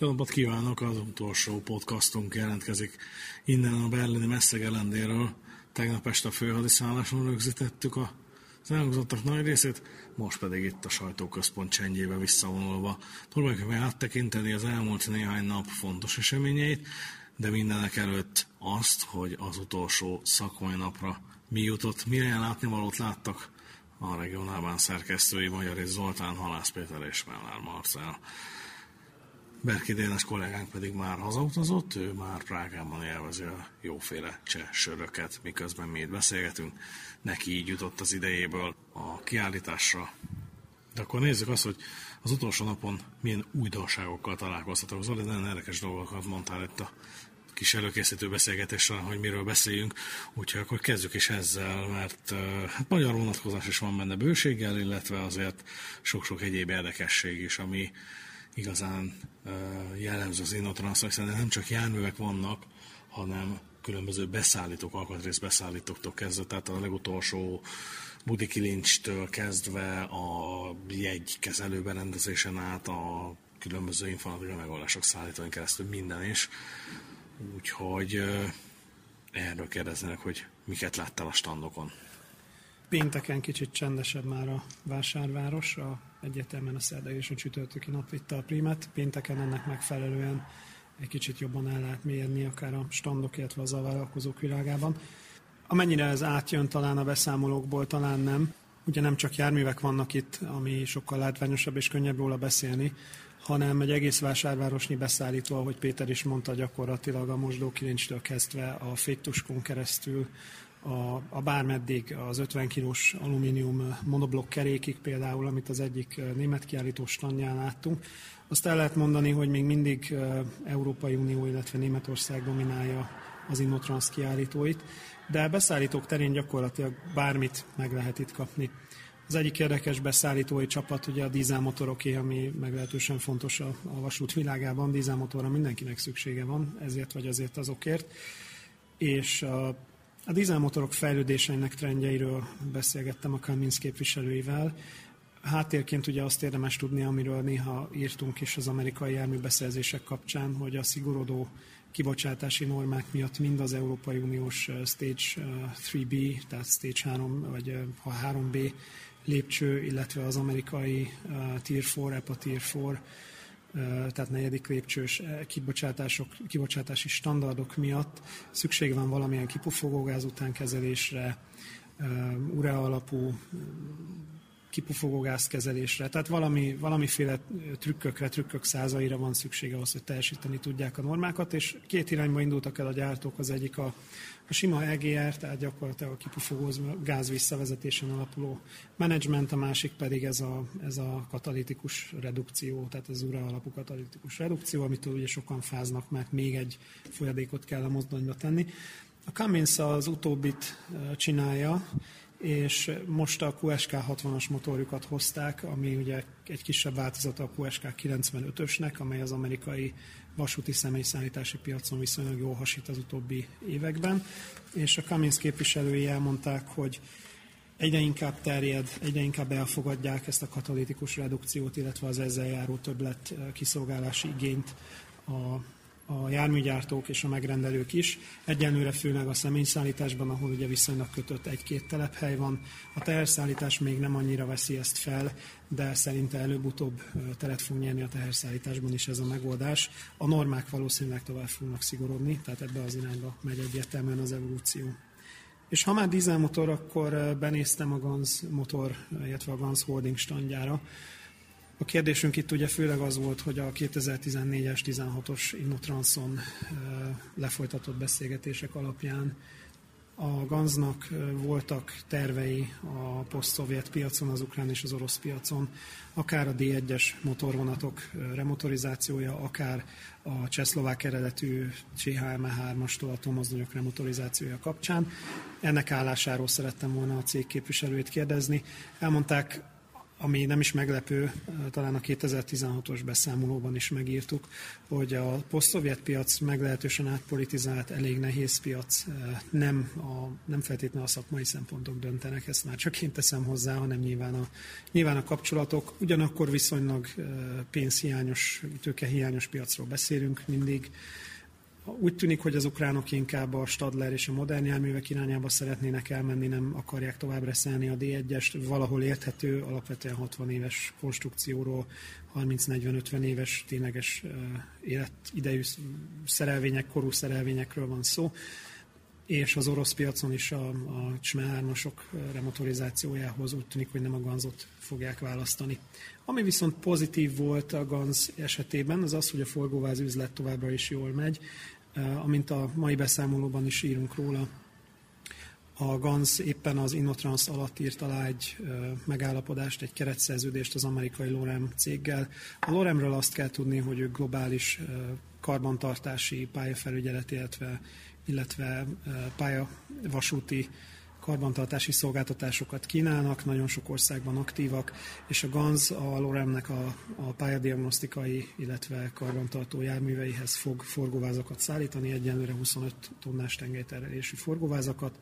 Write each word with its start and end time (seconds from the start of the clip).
Jó 0.00 0.08
napot 0.08 0.30
kívánok, 0.30 0.80
az 0.80 0.96
utolsó 0.96 1.60
podcastunk 1.60 2.34
jelentkezik 2.34 2.96
innen 3.44 3.74
a 3.74 3.88
berlini 3.88 4.26
messzegelendéről. 4.26 5.34
Tegnap 5.72 6.06
este 6.06 6.28
a 6.28 6.30
főhadiszálláson 6.30 7.24
rögzítettük 7.24 7.96
a 7.96 8.12
az 8.62 8.70
elhangzottak 8.70 9.24
nagy 9.24 9.44
részét, 9.44 9.82
most 10.14 10.38
pedig 10.38 10.64
itt 10.64 10.84
a 10.84 10.88
sajtóközpont 10.88 11.70
csendjébe 11.70 12.16
visszavonulva 12.16 12.98
próbáljuk 13.28 13.68
meg 13.68 13.78
áttekinteni 13.78 14.52
az 14.52 14.64
elmúlt 14.64 15.08
néhány 15.08 15.44
nap 15.44 15.66
fontos 15.66 16.18
eseményeit, 16.18 16.88
de 17.36 17.50
mindenek 17.50 17.96
előtt 17.96 18.46
azt, 18.58 19.02
hogy 19.02 19.36
az 19.38 19.56
utolsó 19.56 20.20
szakmai 20.24 20.76
napra 20.76 21.20
mi 21.48 21.60
jutott, 21.60 22.06
milyen 22.06 22.40
látnivalót 22.40 22.96
láttak 22.96 23.50
a 23.98 24.16
regionálban 24.16 24.78
szerkesztői 24.78 25.48
Magyar 25.48 25.78
és 25.78 25.88
Zoltán, 25.88 26.36
Halász 26.36 26.70
Péter 26.70 27.06
és 27.10 27.24
Mellár 27.24 27.58
Marcel. 27.64 28.18
Berki 29.62 29.92
Dénes 29.94 30.24
kollégánk 30.24 30.70
pedig 30.70 30.92
már 30.92 31.18
hazautazott, 31.18 31.94
ő 31.94 32.12
már 32.12 32.42
Prágában 32.42 33.02
élvezi 33.02 33.42
a 33.42 33.66
jóféle 33.80 34.40
cseh 34.44 34.68
söröket, 34.72 35.40
miközben 35.42 35.88
mi 35.88 36.00
itt 36.00 36.08
beszélgetünk. 36.08 36.72
Neki 37.22 37.56
így 37.56 37.66
jutott 37.66 38.00
az 38.00 38.12
idejéből 38.12 38.74
a 38.92 39.20
kiállításra. 39.20 40.12
De 40.94 41.02
akkor 41.02 41.20
nézzük 41.20 41.48
azt, 41.48 41.64
hogy 41.64 41.76
az 42.22 42.30
utolsó 42.30 42.64
napon 42.64 43.00
milyen 43.20 43.44
újdonságokkal 43.52 44.36
találkoztatok. 44.36 45.02
Zoli, 45.02 45.22
nagyon 45.22 45.46
érdekes 45.46 45.80
dolgokat 45.80 46.24
mondtál 46.24 46.62
itt 46.62 46.80
a 46.80 46.90
kis 47.54 47.74
előkészítő 47.74 48.28
beszélgetés 48.28 48.82
során, 48.82 49.04
hogy 49.04 49.20
miről 49.20 49.44
beszéljünk, 49.44 49.94
úgyhogy 50.34 50.60
akkor 50.60 50.78
kezdjük 50.78 51.14
is 51.14 51.30
ezzel, 51.30 51.86
mert 51.88 52.34
hát 52.68 52.88
magyar 52.88 53.12
vonatkozás 53.12 53.66
is 53.66 53.78
van 53.78 53.96
benne 53.96 54.16
bőséggel, 54.16 54.78
illetve 54.78 55.22
azért 55.22 55.68
sok-sok 56.00 56.42
egyéb 56.42 56.70
érdekesség 56.70 57.40
is, 57.40 57.58
ami 57.58 57.90
igazán 58.54 59.16
jellemző 59.96 60.42
az 60.42 60.52
Innotransznak, 60.52 61.10
hiszen 61.10 61.26
nem 61.26 61.48
csak 61.48 61.68
járművek 61.68 62.16
vannak, 62.16 62.64
hanem 63.08 63.58
különböző 63.82 64.26
beszállítók, 64.26 64.94
alkatrész 64.94 65.38
beszállítóktól 65.38 66.14
kezdve, 66.14 66.44
tehát 66.44 66.68
a 66.68 66.80
legutolsó 66.80 67.62
budi 68.24 68.46
kilincstől 68.46 69.28
kezdve 69.28 70.00
a 70.00 70.76
jegy 70.88 71.38
kezelőberendezésen 71.38 72.58
át 72.58 72.88
a 72.88 73.34
különböző 73.58 74.08
informatikai 74.08 74.54
megoldások 74.54 75.04
szállítóin 75.04 75.50
keresztül 75.50 75.86
minden 75.86 76.24
is. 76.24 76.48
Úgyhogy 77.54 78.22
erről 79.32 79.68
kérdeznek, 79.68 80.18
hogy 80.18 80.46
miket 80.64 80.96
láttál 80.96 81.26
a 81.26 81.32
standokon. 81.32 81.90
Pénteken 82.88 83.40
kicsit 83.40 83.72
csendesebb 83.72 84.24
már 84.24 84.48
a 84.48 84.64
vásárváros, 84.82 85.76
a, 85.76 86.00
egyetemen 86.20 86.74
a 86.74 86.80
szerdai 86.80 87.16
és 87.16 87.30
a 87.30 87.34
csütörtöki 87.34 87.90
nap 87.90 88.10
vitte 88.10 88.36
a 88.36 88.42
primet. 88.42 88.88
Pénteken 88.94 89.40
ennek 89.40 89.66
megfelelően 89.66 90.46
egy 91.00 91.08
kicsit 91.08 91.38
jobban 91.38 91.68
el 91.68 91.80
lehet 91.80 92.04
mérni 92.04 92.44
akár 92.44 92.74
a 92.74 92.86
standok, 92.88 93.36
illetve 93.36 93.62
az 93.62 93.72
a 93.72 93.82
vállalkozók 93.82 94.40
világában. 94.40 94.94
Amennyire 95.66 96.04
ez 96.04 96.22
átjön 96.22 96.68
talán 96.68 96.98
a 96.98 97.04
beszámolókból, 97.04 97.86
talán 97.86 98.20
nem. 98.20 98.54
Ugye 98.84 99.00
nem 99.00 99.16
csak 99.16 99.36
járművek 99.36 99.80
vannak 99.80 100.14
itt, 100.14 100.38
ami 100.46 100.84
sokkal 100.84 101.18
látványosabb 101.18 101.76
és 101.76 101.88
könnyebb 101.88 102.16
róla 102.16 102.36
beszélni, 102.36 102.92
hanem 103.40 103.80
egy 103.80 103.90
egész 103.90 104.20
vásárvárosnyi 104.20 104.96
beszállító, 104.96 105.56
ahogy 105.56 105.76
Péter 105.76 106.10
is 106.10 106.22
mondta, 106.22 106.54
gyakorlatilag 106.54 107.28
a 107.28 107.36
mosdókilincstől 107.36 108.20
kezdve 108.20 108.70
a 108.70 108.94
féktuskon 108.94 109.62
keresztül 109.62 110.26
a, 110.82 111.22
a 111.28 111.40
bármeddig 111.42 112.16
az 112.28 112.38
50 112.38 112.68
kilós 112.68 113.16
alumínium 113.20 113.96
monoblokk 114.04 114.48
kerékig 114.48 114.98
például, 114.98 115.46
amit 115.46 115.68
az 115.68 115.80
egyik 115.80 116.20
német 116.36 116.64
kiállító 116.64 117.06
standján 117.06 117.56
láttunk. 117.56 118.04
Azt 118.48 118.66
el 118.66 118.76
lehet 118.76 118.94
mondani, 118.94 119.30
hogy 119.30 119.48
még 119.48 119.64
mindig 119.64 120.14
Európai 120.64 121.14
Unió, 121.14 121.46
illetve 121.46 121.78
Németország 121.78 122.44
dominálja 122.44 123.10
az 123.48 123.60
Innotrans 123.60 124.10
kiállítóit, 124.10 124.84
de 125.30 125.48
beszállítók 125.48 126.06
terén 126.06 126.32
gyakorlatilag 126.32 126.94
bármit 127.14 127.64
meg 127.76 127.92
lehet 127.92 128.18
itt 128.18 128.32
kapni. 128.32 128.70
Az 129.28 129.34
egyik 129.34 129.58
érdekes 129.58 130.00
beszállítói 130.00 130.66
csapat 130.66 131.06
ugye 131.06 131.24
a 131.24 131.28
dízelmotoroké, 131.28 132.14
ami 132.14 132.52
meglehetősen 132.60 133.18
fontos 133.18 133.60
a, 133.60 133.74
a 133.84 134.00
vasút 134.00 134.32
világában. 134.32 134.92
Dízelmotorra 134.92 135.48
mindenkinek 135.48 135.98
szüksége 135.98 136.44
van, 136.44 136.76
ezért 136.80 137.12
vagy 137.12 137.26
azért 137.26 137.56
azokért. 137.56 138.14
És 138.98 139.42
a, 139.42 139.76
a 140.30 140.32
dízelmotorok 140.32 140.92
fejlődéseinek 140.92 141.74
trendjeiről 141.74 142.44
beszélgettem 142.72 143.32
a 143.32 143.38
Cummins 143.38 143.78
képviselőivel. 143.78 144.76
Háttérként 145.42 146.06
ugye 146.06 146.22
azt 146.22 146.42
érdemes 146.42 146.76
tudni, 146.76 147.02
amiről 147.02 147.40
néha 147.40 147.90
írtunk 147.94 148.40
is 148.40 148.56
az 148.56 148.68
amerikai 148.68 149.12
járműbeszerzések 149.12 150.04
kapcsán, 150.04 150.54
hogy 150.54 150.76
a 150.76 150.82
szigorodó 150.82 151.48
kibocsátási 151.90 152.64
normák 152.64 153.04
miatt 153.10 153.38
mind 153.38 153.60
az 153.60 153.72
Európai 153.72 154.16
Uniós 154.16 154.70
Stage 154.84 155.50
3B, 155.92 156.42
tehát 156.48 156.66
Stage 156.66 157.10
3 157.10 157.50
vagy 157.50 157.78
ha 158.00 158.12
3B 158.24 158.72
lépcső, 159.24 159.84
illetve 159.84 160.24
az 160.24 160.36
amerikai 160.36 161.10
Tier 161.62 161.84
4, 161.96 162.12
EPA 162.12 162.34
Tier 162.34 162.62
4, 162.74 162.84
uh, 162.84 162.98
tehát 164.12 164.30
negyedik 164.30 164.66
lépcsős 164.66 165.22
kibocsátások, 165.46 166.26
kibocsátási 166.48 167.08
standardok 167.08 167.76
miatt 167.76 168.22
szükség 168.50 168.94
van 168.94 169.08
valamilyen 169.08 169.46
kipufogógáz 169.46 170.24
utánkezelésre, 170.24 171.36
urea 172.54 172.82
alapú 172.84 173.38
kipufogó 174.70 175.20
gázkezelésre. 175.20 176.08
Tehát 176.08 176.28
valami, 176.28 176.76
valamiféle 176.76 177.38
trükkökre, 177.78 178.28
trükkök 178.28 178.64
százaira 178.64 179.18
van 179.18 179.34
szüksége 179.34 179.74
ahhoz, 179.74 179.92
hogy 179.92 180.02
teljesíteni 180.02 180.58
tudják 180.58 180.98
a 180.98 181.02
normákat, 181.02 181.52
és 181.52 181.76
két 181.86 182.10
irányba 182.10 182.40
indultak 182.40 182.78
el 182.78 182.86
a 182.86 182.92
gyártók. 182.92 183.38
Az 183.38 183.50
egyik 183.50 183.78
a, 183.78 183.94
a 184.48 184.52
sima 184.52 184.84
EGR, 184.84 185.36
tehát 185.36 185.58
gyakorlatilag 185.58 186.12
a 186.12 186.16
kipufogó 186.16 186.68
gáz 187.04 187.30
visszavezetésen 187.30 188.10
alapuló 188.10 188.60
menedzsment, 188.96 189.52
a 189.52 189.56
másik 189.56 189.92
pedig 189.92 190.24
ez 190.24 190.40
a, 190.40 190.64
ez 190.84 190.98
a 190.98 191.26
katalitikus 191.30 192.14
redukció, 192.20 192.86
tehát 192.90 193.08
az 193.08 193.22
ura 193.22 193.46
alapú 193.46 193.70
katalitikus 193.70 194.38
redukció, 194.38 194.82
amitől 194.82 195.14
ugye 195.14 195.26
sokan 195.26 195.60
fáznak, 195.60 196.10
mert 196.10 196.32
még 196.32 196.54
egy 196.54 196.78
folyadékot 197.10 197.64
kell 197.64 197.82
a 197.82 197.88
mozdonyba 197.88 198.34
tenni. 198.34 198.66
A 199.26 199.30
Cummins 199.30 199.78
az 199.78 200.06
utóbbit 200.06 200.76
csinálja, 201.16 201.86
és 202.40 202.90
most 203.06 203.42
a 203.42 203.58
QSK 203.60 203.90
60-as 203.90 204.50
motorjukat 204.50 205.04
hozták, 205.04 205.64
ami 205.64 205.96
ugye 205.96 206.24
egy 206.46 206.62
kisebb 206.62 206.94
változata 206.94 207.42
a 207.42 207.50
QSK 207.56 207.94
95-ösnek, 208.02 208.98
amely 208.98 209.20
az 209.20 209.32
amerikai 209.32 209.94
vasúti 210.36 210.72
személyszállítási 210.72 211.58
piacon 211.58 211.98
viszonylag 211.98 212.38
jól 212.38 212.54
hasít 212.54 212.88
az 212.88 212.98
utóbbi 212.98 213.46
években, 213.68 214.24
és 214.74 214.98
a 214.98 215.02
Cummins 215.02 215.38
képviselői 215.38 216.06
elmondták, 216.06 216.68
hogy 216.68 217.00
egyre 217.76 217.98
inkább 217.98 218.40
terjed, 218.40 218.88
egyre 219.02 219.20
inkább 219.20 219.52
elfogadják 219.52 220.26
ezt 220.26 220.42
a 220.42 220.48
katalitikus 220.48 221.16
redukciót, 221.16 221.76
illetve 221.76 222.06
az 222.06 222.18
ezzel 222.18 222.46
járó 222.46 222.76
többlet 222.76 223.34
kiszolgálási 223.52 224.28
igényt 224.28 224.74
a 225.26 225.56
a 226.10 226.28
járműgyártók 226.28 227.08
és 227.08 227.24
a 227.24 227.28
megrendelők 227.28 227.92
is. 227.92 228.18
Egyenlőre 228.44 228.92
főleg 228.92 229.28
a 229.28 229.34
személyszállításban, 229.34 230.30
ahol 230.30 230.50
ugye 230.50 230.66
viszonylag 230.66 231.10
kötött 231.10 231.46
egy-két 231.46 231.86
telephely 231.86 232.36
van. 232.36 232.60
A 232.94 233.00
teherszállítás 233.00 233.78
még 233.78 233.98
nem 233.98 234.16
annyira 234.16 234.46
veszi 234.46 234.76
ezt 234.76 234.98
fel, 234.98 235.32
de 235.68 235.94
szerinte 235.94 236.38
előbb-utóbb 236.38 237.02
teret 237.38 237.60
fog 237.60 237.78
nyerni 237.78 238.02
a 238.02 238.08
teherszállításban 238.08 238.92
is 238.92 239.08
ez 239.08 239.18
a 239.18 239.24
megoldás. 239.24 239.90
A 240.16 240.26
normák 240.26 240.70
valószínűleg 240.70 241.22
tovább 241.22 241.48
fognak 241.48 241.82
szigorodni, 241.82 242.40
tehát 242.44 242.60
ebbe 242.60 242.82
az 242.82 242.94
irányba 242.94 243.36
megy 243.42 243.58
egyértelműen 243.58 244.18
az 244.18 244.32
evolúció. 244.32 244.86
És 245.68 245.82
ha 245.82 245.92
már 245.92 246.08
dízelmotor, 246.08 246.68
akkor 246.68 247.36
benéztem 247.40 247.92
a 247.92 247.98
GANZ 247.98 248.44
motor, 248.50 248.94
illetve 249.24 249.52
a 249.52 249.56
GANZ 249.56 249.82
Holding 249.82 250.16
standjára, 250.16 250.80
a 251.80 251.84
kérdésünk 251.84 252.36
itt 252.36 252.52
ugye 252.52 252.66
főleg 252.66 252.98
az 252.98 253.16
volt, 253.16 253.40
hogy 253.40 253.58
a 253.58 253.72
2014-es, 253.72 254.80
16-os 254.84 255.40
Innotranson 255.52 256.38
lefolytatott 257.34 257.96
beszélgetések 257.96 258.74
alapján 258.74 259.36
a 260.14 260.46
Ganznak 260.46 261.08
voltak 261.32 261.94
tervei 262.08 262.72
a 262.82 263.20
poszt-szovjet 263.20 263.90
piacon, 263.90 264.28
az 264.28 264.40
ukrán 264.40 264.68
és 264.68 264.82
az 264.82 264.92
orosz 264.92 265.18
piacon, 265.18 265.68
akár 266.14 266.48
a 266.48 266.54
D1-es 266.54 267.02
motorvonatok 267.22 268.10
remotorizációja, 268.34 269.36
akár 269.36 269.84
a 270.22 270.48
csehszlovák 270.48 271.04
eredetű 271.04 271.68
CHM3-astól 271.98 273.12
a 273.12 273.66
remotorizációja 273.72 274.58
kapcsán. 274.58 275.10
Ennek 275.60 275.90
állásáról 275.90 276.48
szerettem 276.48 276.94
volna 276.94 277.16
a 277.16 277.22
cég 277.22 277.46
képviselőjét 277.46 278.08
kérdezni. 278.08 278.62
Elmondták 278.98 279.62
ami 280.22 280.44
nem 280.44 280.60
is 280.60 280.72
meglepő, 280.72 281.32
talán 281.70 281.94
a 281.94 282.00
2016-os 282.00 283.00
beszámolóban 283.04 283.74
is 283.74 283.88
megírtuk, 283.88 284.48
hogy 284.88 285.14
a 285.14 285.34
posztszovjet 285.50 286.00
piac 286.00 286.38
meglehetősen 286.38 287.08
átpolitizált, 287.08 287.90
elég 287.90 288.18
nehéz 288.18 288.60
piac, 288.60 289.04
nem, 289.50 289.90
a, 289.96 290.50
nem 290.50 290.60
feltétlenül 290.60 291.06
a 291.06 291.10
szakmai 291.10 291.44
szempontok 291.44 291.98
döntenek, 291.98 292.46
ezt 292.46 292.64
már 292.64 292.76
csak 292.76 293.02
én 293.02 293.12
teszem 293.12 293.44
hozzá, 293.44 293.74
hanem 293.74 293.98
nyilván 293.98 294.34
a, 294.34 294.48
nyilván 294.92 295.16
a 295.16 295.24
kapcsolatok. 295.24 295.94
Ugyanakkor 295.98 296.50
viszonylag 296.50 297.06
pénzhiányos, 297.70 298.62
tőkehiányos 298.80 299.46
piacról 299.46 299.86
beszélünk 299.86 300.42
mindig, 300.46 300.90
úgy 301.98 302.16
tűnik, 302.16 302.40
hogy 302.40 302.56
az 302.56 302.64
ukránok 302.64 303.12
inkább 303.12 303.54
a 303.54 303.66
Stadler 303.66 304.12
és 304.12 304.28
a 304.28 304.32
modern 304.32 304.64
járművek 304.64 305.10
irányába 305.10 305.48
szeretnének 305.48 306.10
elmenni, 306.10 306.46
nem 306.46 306.72
akarják 306.76 307.16
tovább 307.16 307.44
reszelni 307.44 307.88
a 307.88 307.96
D1-est. 307.96 308.62
Valahol 308.66 309.02
érthető, 309.02 309.62
alapvetően 309.62 310.14
60 310.14 310.50
éves 310.50 310.94
konstrukcióról, 311.00 311.86
30-40-50 312.34 313.20
éves 313.20 313.64
tényleges 313.68 314.24
életidejű 314.80 315.60
szerelvények, 316.24 316.86
korú 316.86 317.10
szerelvényekről 317.10 317.86
van 317.86 318.02
szó 318.02 318.32
és 319.30 319.56
az 319.56 319.68
orosz 319.68 319.92
piacon 319.92 320.32
is 320.32 320.52
a, 320.52 320.68
a 320.68 321.18
CSME 321.20 321.42
3 321.42 321.72
remotorizációjához 322.32 323.52
úgy 323.52 323.66
tűnik, 323.66 323.88
hogy 323.90 324.00
nem 324.00 324.14
a 324.14 324.20
Ganzot 324.20 324.66
fogják 324.78 325.18
választani. 325.18 325.78
Ami 326.24 326.42
viszont 326.42 326.74
pozitív 326.74 327.36
volt 327.36 327.72
a 327.72 327.86
Ganz 327.86 328.32
esetében, 328.36 329.02
az 329.02 329.12
az, 329.12 329.30
hogy 329.30 329.40
a 329.40 329.46
forgóváz 329.46 330.00
üzlet 330.00 330.30
továbbra 330.30 330.70
is 330.70 330.90
jól 330.90 331.10
megy. 331.10 331.40
Amint 332.22 332.50
a 332.50 332.70
mai 332.74 332.94
beszámolóban 332.94 333.66
is 333.66 333.82
írunk 333.82 334.14
róla, 334.14 334.48
a 335.80 335.98
GANZ 335.98 336.40
éppen 336.40 336.78
az 336.78 336.92
Innotrans 336.92 337.48
alatt 337.48 337.78
írt 337.78 338.02
alá 338.02 338.26
egy 338.26 338.56
megállapodást, 339.04 339.82
egy 339.82 339.92
keretszerződést 339.92 340.74
az 340.74 340.84
amerikai 340.84 341.28
Lorem 341.28 341.72
céggel. 341.76 342.28
A 342.60 342.70
Loremről 342.70 343.12
azt 343.12 343.32
kell 343.32 343.50
tudni, 343.50 343.78
hogy 343.78 343.98
ők 343.98 344.16
globális 344.16 344.80
karbantartási 345.40 346.48
pályafelügyelet, 346.52 347.30
illetve, 347.30 347.80
illetve 348.24 348.86
pályavasúti 349.36 350.68
karbantartási 351.20 351.92
szolgáltatásokat 351.92 352.86
kínálnak, 352.86 353.44
nagyon 353.44 353.66
sok 353.66 353.88
országban 353.88 354.36
aktívak, 354.36 354.92
és 355.26 355.42
a 355.42 355.48
GANZ 355.48 355.90
a 355.90 356.18
Loremnek 356.18 356.68
a, 356.68 356.94
a 357.16 357.32
pályadiagnosztikai, 357.32 358.48
illetve 358.56 359.10
karbantartó 359.14 359.80
járműveihez 359.80 360.56
fog 360.56 360.82
forgóvázakat 360.82 361.60
szállítani, 361.60 362.12
egyenlőre 362.12 362.52
25 362.52 362.94
tonnás 363.20 363.54
tengelyterelésű 363.54 364.36
forgóvázakat, 364.36 365.18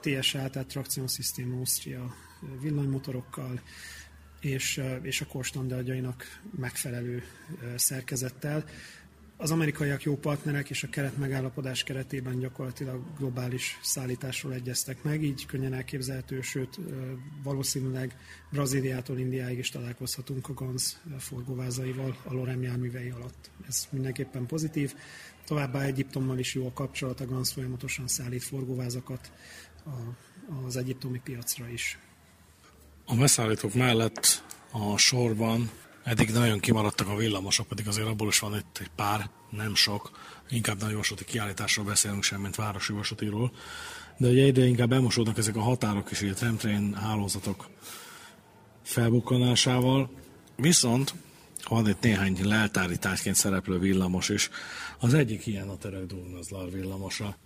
TSA, 0.00 0.50
tehát 0.50 0.68
Traction 0.68 1.08
System 1.08 1.52
Austria 1.52 2.14
villanymotorokkal, 2.60 3.60
és, 4.40 4.82
és 5.02 5.20
a 5.20 5.26
korstandardjainak 5.26 6.40
megfelelő 6.56 7.22
szerkezettel. 7.76 8.64
Az 9.40 9.50
amerikaiak 9.50 10.02
jó 10.02 10.16
partnerek, 10.16 10.70
és 10.70 10.82
a 10.82 10.88
keret 10.88 11.16
megállapodás 11.16 11.82
keretében 11.82 12.38
gyakorlatilag 12.38 13.02
globális 13.18 13.78
szállításról 13.82 14.52
egyeztek 14.52 15.02
meg, 15.02 15.22
így 15.22 15.46
könnyen 15.46 15.74
elképzelhető, 15.74 16.40
sőt 16.40 16.78
valószínűleg 17.42 18.16
Brazíliától 18.50 19.18
Indiáig 19.18 19.58
is 19.58 19.70
találkozhatunk 19.70 20.48
a 20.48 20.52
GANZ 20.52 21.00
forgóvázaival 21.18 22.16
a 22.24 22.32
Lorem 22.32 22.62
járművei 22.62 23.10
alatt. 23.10 23.50
Ez 23.68 23.88
mindenképpen 23.90 24.46
pozitív. 24.46 24.94
Továbbá 25.44 25.82
Egyiptommal 25.82 26.38
is 26.38 26.54
jó 26.54 26.66
a 26.66 26.72
kapcsolat, 26.72 27.20
a 27.20 27.26
GANZ 27.26 27.52
folyamatosan 27.52 28.08
szállít 28.08 28.42
forgóvázakat 28.42 29.32
az 30.66 30.76
egyiptomi 30.76 31.20
piacra 31.24 31.68
is. 31.68 31.98
A 33.04 33.14
beszállítók 33.16 33.74
mellett 33.74 34.42
a 34.70 34.96
sorban 34.96 35.70
Eddig 36.08 36.30
nagyon 36.30 36.60
kimaradtak 36.60 37.08
a 37.08 37.16
villamosok, 37.16 37.66
pedig 37.66 37.88
azért 37.88 38.06
abból 38.06 38.28
is 38.28 38.38
van 38.38 38.56
itt 38.56 38.78
egy 38.80 38.90
pár, 38.96 39.30
nem 39.50 39.74
sok. 39.74 40.10
Inkább 40.50 40.80
nagyon 40.80 40.96
vasúti 40.96 41.24
kiállításról 41.24 41.84
beszélünk 41.84 42.22
sem, 42.22 42.40
mint 42.40 42.54
városi 42.54 42.92
vasútiról. 42.92 43.52
De 44.16 44.28
ugye 44.28 44.42
egyre 44.42 44.64
inkább 44.64 44.92
elmosódnak 44.92 45.38
ezek 45.38 45.56
a 45.56 45.60
határok 45.60 46.10
is, 46.10 46.22
a 46.22 46.32
tramtrain 46.32 46.94
hálózatok 46.94 47.68
felbukkanásával. 48.82 50.10
Viszont 50.56 51.14
van 51.68 51.88
itt 51.88 52.00
néhány 52.00 52.38
leltárításként 52.42 53.36
szereplő 53.36 53.78
villamos 53.78 54.28
is. 54.28 54.50
Az 54.98 55.14
egyik 55.14 55.46
ilyen 55.46 55.68
a 55.68 55.76
Terek 55.76 56.06
Durnazlar 56.06 56.70
villamosa. 56.70 57.36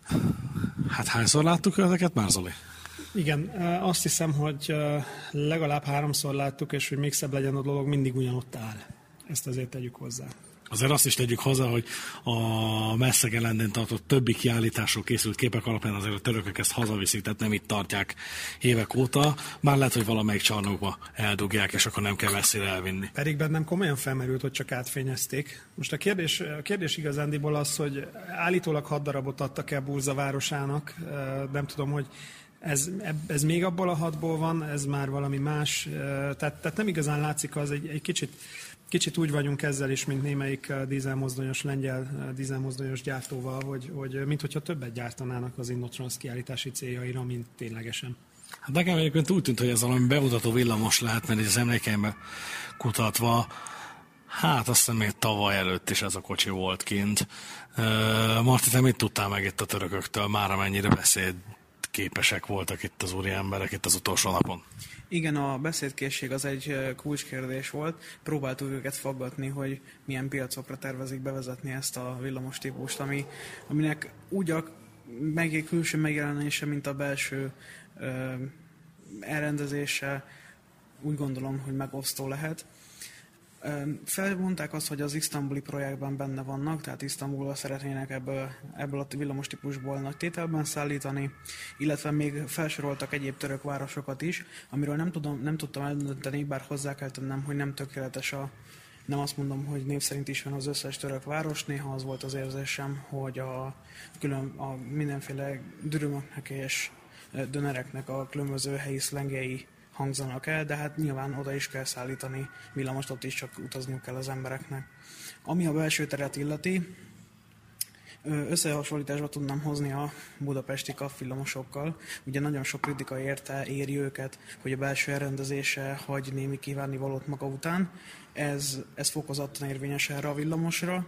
Hát 0.88 1.06
hányszor 1.06 1.44
láttuk 1.44 1.78
ezeket 1.78 2.14
már, 2.14 2.28
Zoli? 2.28 2.52
Igen, 3.14 3.48
azt 3.82 4.02
hiszem, 4.02 4.32
hogy 4.32 4.74
legalább 5.30 5.84
háromszor 5.84 6.34
láttuk, 6.34 6.72
és 6.72 6.88
hogy 6.88 6.98
még 6.98 7.12
szebb 7.12 7.32
legyen 7.32 7.56
a 7.56 7.62
dolog, 7.62 7.86
mindig 7.86 8.16
ugyanott 8.16 8.56
áll. 8.56 8.76
Ezt 9.28 9.46
azért 9.46 9.68
tegyük 9.68 9.94
hozzá. 9.94 10.24
Azért 10.68 10.90
azt 10.90 11.06
is 11.06 11.14
tegyük 11.14 11.38
hozzá, 11.38 11.64
hogy 11.64 11.84
a 12.22 12.96
messzeg 12.96 13.34
ellentén 13.34 13.70
tartott 13.70 14.06
többi 14.06 14.34
kiállításról 14.34 15.04
készült 15.04 15.36
képek 15.36 15.66
alapján 15.66 15.94
azért 15.94 16.14
a 16.14 16.18
törökök 16.18 16.58
ezt 16.58 16.72
hazaviszik, 16.72 17.22
tehát 17.22 17.38
nem 17.38 17.52
itt 17.52 17.66
tartják 17.66 18.14
évek 18.60 18.94
óta. 18.94 19.34
Már 19.60 19.76
lehet, 19.76 19.92
hogy 19.92 20.04
valamelyik 20.04 20.42
csarnokba 20.42 20.98
eldugják, 21.14 21.72
és 21.72 21.86
akkor 21.86 22.02
nem 22.02 22.16
kell 22.16 22.32
messzire 22.32 22.66
elvinni. 22.66 23.10
Pedig 23.12 23.36
bennem 23.36 23.64
komolyan 23.64 23.96
felmerült, 23.96 24.40
hogy 24.40 24.50
csak 24.50 24.72
átfényezték. 24.72 25.66
Most 25.74 25.92
a 25.92 25.96
kérdés, 25.96 26.40
a 26.40 26.62
kérdés 26.62 26.96
igazándiból 26.96 27.54
az, 27.54 27.76
hogy 27.76 28.06
állítólag 28.36 28.84
hat 28.84 29.02
darabot 29.02 29.40
adtak 29.40 29.70
el 29.70 29.80
Burza 29.80 30.14
városának. 30.14 30.94
Nem 31.52 31.66
tudom, 31.66 31.90
hogy 31.90 32.06
ez, 32.62 32.90
ez 33.26 33.42
még 33.42 33.64
abból 33.64 33.88
a 33.88 33.94
hatból 33.94 34.36
van, 34.36 34.62
ez 34.62 34.84
már 34.84 35.10
valami 35.10 35.38
más, 35.38 35.88
tehát, 36.38 36.54
tehát 36.54 36.76
nem 36.76 36.88
igazán 36.88 37.20
látszik 37.20 37.56
az, 37.56 37.70
egy, 37.70 37.86
egy 37.86 38.02
kicsit, 38.02 38.32
kicsit 38.88 39.16
úgy 39.16 39.30
vagyunk 39.30 39.62
ezzel 39.62 39.90
is, 39.90 40.04
mint 40.04 40.22
némelyik 40.22 40.72
dízelmozdonyos, 40.88 41.62
lengyel 41.62 42.32
dízelmozdonyos 42.36 43.02
gyártóval, 43.02 43.62
hogy, 43.64 43.90
hogy 43.94 44.26
mint 44.26 44.40
hogyha 44.40 44.60
többet 44.60 44.92
gyártanának 44.92 45.58
az 45.58 45.68
Innotrans 45.68 46.16
kiállítási 46.16 46.70
céljaira, 46.70 47.22
mint 47.22 47.46
ténylegesen. 47.56 48.16
Hát 48.60 48.74
nekem 48.74 48.96
egyébként 48.96 49.30
úgy 49.30 49.42
tűnt, 49.42 49.58
hogy 49.58 49.68
ez 49.68 49.80
valami 49.80 50.06
bemutató 50.06 50.52
villamos 50.52 51.00
lehet, 51.00 51.28
mert 51.28 51.40
az 51.40 51.56
emlékeimbe 51.56 52.16
kutatva, 52.78 53.46
hát 54.26 54.68
azt 54.68 54.78
hiszem 54.78 54.96
még 54.96 55.12
tavaly 55.18 55.56
előtt 55.56 55.90
is 55.90 56.02
ez 56.02 56.14
a 56.14 56.20
kocsi 56.20 56.50
volt 56.50 56.82
kint. 56.82 57.26
Uh, 57.76 58.42
Marti, 58.42 58.70
te 58.70 58.80
mit 58.80 58.96
tudtál 58.96 59.28
meg 59.28 59.44
itt 59.44 59.60
a 59.60 59.64
törököktől, 59.64 60.26
már 60.26 60.50
amennyire 60.50 60.88
beszéd 60.88 61.34
képesek 61.92 62.46
voltak 62.46 62.82
itt 62.82 63.02
az 63.02 63.12
úri 63.12 63.30
emberek 63.30 63.72
itt 63.72 63.86
az 63.86 63.94
utolsó 63.94 64.30
napon? 64.30 64.62
Igen, 65.08 65.36
a 65.36 65.58
beszédkészség 65.58 66.32
az 66.32 66.44
egy 66.44 66.94
kulcskérdés 66.96 67.70
volt. 67.70 68.02
Próbáltuk 68.22 68.70
őket 68.70 68.94
faggatni, 68.94 69.48
hogy 69.48 69.80
milyen 70.04 70.28
piacokra 70.28 70.78
tervezik 70.78 71.20
bevezetni 71.20 71.70
ezt 71.70 71.96
a 71.96 72.18
villamos 72.20 72.58
típust, 72.58 73.00
ami, 73.00 73.26
aminek 73.68 74.12
úgy 74.28 74.50
a 74.50 74.64
meg 75.20 75.64
külső 75.68 75.98
megjelenése, 75.98 76.66
mint 76.66 76.86
a 76.86 76.94
belső 76.94 77.52
ö, 77.98 78.32
elrendezése 79.20 80.24
úgy 81.00 81.16
gondolom, 81.16 81.58
hogy 81.58 81.76
megosztó 81.76 82.28
lehet. 82.28 82.66
Felmondták 84.04 84.72
azt, 84.72 84.88
hogy 84.88 85.00
az 85.00 85.14
isztambuli 85.14 85.60
projektben 85.60 86.16
benne 86.16 86.42
vannak, 86.42 86.80
tehát 86.80 87.02
Isztambulba 87.02 87.54
szeretnének 87.54 88.10
ebből, 88.10 88.50
ebből 88.76 89.00
a 89.00 89.06
villamos 89.16 89.46
típusból 89.46 90.00
nagy 90.00 90.16
tételben 90.16 90.64
szállítani, 90.64 91.30
illetve 91.78 92.10
még 92.10 92.42
felsoroltak 92.46 93.12
egyéb 93.12 93.36
török 93.36 93.62
városokat 93.62 94.22
is, 94.22 94.44
amiről 94.70 94.96
nem, 94.96 95.10
tudom, 95.12 95.42
nem 95.42 95.56
tudtam 95.56 95.82
eldönteni, 95.82 96.44
bár 96.44 96.64
hozzá 96.68 96.94
kell 96.94 97.10
tennem, 97.10 97.42
hogy 97.42 97.56
nem 97.56 97.74
tökéletes 97.74 98.32
a, 98.32 98.50
nem 99.04 99.18
azt 99.18 99.36
mondom, 99.36 99.64
hogy 99.64 99.86
név 99.86 100.00
szerint 100.00 100.28
is 100.28 100.42
van 100.42 100.52
az 100.52 100.66
összes 100.66 100.96
török 100.96 101.24
város, 101.24 101.64
néha 101.64 101.94
az 101.94 102.04
volt 102.04 102.22
az 102.22 102.34
érzésem, 102.34 103.04
hogy 103.08 103.38
a, 103.38 103.74
külön, 104.20 104.54
a 104.56 104.76
mindenféle 104.76 105.60
dürümöknek 105.82 106.50
és 106.50 106.90
dönereknek 107.50 108.08
a 108.08 108.26
különböző 108.30 108.76
helyi 108.76 108.98
szlengei 108.98 109.66
hangzanak 109.92 110.46
el, 110.46 110.64
de 110.64 110.76
hát 110.76 110.96
nyilván 110.96 111.34
oda 111.34 111.54
is 111.54 111.68
kell 111.68 111.84
szállítani 111.84 112.48
villamost, 112.72 113.10
ott 113.10 113.24
is 113.24 113.34
csak 113.34 113.50
utazniuk 113.58 114.02
kell 114.02 114.14
az 114.14 114.28
embereknek. 114.28 114.86
Ami 115.44 115.66
a 115.66 115.72
belső 115.72 116.06
teret 116.06 116.36
illeti, 116.36 116.96
összehasonlításba 118.24 119.28
tudnám 119.28 119.60
hozni 119.60 119.92
a 119.92 120.12
budapesti 120.38 120.94
kapvillamosokkal. 120.94 121.96
Ugye 122.24 122.40
nagyon 122.40 122.64
sok 122.64 122.80
kritika 122.80 123.20
érte, 123.20 123.64
éri 123.66 123.98
őket, 123.98 124.38
hogy 124.60 124.72
a 124.72 124.76
belső 124.76 125.12
elrendezése 125.12 126.00
hagy 126.06 126.32
némi 126.32 126.58
valót 126.96 127.26
maga 127.26 127.46
után. 127.46 127.90
Ez, 128.32 128.78
ez 128.94 129.08
fokozottan 129.08 129.68
érvényes 129.68 130.10
erre 130.10 130.28
a 130.28 130.34
villamosra. 130.34 131.06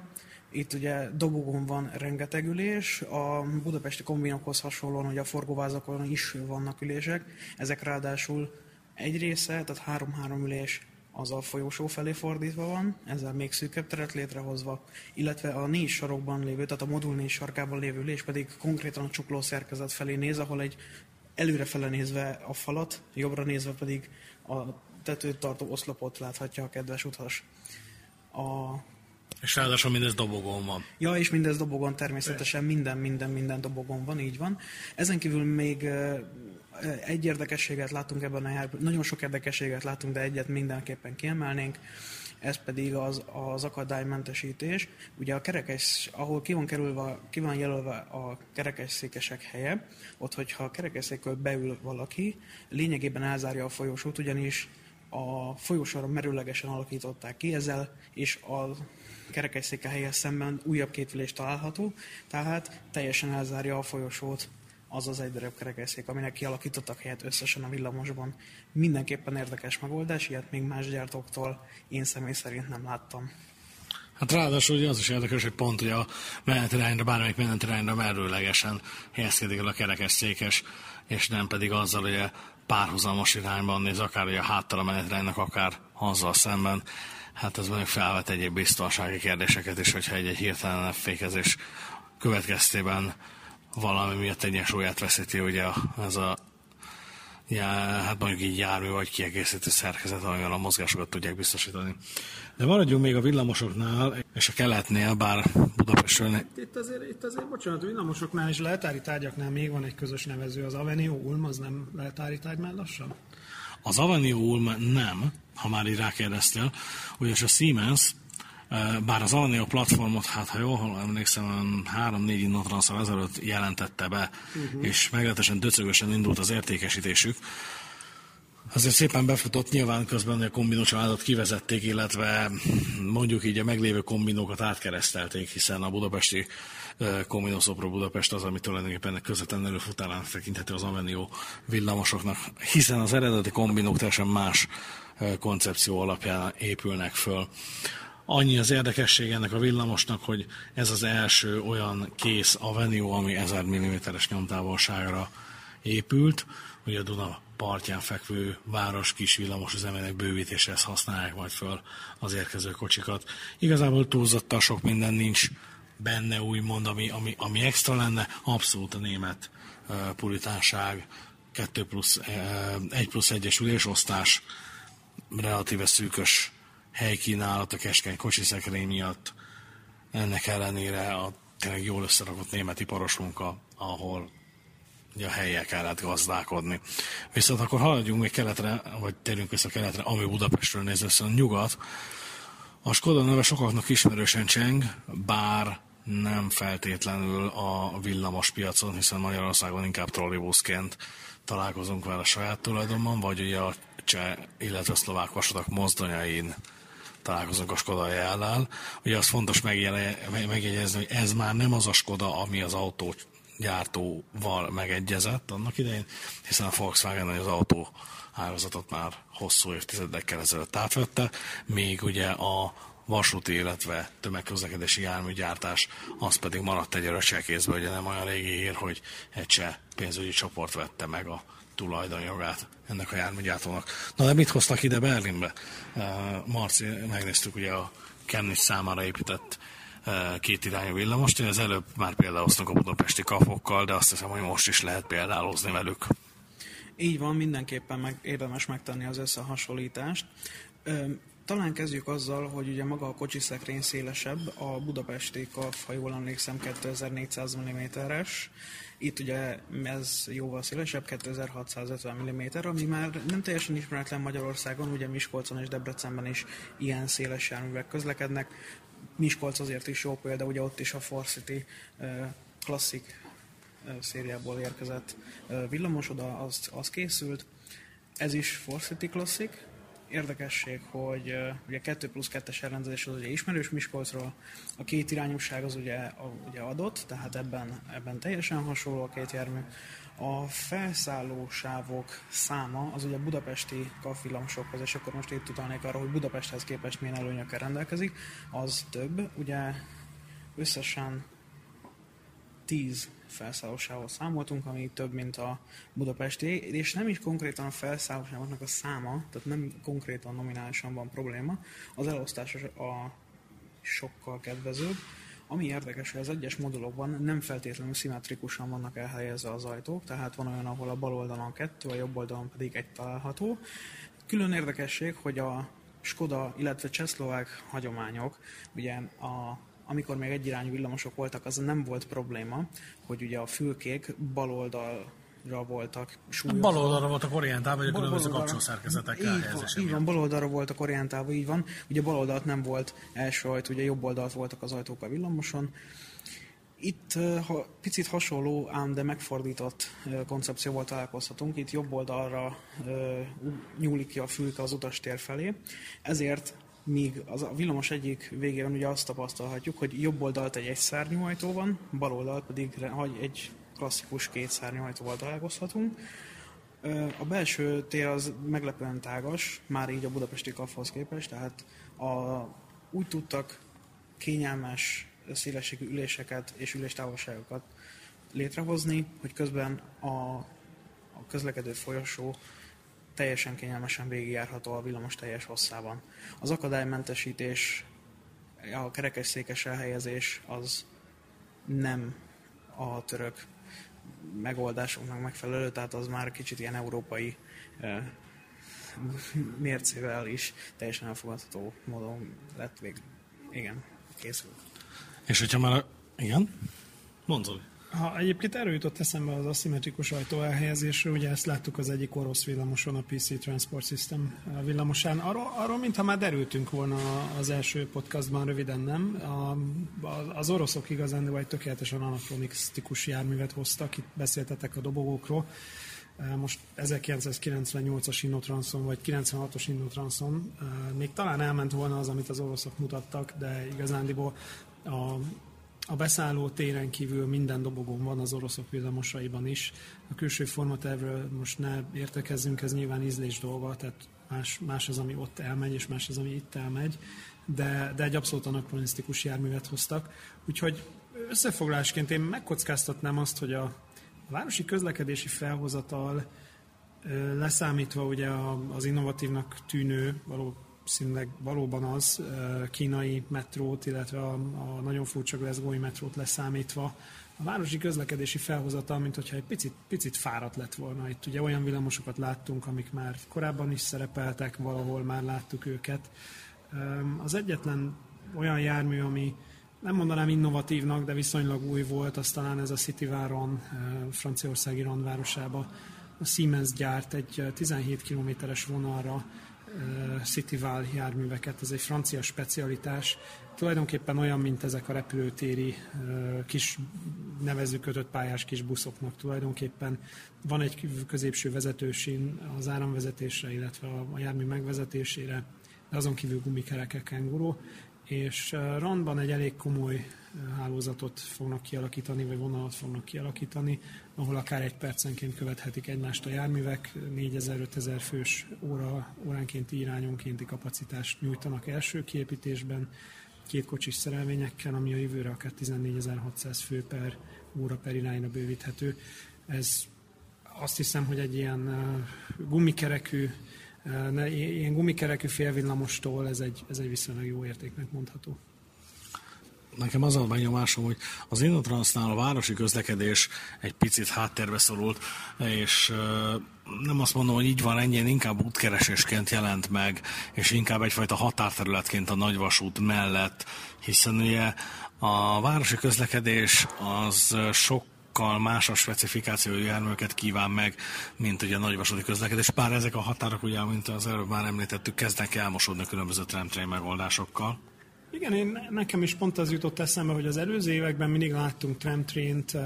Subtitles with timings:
[0.51, 6.81] Itt ugye dobogón van rengeteg ülés, a budapesti kombinokhoz hasonlóan, hogy a forgóvázakon is vannak
[6.81, 7.25] ülések,
[7.57, 8.51] ezek ráadásul
[8.95, 14.13] egy része, tehát három-három ülés az a folyósó felé fordítva van, ezzel még szűkebb teret
[14.13, 14.85] létrehozva,
[15.15, 19.11] illetve a négy sarokban lévő, tehát a modul négy sarkában lévő ülés pedig konkrétan a
[19.11, 20.77] csukló szerkezet felé néz, ahol egy
[21.35, 24.11] előre fele nézve a falat, jobbra nézve pedig
[24.49, 24.55] a
[25.03, 27.45] tetőt tartó oszlopot láthatja a kedves utas.
[28.33, 28.75] A
[29.43, 30.85] és ráadásul mindez dobogon van.
[30.99, 34.59] Ja, és mindez dobogon természetesen, minden, minden, minden dobogon van, így van.
[34.95, 35.89] Ezen kívül még
[37.05, 41.79] egy érdekességet látunk ebben a járban, nagyon sok érdekességet látunk, de egyet mindenképpen kiemelnénk,
[42.39, 44.89] ez pedig az, az akadálymentesítés.
[45.19, 49.89] Ugye a kerekes, ahol ki van, kerülve, ki van jelölve a kerekesszékesek helye,
[50.19, 52.37] ott, hogyha a kerekesszékről beül valaki,
[52.69, 54.69] lényegében elzárja a folyosót, ugyanis
[55.09, 58.77] a folyosóra merőlegesen alakították ki, ezzel és a
[59.31, 61.93] kerekesszéke helyes szemben újabb két található,
[62.29, 64.49] tehát teljesen elzárja a folyosót
[64.95, 68.35] az az egy darab kerekesszék, aminek kialakítottak helyet összesen a villamosban.
[68.73, 73.31] Mindenképpen érdekes megoldás, ilyet még más gyártóktól én személy szerint nem láttam.
[74.15, 76.07] Hát ráadásul ugye az is érdekes, hogy pont hogy a
[76.45, 78.81] menetirányra, bármelyik menetirányra merőlegesen
[79.13, 80.63] helyezkedik el a kerekesszékes,
[81.07, 82.31] és nem pedig azzal, hogy
[82.67, 86.83] párhuzamos irányban néz, akár ugye a háttal a menetránynak, akár azzal szemben.
[87.33, 91.57] Hát ez mondjuk felvet egyéb biztonsági kérdéseket is, hogyha egy, egy hirtelen fékezés
[92.19, 93.15] következtében
[93.75, 95.65] valami miatt egyensúlyát veszíti ugye
[95.99, 96.37] ez a
[97.49, 97.67] já,
[98.03, 101.97] hát mondjuk így jármű vagy kiegészítő szerkezet, amivel a mozgásokat tudják biztosítani.
[102.57, 105.45] De maradjunk még a villamosoknál, és a keletnél, bár
[105.77, 106.45] Budapestről...
[106.57, 110.65] Itt azért, itt azért, bocsánat, a villamosoknál és leltári tárgyaknál még van egy közös nevező,
[110.65, 113.15] az Avenio Ulm, az nem leltári tárgy lassan?
[113.83, 116.73] Az Avenio Ulm nem, ha már így rákérdeztél,
[117.19, 118.15] ugyanis a Siemens
[119.05, 124.87] bár az Alaneo platformot, hát ha jól emlékszem, három-négy innotranszal ezelőtt jelentette be, uh-huh.
[124.87, 127.37] és meglehetősen döcögösen indult az értékesítésük,
[128.73, 132.51] Azért szépen befutott, nyilván közben a kombinó családot kivezették, illetve
[133.03, 136.47] mondjuk így a meglévő kombinókat átkeresztelték, hiszen a budapesti
[137.29, 141.29] kombinó Szopro Budapest az, ami tulajdonképpen közvetlen előfutárán tekinthető az Avenio
[141.67, 142.37] villamosoknak,
[142.73, 144.67] hiszen az eredeti kombinók teljesen más
[145.39, 147.49] koncepció alapján épülnek föl.
[148.27, 153.65] Annyi az érdekesség ennek a villamosnak, hogy ez az első olyan kész Avenue, ami 1000
[153.65, 155.31] mm-es nyomtávolságra
[155.83, 156.47] épült.
[156.87, 161.81] Ugye a Duna partján fekvő város kis villamos üzemének bővítéshez használják majd föl
[162.19, 163.25] az érkező kocsikat.
[163.59, 165.49] Igazából túlzottan sok minden nincs
[165.97, 168.29] benne, úgymond, ami, ami, ami extra lenne.
[168.45, 169.51] Abszolút a német
[169.89, 171.07] uh, puritánság,
[171.53, 172.27] 2 plusz, uh,
[172.91, 174.43] 1 plusz 1-es ülésosztás,
[175.37, 176.53] relatíve szűkös
[176.95, 179.35] helykínálat a keskeny kocsishekrény miatt.
[180.11, 184.31] Ennek ellenére a tényleg jól összerakott német iparos munka, ahol
[185.15, 186.81] ugye a helyek kellett gazdálkodni.
[187.33, 191.79] Viszont akkor haladjunk még keletre, vagy térjünk vissza keletre, ami Budapestről néz össze a nyugat.
[192.83, 200.11] A Skoda neve sokaknak ismerősen cseng, bár nem feltétlenül a villamos piacon, hiszen Magyarországon inkább
[200.11, 200.97] trollibuszként
[201.45, 203.75] találkozunk vele a saját tulajdonban, vagy ugye a
[204.05, 206.55] cseh, illetve a szlovák vasutak mozdonyain
[207.25, 208.69] találkozunk a Skoda jellel.
[209.05, 213.15] Ugye az fontos megjegyezni, hogy ez már nem az a Skoda, ami az autó
[213.59, 216.07] gyártóval megegyezett annak idején,
[216.47, 217.89] hiszen a Volkswagen az autó
[218.33, 221.31] ágazatot már hosszú évtizedekkel ezelőtt átvette,
[221.65, 222.75] még ugye a
[223.07, 225.89] vasúti, illetve tömegközlekedési járműgyártás,
[226.19, 229.01] az pedig maradt egy öröcsel kézbe, ugye nem olyan régi hír, hogy
[229.35, 231.43] egy cseh pénzügyi csoport vette meg a
[231.75, 233.89] tulajdonjogát ennek a járműgyártónak.
[234.17, 235.53] Na de mit hoztak ide Berlinbe?
[236.47, 237.91] Marci, megnéztük ugye a
[238.27, 239.59] Chemnitz számára épített
[240.41, 241.41] két irányú villamost.
[241.41, 245.71] Az előbb már példáloztunk a budapesti kafokkal, de azt hiszem, hogy most is lehet példálozni
[245.71, 246.07] velük.
[246.97, 250.27] Így van, mindenképpen meg, érdemes megtenni az összehasonlítást.
[251.45, 256.59] Talán kezdjük azzal, hogy ugye maga a szekrény szélesebb, a budapesti kaf, ha jól emlékszem,
[256.59, 258.51] 2400 mm-es,
[259.05, 265.61] itt ugye ez jóval szélesebb, 2650 mm, ami már nem teljesen ismeretlen Magyarországon, ugye Miskolcon
[265.61, 266.45] és Debrecenben is
[266.79, 268.51] ilyen széles járművek közlekednek.
[269.17, 271.65] Miskolc azért is jó példa, ugye ott is a Forcity
[272.65, 273.21] klasszik
[274.01, 275.17] szériából érkezett
[275.69, 277.45] villamos, oda az, az készült.
[278.17, 279.51] Ez is Forcity Classic,
[280.09, 281.35] érdekesség, hogy
[281.69, 284.35] ugye 2 plusz 2-es elrendezés az ugye ismerős Miskolcról,
[284.79, 289.33] a két irányúság az ugye, a, ugye adott, tehát ebben, ebben teljesen hasonló a két
[289.33, 289.61] jármű.
[290.17, 296.11] A felszálló sávok száma az ugye budapesti kafvillamosokhoz, és akkor most itt utalnék arra, hogy
[296.11, 298.13] Budapesthez képest milyen előnyökkel rendelkezik,
[298.51, 299.73] az több, ugye
[300.57, 301.25] összesen
[302.65, 305.59] 10 felszállósával számoltunk, ami több, mint a
[305.93, 311.59] budapesti, és nem is konkrétan a felszállósávoknak a száma, tehát nem konkrétan nominálisan van probléma,
[311.95, 313.13] az elosztás a
[313.81, 314.97] sokkal kedvezőbb.
[315.47, 320.47] Ami érdekes, hogy az egyes modulokban nem feltétlenül szimmetrikusan vannak elhelyezve az ajtók, tehát van
[320.47, 323.59] olyan, ahol a bal oldalon kettő, a jobb oldalon pedig egy található.
[324.27, 325.69] Külön érdekesség, hogy a
[326.01, 328.39] Skoda, illetve csehszlovák hagyományok,
[328.75, 332.69] ugye a, amikor még egyirányú villamosok voltak, az nem volt probléma,
[333.07, 336.63] hogy ugye a fülkék bal oldalra voltak súlyozva.
[336.63, 340.81] Bal oldalra voltak orientálva, vagy a különböző kapcsolószerkezetekkel így van, így van, bal oldalra voltak
[340.81, 341.65] orientálva, így van.
[341.91, 345.71] Ugye bal oldalt nem volt első ajtó, ugye jobb oldalt voltak az ajtók a villamoson.
[346.77, 347.13] Itt
[347.47, 349.91] ha, picit hasonló, ám de megfordított
[350.27, 351.57] koncepcióval találkozhatunk.
[351.57, 352.57] Itt jobb oldalra
[353.79, 355.55] nyúlik ki a fülke az utastér felé,
[356.03, 361.25] ezért míg az a villamos egyik végén ugye azt tapasztalhatjuk, hogy jobb oldalt egy egyszárnyú
[361.25, 362.89] ajtó van, bal oldalt pedig
[363.21, 365.99] egy klasszikus kétszárnyú ajtóval találkozhatunk.
[367.19, 371.65] A belső tér az meglepően tágas, már így a budapesti kaphoz képest, tehát
[371.97, 372.43] a,
[372.91, 373.59] úgy tudtak
[374.17, 377.63] kényelmes szélességű üléseket és üléstávolságokat
[378.33, 380.07] létrehozni, hogy közben a,
[381.13, 382.37] a közlekedő folyosó
[383.15, 386.03] teljesen kényelmesen végigjárható a villamos teljes hosszában.
[386.41, 387.85] Az akadálymentesítés,
[388.75, 390.87] a kerekesszékes elhelyezés az
[391.65, 392.15] nem
[392.77, 393.47] a török
[394.43, 397.37] megoldásoknak megfelelő, tehát az már kicsit ilyen európai
[397.81, 398.05] eh,
[399.59, 403.03] mércével is teljesen elfogadható módon lett vég.
[403.51, 403.83] Igen,
[404.15, 404.55] készült.
[405.27, 405.85] És hogyha már...
[406.17, 406.59] Igen?
[407.25, 407.61] Mondod.
[407.99, 412.45] Ha egyébként erről jutott eszembe az aszimmetrikus ajtó elhelyezésről, ugye ezt láttuk az egyik orosz
[412.45, 414.35] villamoson, a PC Transport System
[414.65, 415.19] villamosán.
[415.19, 416.97] Arról, arról mintha már derültünk volna
[417.39, 419.23] az első podcastban, röviden nem.
[419.23, 419.57] A,
[420.39, 425.47] az oroszok igazán egy tökéletesen anakronisztikus járművet hoztak, itt beszéltetek a dobogókról.
[426.37, 430.53] Most 1998-as Innotranson, vagy 96-os Innotranson
[430.99, 434.37] még talán elment volna az, amit az oroszok mutattak, de igazándiból
[434.85, 435.15] a,
[435.87, 439.73] a beszálló téren kívül minden dobogón van az oroszok villamosaiban is.
[440.11, 445.15] A külső formatervről most ne értekezzünk, ez nyilván ízlés dolga, tehát más, más az, ami
[445.15, 446.99] ott elmegy, és más az, ami itt elmegy,
[447.45, 450.09] de, de egy abszolút anakronisztikus járművet hoztak.
[450.49, 450.83] Úgyhogy
[451.29, 453.63] összefoglalásként én megkockáztatnám azt, hogy a,
[454.29, 456.27] a városi közlekedési felhozatal
[457.37, 458.29] leszámítva ugye
[458.73, 462.23] az innovatívnak tűnő, való színleg valóban az
[462.71, 466.95] kínai metrót, illetve a, a nagyon furcsa glasgow metrót leszámítva,
[467.37, 471.09] a városi közlekedési felhozatal, mint hogyha egy picit, picit fáradt lett volna.
[471.09, 476.11] Itt ugye olyan villamosokat láttunk, amik már korábban is szerepeltek, valahol már láttuk őket.
[477.23, 477.97] Az egyetlen
[478.35, 479.35] olyan jármű, ami
[479.81, 483.63] nem mondanám innovatívnak, de viszonylag új volt, az talán ez a City Váron,
[484.11, 485.67] Franciaország Iran városába.
[486.19, 489.25] A Siemens gyárt egy 17 kilométeres vonalra
[490.25, 493.19] Cityval járműveket, ez egy francia specialitás,
[493.55, 495.75] tulajdonképpen olyan, mint ezek a repülőtéri
[496.47, 496.79] kis
[497.43, 499.99] nevező kötött pályás kis buszoknak tulajdonképpen.
[500.43, 505.45] Van egy középső vezetősín az áramvezetésre, illetve a jármű megvezetésére,
[505.91, 507.61] de azon kívül gumikerekek kenguró,
[508.05, 510.07] és Randban egy elég komoly
[510.57, 513.81] hálózatot fognak kialakítani, vagy vonalat fognak kialakítani,
[514.15, 521.67] ahol akár egy percenként követhetik egymást a járművek, 4000-5000 fős óra, óránkénti irányonkénti kapacitást nyújtanak
[521.67, 522.89] első kiépítésben,
[523.47, 527.17] két kocsis szerelvényekkel, ami a jövőre akár 14.600 fő per
[527.57, 528.97] óra per irányra bővíthető.
[529.47, 529.85] Ez
[530.61, 531.71] azt hiszem, hogy egy ilyen
[532.49, 533.31] gumikerekű
[534.27, 538.39] ilyen gumikerekű félvillamostól ez egy, ez egy viszonylag jó értéknek mondható
[539.77, 540.97] nekem az a benyomásom, hogy
[541.29, 543.29] az Innotransnál a városi közlekedés
[543.61, 545.05] egy picit háttérbe szorult,
[545.39, 545.93] és
[546.83, 550.01] nem azt mondom, hogy így van, ennyien inkább útkeresésként jelent meg,
[550.33, 553.45] és inkább egyfajta határterületként a nagyvasút mellett,
[553.81, 554.55] hiszen ugye
[554.99, 557.85] a városi közlekedés az sok
[558.17, 560.75] sokkal más a specifikációjú járműveket kíván meg,
[561.17, 562.51] mint ugye a nagyvasúti közlekedés.
[562.51, 567.59] Bár ezek a határok, ugye, mint az előbb már említettük, kezdnek elmosódni különböző tramtrain megoldásokkal.
[568.15, 572.57] Igen, én, nekem is pont az jutott eszembe, hogy az előző években mindig láttunk tramtraint,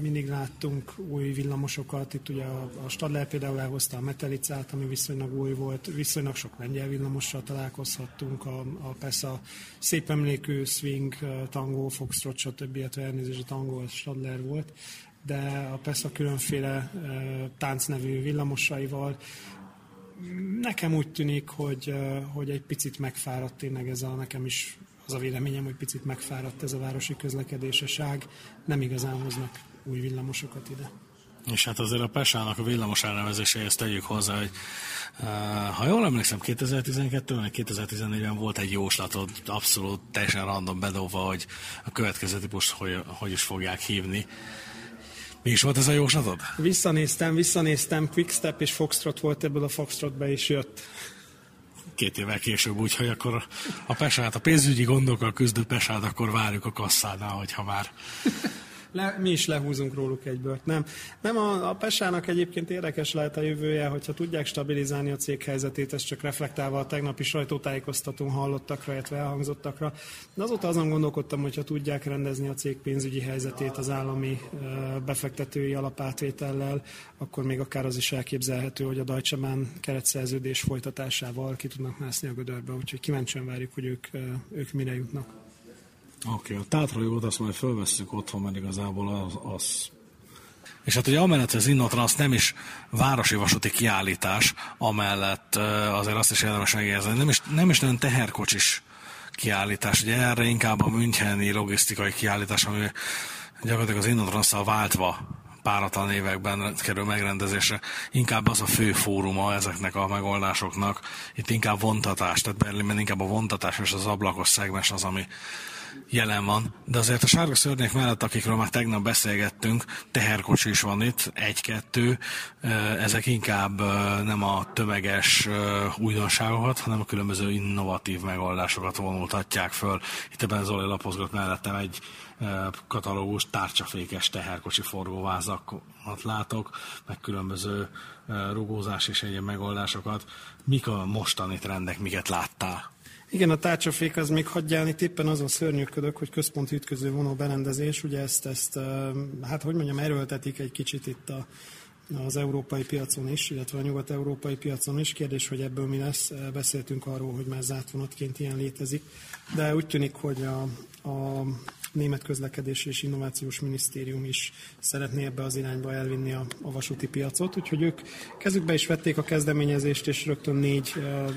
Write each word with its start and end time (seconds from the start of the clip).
mindig 0.00 0.28
láttunk 0.28 0.98
új 0.98 1.32
villamosokat. 1.32 2.14
Itt 2.14 2.28
ugye 2.28 2.44
a, 2.44 2.70
a 2.84 2.88
Stadler 2.88 3.28
például 3.28 3.60
elhozta 3.60 3.96
a 3.96 4.00
Metelicát, 4.00 4.72
ami 4.72 4.86
viszonylag 4.86 5.38
új 5.38 5.52
volt, 5.52 5.86
viszonylag 5.94 6.34
sok 6.34 6.58
lengyel 6.58 6.88
villamossal 6.88 7.42
találkozhattunk, 7.42 8.46
a, 8.46 8.60
a 8.60 8.94
persze 8.98 9.28
a 9.28 9.40
szép 9.78 10.10
emlékű 10.10 10.64
Swing, 10.64 11.14
Tango, 11.50 11.88
Foxtrot, 11.88 12.36
stb. 12.36 12.76
illetve 12.76 13.02
elnézést 13.02 13.40
a 13.40 13.44
Tango, 13.44 13.82
a 13.82 13.88
Stadler 13.88 14.42
volt 14.42 14.72
de 15.26 15.68
a 15.72 15.76
persze 15.76 16.08
a 16.08 16.12
különféle 16.12 16.90
táncnevű 17.58 18.22
villamosaival 18.22 19.16
nekem 20.60 20.94
úgy 20.94 21.08
tűnik, 21.08 21.48
hogy, 21.48 21.94
hogy 22.32 22.50
egy 22.50 22.62
picit 22.62 22.98
megfáradt 22.98 23.54
tényleg 23.54 23.88
ez 23.88 24.02
a, 24.02 24.14
nekem 24.14 24.44
is 24.44 24.78
az 25.06 25.12
a 25.12 25.18
véleményem, 25.18 25.64
hogy 25.64 25.74
picit 25.74 26.04
megfáradt 26.04 26.62
ez 26.62 26.72
a 26.72 26.78
városi 26.78 27.16
közlekedéseság, 27.16 28.26
nem 28.64 28.82
igazán 28.82 29.22
hoznak 29.22 29.60
új 29.84 30.00
villamosokat 30.00 30.68
ide. 30.70 30.90
És 31.52 31.64
hát 31.64 31.78
azért 31.78 32.02
a 32.02 32.08
Pesának 32.08 32.58
a 32.58 32.62
villamos 32.62 33.04
elnevezéséhez 33.04 33.74
tegyük 33.74 34.04
hozzá, 34.04 34.38
hogy 34.38 34.50
ha 35.76 35.86
jól 35.86 36.04
emlékszem, 36.04 36.38
2012-ben, 36.42 37.50
2014-ben 37.52 38.36
volt 38.36 38.58
egy 38.58 38.70
jóslatod, 38.70 39.30
abszolút 39.46 40.00
teljesen 40.10 40.44
random 40.44 40.80
bedobva, 40.80 41.18
hogy 41.18 41.46
a 41.84 41.90
következő 41.90 42.38
típus 42.38 42.70
hogy, 42.70 43.02
hogy 43.06 43.30
is 43.30 43.42
fogják 43.42 43.80
hívni 43.80 44.26
Mi 45.42 45.50
is 45.50 45.62
volt 45.62 45.76
ez 45.76 45.88
a 45.88 45.92
jóslatod? 45.92 46.40
Visszanéztem, 46.56 47.34
visszanéztem, 47.34 48.08
Quickstep 48.08 48.60
és 48.60 48.72
Foxtrot 48.72 49.20
volt 49.20 49.44
ebből 49.44 49.64
a 49.64 49.68
Foxtrotba 49.68 50.28
is 50.28 50.48
jött. 50.48 50.80
Két 51.94 52.18
évvel 52.18 52.38
később, 52.38 52.78
úgyhogy 52.78 53.08
akkor 53.08 53.46
a 53.86 53.94
Pesát, 53.94 54.34
a 54.34 54.38
pénzügyi 54.38 54.82
gondokkal 54.82 55.32
küzdő 55.32 55.62
Pesát, 55.64 56.04
akkor 56.04 56.30
várjuk 56.30 56.64
a 56.64 56.72
kasszánál, 56.72 57.30
hogyha 57.30 57.62
már 57.62 57.92
le, 58.92 59.16
mi 59.20 59.30
is 59.30 59.46
lehúzunk 59.46 59.94
róluk 59.94 60.24
egy 60.24 60.40
bört. 60.40 60.66
Nem, 60.66 60.84
nem 61.20 61.36
a, 61.36 61.68
a 61.68 61.74
Pesának 61.74 62.26
egyébként 62.26 62.70
érdekes 62.70 63.12
lehet 63.12 63.36
a 63.36 63.40
jövője, 63.40 63.86
hogyha 63.86 64.14
tudják 64.14 64.46
stabilizálni 64.46 65.10
a 65.10 65.16
cég 65.16 65.42
helyzetét, 65.42 65.92
ez 65.92 66.02
csak 66.02 66.20
reflektálva 66.20 66.78
a 66.78 66.86
tegnapi 66.86 67.22
sajtótájékoztatón 67.22 68.30
hallottakra, 68.30 68.92
illetve 68.92 69.16
elhangzottakra. 69.16 69.92
De 70.34 70.42
azóta 70.42 70.68
azon 70.68 70.90
gondolkodtam, 70.90 71.42
hogyha 71.42 71.62
tudják 71.62 72.04
rendezni 72.04 72.48
a 72.48 72.54
cég 72.54 72.76
pénzügyi 72.76 73.20
helyzetét 73.20 73.76
az 73.76 73.90
állami 73.90 74.40
befektetői 75.04 75.74
alapátvétellel, 75.74 76.82
akkor 77.18 77.44
még 77.44 77.60
akár 77.60 77.86
az 77.86 77.96
is 77.96 78.12
elképzelhető, 78.12 78.84
hogy 78.84 78.98
a 78.98 79.04
Deutsche 79.04 79.36
Bahn 79.36 79.62
keretszerződés 79.80 80.60
folytatásával 80.60 81.56
ki 81.56 81.68
tudnak 81.68 81.98
mászni 81.98 82.28
a 82.28 82.32
gödörbe. 82.32 82.72
Úgyhogy 82.72 83.00
kíváncsian 83.00 83.46
várjuk, 83.46 83.74
hogy 83.74 83.84
ők, 83.84 84.06
ők 84.50 84.72
mire 84.72 84.94
jutnak. 84.94 85.41
Oké, 86.24 86.54
okay, 86.54 86.56
a 86.56 86.68
tátrajót 86.68 87.24
azt 87.24 87.38
majd 87.38 87.54
fölveszünk 87.54 88.12
otthon, 88.12 88.40
mert 88.40 88.56
igazából 88.56 89.24
az, 89.24 89.54
az 89.54 89.90
és 90.84 90.94
hát 90.94 91.06
ugye 91.06 91.20
amellett, 91.20 91.50
hogy 91.50 91.60
az 91.60 91.66
Innotrans 91.66 92.14
nem 92.14 92.32
is 92.32 92.54
városi 92.90 93.34
vasúti 93.34 93.70
kiállítás, 93.70 94.54
amellett 94.78 95.56
azért 95.92 96.16
azt 96.16 96.30
is 96.30 96.42
érdemes 96.42 96.74
megjegyezni, 96.74 97.12
nem 97.12 97.28
is, 97.28 97.40
nem 97.54 97.70
is 97.70 97.80
nagyon 97.80 97.98
teherkocsis 97.98 98.82
kiállítás. 99.30 100.02
Ugye 100.02 100.16
erre 100.16 100.44
inkább 100.44 100.80
a 100.80 100.88
Müncheni 100.88 101.52
logisztikai 101.52 102.12
kiállítás, 102.12 102.64
ami 102.64 102.90
gyakorlatilag 103.62 104.00
az 104.00 104.06
innotrans 104.06 104.50
váltva 104.64 105.18
páratlan 105.62 106.10
években 106.10 106.74
kerül 106.82 107.04
megrendezésre. 107.04 107.80
Inkább 108.10 108.48
az 108.48 108.60
a 108.60 108.66
fő 108.66 108.92
fóruma 108.92 109.54
ezeknek 109.54 109.94
a 109.94 110.06
megoldásoknak. 110.06 111.00
Itt 111.34 111.50
inkább 111.50 111.80
vontatás, 111.80 112.40
tehát 112.40 112.58
Berlinben 112.58 112.98
inkább 112.98 113.20
a 113.20 113.26
vontatás 113.26 113.78
és 113.78 113.92
az 113.92 114.06
ablakos 114.06 114.48
szegmes 114.48 114.90
az, 114.90 115.04
ami 115.04 115.26
jelen 116.08 116.44
van, 116.44 116.74
de 116.84 116.98
azért 116.98 117.22
a 117.22 117.26
sárga 117.26 117.54
szörnyek 117.54 117.92
mellett, 117.92 118.22
akikről 118.22 118.56
már 118.56 118.68
tegnap 118.68 119.02
beszélgettünk, 119.02 119.84
teherkocsi 120.10 120.68
is 120.68 120.80
van 120.80 121.02
itt, 121.02 121.30
egy-kettő, 121.34 122.18
ezek 122.98 123.26
inkább 123.26 123.80
nem 124.24 124.42
a 124.42 124.72
tömeges 124.72 125.48
újdonságokat, 125.98 126.78
hanem 126.78 127.00
a 127.00 127.04
különböző 127.04 127.50
innovatív 127.50 128.20
megoldásokat 128.20 128.96
vonultatják 128.96 129.72
föl. 129.72 130.00
Itt 130.32 130.42
ebben 130.42 130.64
Zoli 130.64 130.86
lapozgat 130.86 131.32
mellettem 131.32 131.74
egy 131.74 132.00
katalógus 132.86 133.50
tárcsafékes 133.50 134.28
teherkocsi 134.28 134.82
forgóvázakat 134.82 136.22
látok, 136.22 136.70
meg 137.06 137.20
különböző 137.20 137.88
rugózás 138.52 139.08
és 139.08 139.22
egyéb 139.22 139.44
megoldásokat. 139.44 140.24
Mik 140.64 140.86
a 140.86 141.04
mostani 141.04 141.58
trendek, 141.58 141.98
miket 141.98 142.28
láttál? 142.28 142.90
Igen, 143.32 143.50
a 143.50 143.56
tárcsafék 143.56 144.16
az 144.16 144.28
még 144.28 144.46
hagyján, 144.46 144.88
itt 144.88 145.00
éppen 145.00 145.26
azon 145.26 145.48
szörnyűködök, 145.48 146.16
hogy 146.16 146.30
központi 146.30 146.74
ütköző 146.74 147.10
vonó 147.10 147.34
berendezés, 147.34 148.04
ugye 148.04 148.18
ezt, 148.18 148.46
ezt, 148.46 148.78
hát 149.42 149.62
hogy 149.62 149.74
mondjam, 149.74 149.98
erőltetik 149.98 150.58
egy 150.58 150.72
kicsit 150.72 151.06
itt 151.06 151.30
a, 151.30 151.46
az 152.26 152.36
európai 152.36 152.84
piacon 152.84 153.28
is, 153.28 153.50
illetve 153.50 153.78
a 153.78 153.82
nyugat-európai 153.82 154.56
piacon 154.56 154.98
is. 154.98 155.12
Kérdés, 155.12 155.48
hogy 155.48 155.60
ebből 155.60 155.86
mi 155.86 155.98
lesz. 155.98 156.32
Beszéltünk 156.52 157.06
arról, 157.06 157.32
hogy 157.32 157.46
már 157.46 157.62
zárt 157.62 157.90
vonatként 157.90 158.40
ilyen 158.40 158.56
létezik, 158.56 159.02
de 159.54 159.74
úgy 159.74 159.86
tűnik, 159.86 160.14
hogy 160.14 160.42
a, 160.42 160.62
a 161.08 161.44
Német 161.92 162.22
Közlekedési 162.22 162.88
és 162.88 163.02
Innovációs 163.02 163.60
Minisztérium 163.60 164.24
is 164.24 164.52
szeretné 164.78 165.24
ebbe 165.24 165.42
az 165.42 165.56
irányba 165.56 165.92
elvinni 165.92 166.32
a, 166.32 166.46
a 166.62 166.72
vasúti 166.72 167.08
piacot, 167.08 167.56
úgyhogy 167.56 167.82
ők 167.82 168.00
kezükbe 168.38 168.74
is 168.74 168.86
vették 168.86 169.18
a 169.18 169.22
kezdeményezést, 169.22 170.08
és 170.08 170.26
rögtön 170.26 170.54
négy 170.54 170.92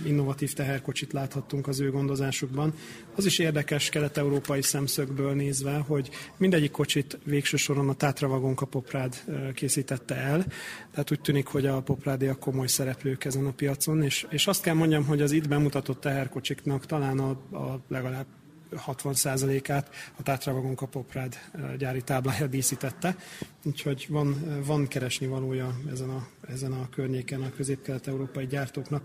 innovatív 0.06 0.54
teherkocsit 0.54 1.14
láthattunk 1.14 1.68
az 1.68 1.80
ő 1.80 1.92
gondozásukban. 1.92 2.74
Az 3.16 3.26
is 3.26 3.40
érdekes 3.40 3.90
kelet-európai 3.90 4.62
szemszögből 4.62 5.34
nézve, 5.34 5.78
hogy 5.78 6.10
mindegyik 6.38 6.72
kocsit 6.72 7.20
végső 7.24 7.58
soron 7.58 7.90
a 7.90 7.94
Tátra 7.94 8.28
Vagonka 8.28 8.66
Poprád 8.66 9.24
készítette 9.54 10.16
el, 10.16 10.46
tehát 10.92 11.12
úgy 11.12 11.22
tűnik, 11.22 11.48
hogy 11.48 11.66
a 11.66 11.82
poprádiak 11.82 12.40
komoly 12.40 12.68
szereplők 12.68 13.26
ezen 13.26 13.46
a 13.46 13.52
piacon, 13.52 14.04
és, 14.04 14.26
és 14.30 14.48
azt 14.48 14.62
kell 14.62 14.74
mondjam, 14.74 15.06
hogy 15.06 15.22
az 15.22 15.32
itt 15.32 15.48
bemutatott 15.48 16.02
teherkocsiknak 16.02 16.86
talán 16.86 17.20
a, 17.20 17.30
a 17.58 17.84
legalább 17.88 18.26
60%-át 18.72 19.90
a 20.18 20.24
Tátravagon 20.24 20.76
Kapoprád 20.76 21.38
gyári 21.78 22.02
táblája 22.02 22.48
díszítette, 22.48 23.16
úgyhogy 23.64 24.06
van, 24.10 24.62
van 24.66 24.88
keresni 24.88 25.28
valója 25.28 25.76
ezen 25.92 26.10
a, 26.10 26.28
ezen 26.48 26.72
a 26.72 26.90
környéken 26.90 27.42
a 27.42 27.52
közép-kelet-európai 27.56 28.46
gyártóknak. 28.46 29.04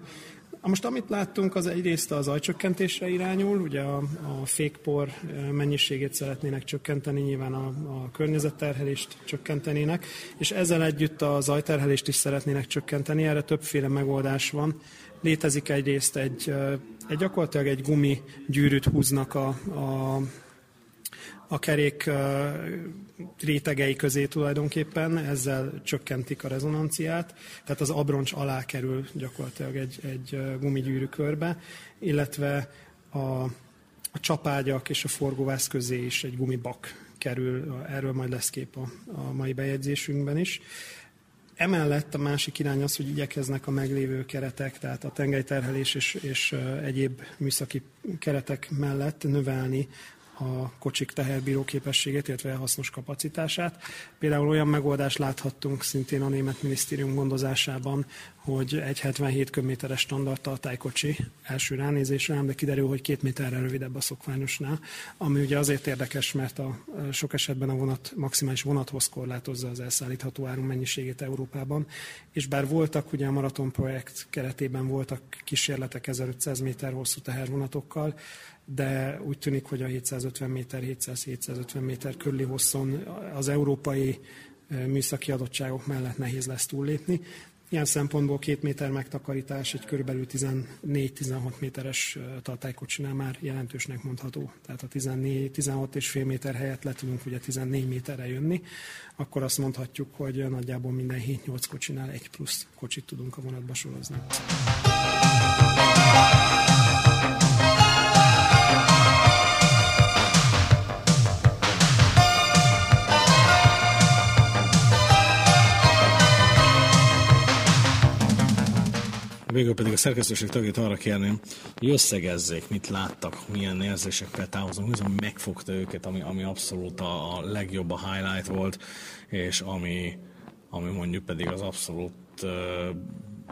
Most 0.62 0.85
amit 0.85 1.09
láttunk, 1.09 1.55
az 1.55 1.66
egyrészt 1.66 2.12
az 2.12 2.29
ajcsökkentésre 2.29 3.09
irányul, 3.09 3.61
ugye 3.61 3.81
a, 3.81 3.96
a 4.40 4.46
fékpor 4.46 5.09
mennyiségét 5.53 6.14
szeretnének 6.14 6.64
csökkenteni, 6.64 7.20
nyilván 7.20 7.53
a, 7.53 7.66
a 7.66 8.11
környezetterhelést 8.12 9.16
csökkentenének, 9.25 10.07
és 10.38 10.51
ezzel 10.51 10.83
együtt 10.83 11.23
az 11.23 11.49
ajterhelést 11.49 12.09
is 12.09 12.14
szeretnének 12.14 12.66
csökkenteni, 12.66 13.25
erre 13.25 13.42
többféle 13.42 13.88
megoldás 13.88 14.51
van. 14.51 14.81
Létezik 15.20 15.68
egyrészt 15.68 16.16
egy, 16.16 16.55
egy 17.11 17.16
gyakorlatilag 17.16 17.66
egy 17.66 17.83
gumi 17.83 18.23
gyűrűt 18.46 18.85
húznak 18.85 19.35
a, 19.35 19.49
a 19.49 20.20
a 21.53 21.59
kerék 21.59 22.11
rétegei 23.40 23.96
közé 23.96 24.27
tulajdonképpen, 24.27 25.18
ezzel 25.18 25.81
csökkentik 25.85 26.44
a 26.44 26.49
rezonanciát, 26.49 27.35
tehát 27.64 27.81
az 27.81 27.90
abroncs 27.90 28.33
alá 28.33 28.64
kerül 28.64 29.07
gyakorlatilag 29.12 29.77
egy, 29.77 29.99
egy 30.03 30.59
gumigyűrű 30.61 31.07
körbe, 31.07 31.59
illetve 31.99 32.70
a, 33.11 33.18
a 34.12 34.20
csapágyak 34.20 34.88
és 34.88 35.05
a 35.05 35.09
forgóvász 35.09 35.68
közé 35.68 36.05
is 36.05 36.25
egy 36.25 36.37
gumibak 36.37 37.11
kerül, 37.18 37.83
erről 37.88 38.12
majd 38.12 38.31
lesz 38.31 38.51
kép 38.51 38.77
a, 38.77 38.90
a 39.07 39.33
mai 39.33 39.53
bejegyzésünkben 39.53 40.38
is. 40.38 40.61
Emellett 41.61 42.14
a 42.14 42.18
másik 42.18 42.59
irány 42.59 42.83
az, 42.83 42.96
hogy 42.96 43.09
igyekeznek 43.09 43.66
a 43.66 43.70
meglévő 43.70 44.25
keretek, 44.25 44.79
tehát 44.79 45.05
a 45.05 45.11
tengelyterhelés 45.11 45.94
és, 45.94 46.14
és 46.14 46.53
egyéb 46.85 47.20
műszaki 47.37 47.83
keretek 48.18 48.68
mellett 48.70 49.23
növelni 49.23 49.88
a 50.38 50.70
kocsik 50.79 51.11
teherbíró 51.11 51.64
képességét, 51.64 52.29
illetve 52.29 52.55
hasznos 52.55 52.90
kapacitását. 52.90 53.83
Például 54.18 54.49
olyan 54.49 54.68
megoldást 54.68 55.18
láthattunk 55.18 55.83
szintén 55.83 56.23
a 56.23 56.29
német 56.29 56.62
minisztérium 56.62 57.14
gondozásában, 57.14 58.07
hogy 58.40 58.76
egy 58.76 59.00
77 59.00 59.50
köbméteres 59.50 60.00
standard 60.00 60.40
tartálykocsi 60.40 61.16
első 61.42 61.74
ránézésre, 61.74 62.42
de 62.42 62.53
kiderül, 62.53 62.88
hogy 62.88 63.00
két 63.00 63.22
méterrel 63.22 63.61
rövidebb 63.61 63.94
a 63.96 64.00
szokványosnál, 64.00 64.81
ami 65.16 65.40
ugye 65.40 65.59
azért 65.59 65.87
érdekes, 65.87 66.33
mert 66.33 66.59
a 66.59 66.85
sok 67.12 67.33
esetben 67.33 67.68
a 67.68 67.74
vonat 67.74 68.12
maximális 68.16 68.62
vonathoz 68.62 69.09
korlátozza 69.09 69.68
az 69.68 69.81
elszállítható 69.81 70.46
áru 70.46 70.62
mennyiségét 70.62 71.22
Európában, 71.22 71.87
és 72.33 72.46
bár 72.46 72.66
voltak 72.68 73.12
ugye 73.12 73.26
a 73.26 73.31
maraton 73.31 73.70
projekt 73.70 74.26
keretében 74.31 74.87
voltak 74.87 75.22
kísérletek 75.44 76.07
1500 76.07 76.61
méter 76.61 76.92
hosszú 76.92 77.20
tehervonatokkal, 77.20 78.18
de 78.64 79.20
úgy 79.22 79.38
tűnik, 79.38 79.64
hogy 79.64 79.83
a 79.83 79.87
750 79.87 80.50
méter, 80.50 80.83
700-750 80.85 81.81
méter 81.81 82.16
körüli 82.16 82.44
hosszon 82.44 83.07
az 83.35 83.48
európai 83.48 84.18
műszaki 84.87 85.33
adottságok 85.33 85.87
mellett 85.87 86.18
nehéz 86.18 86.46
lesz 86.46 86.66
túllépni. 86.66 87.20
Ilyen 87.72 87.85
szempontból 87.85 88.38
két 88.38 88.62
méter 88.62 88.90
megtakarítás 88.90 89.74
egy 89.74 89.85
körülbelül 89.85 90.26
14-16 90.33 91.59
méteres 91.59 92.18
tartálykocsinál 92.42 93.14
már 93.14 93.37
jelentősnek 93.40 94.02
mondható. 94.02 94.52
Tehát 94.66 94.83
a 94.83 94.88
14-16 94.88 95.94
és 95.94 96.11
fél 96.11 96.24
méter 96.24 96.54
helyett 96.54 96.83
le 96.83 96.92
tudunk 96.92 97.26
ugye 97.26 97.38
14 97.38 97.88
méterre 97.88 98.28
jönni, 98.28 98.62
akkor 99.16 99.42
azt 99.42 99.59
mondhatjuk, 99.59 100.09
hogy 100.16 100.48
nagyjából 100.48 100.92
minden 100.92 101.20
7-8 101.26 101.64
kocsinál 101.70 102.11
egy 102.11 102.30
plusz 102.30 102.66
kocsit 102.74 103.04
tudunk 103.04 103.37
a 103.37 103.40
vonatba 103.40 103.74
sorozni. 103.74 104.16
Végül 119.52 119.74
pedig 119.74 119.92
a 119.92 119.96
szerkesztőség 119.96 120.48
tagjait 120.48 120.76
arra 120.76 120.94
kérném, 120.94 121.40
hogy 121.76 121.90
összegezzék, 121.90 122.68
mit 122.68 122.88
láttak, 122.88 123.48
milyen 123.52 123.82
érzésekkel 123.82 124.48
távozunk, 124.48 124.86
mi 124.86 124.92
az, 124.92 125.00
ami 125.00 125.14
megfogta 125.20 125.72
őket, 125.72 126.06
ami, 126.06 126.20
ami 126.20 126.42
abszolút 126.42 127.00
a, 127.00 127.38
a 127.38 127.42
legjobb 127.42 127.90
a 127.90 127.98
highlight 127.98 128.46
volt, 128.46 128.78
és 129.28 129.60
ami, 129.60 130.18
ami 130.70 130.90
mondjuk 130.90 131.24
pedig 131.24 131.46
az 131.48 131.60
abszolút 131.60 132.12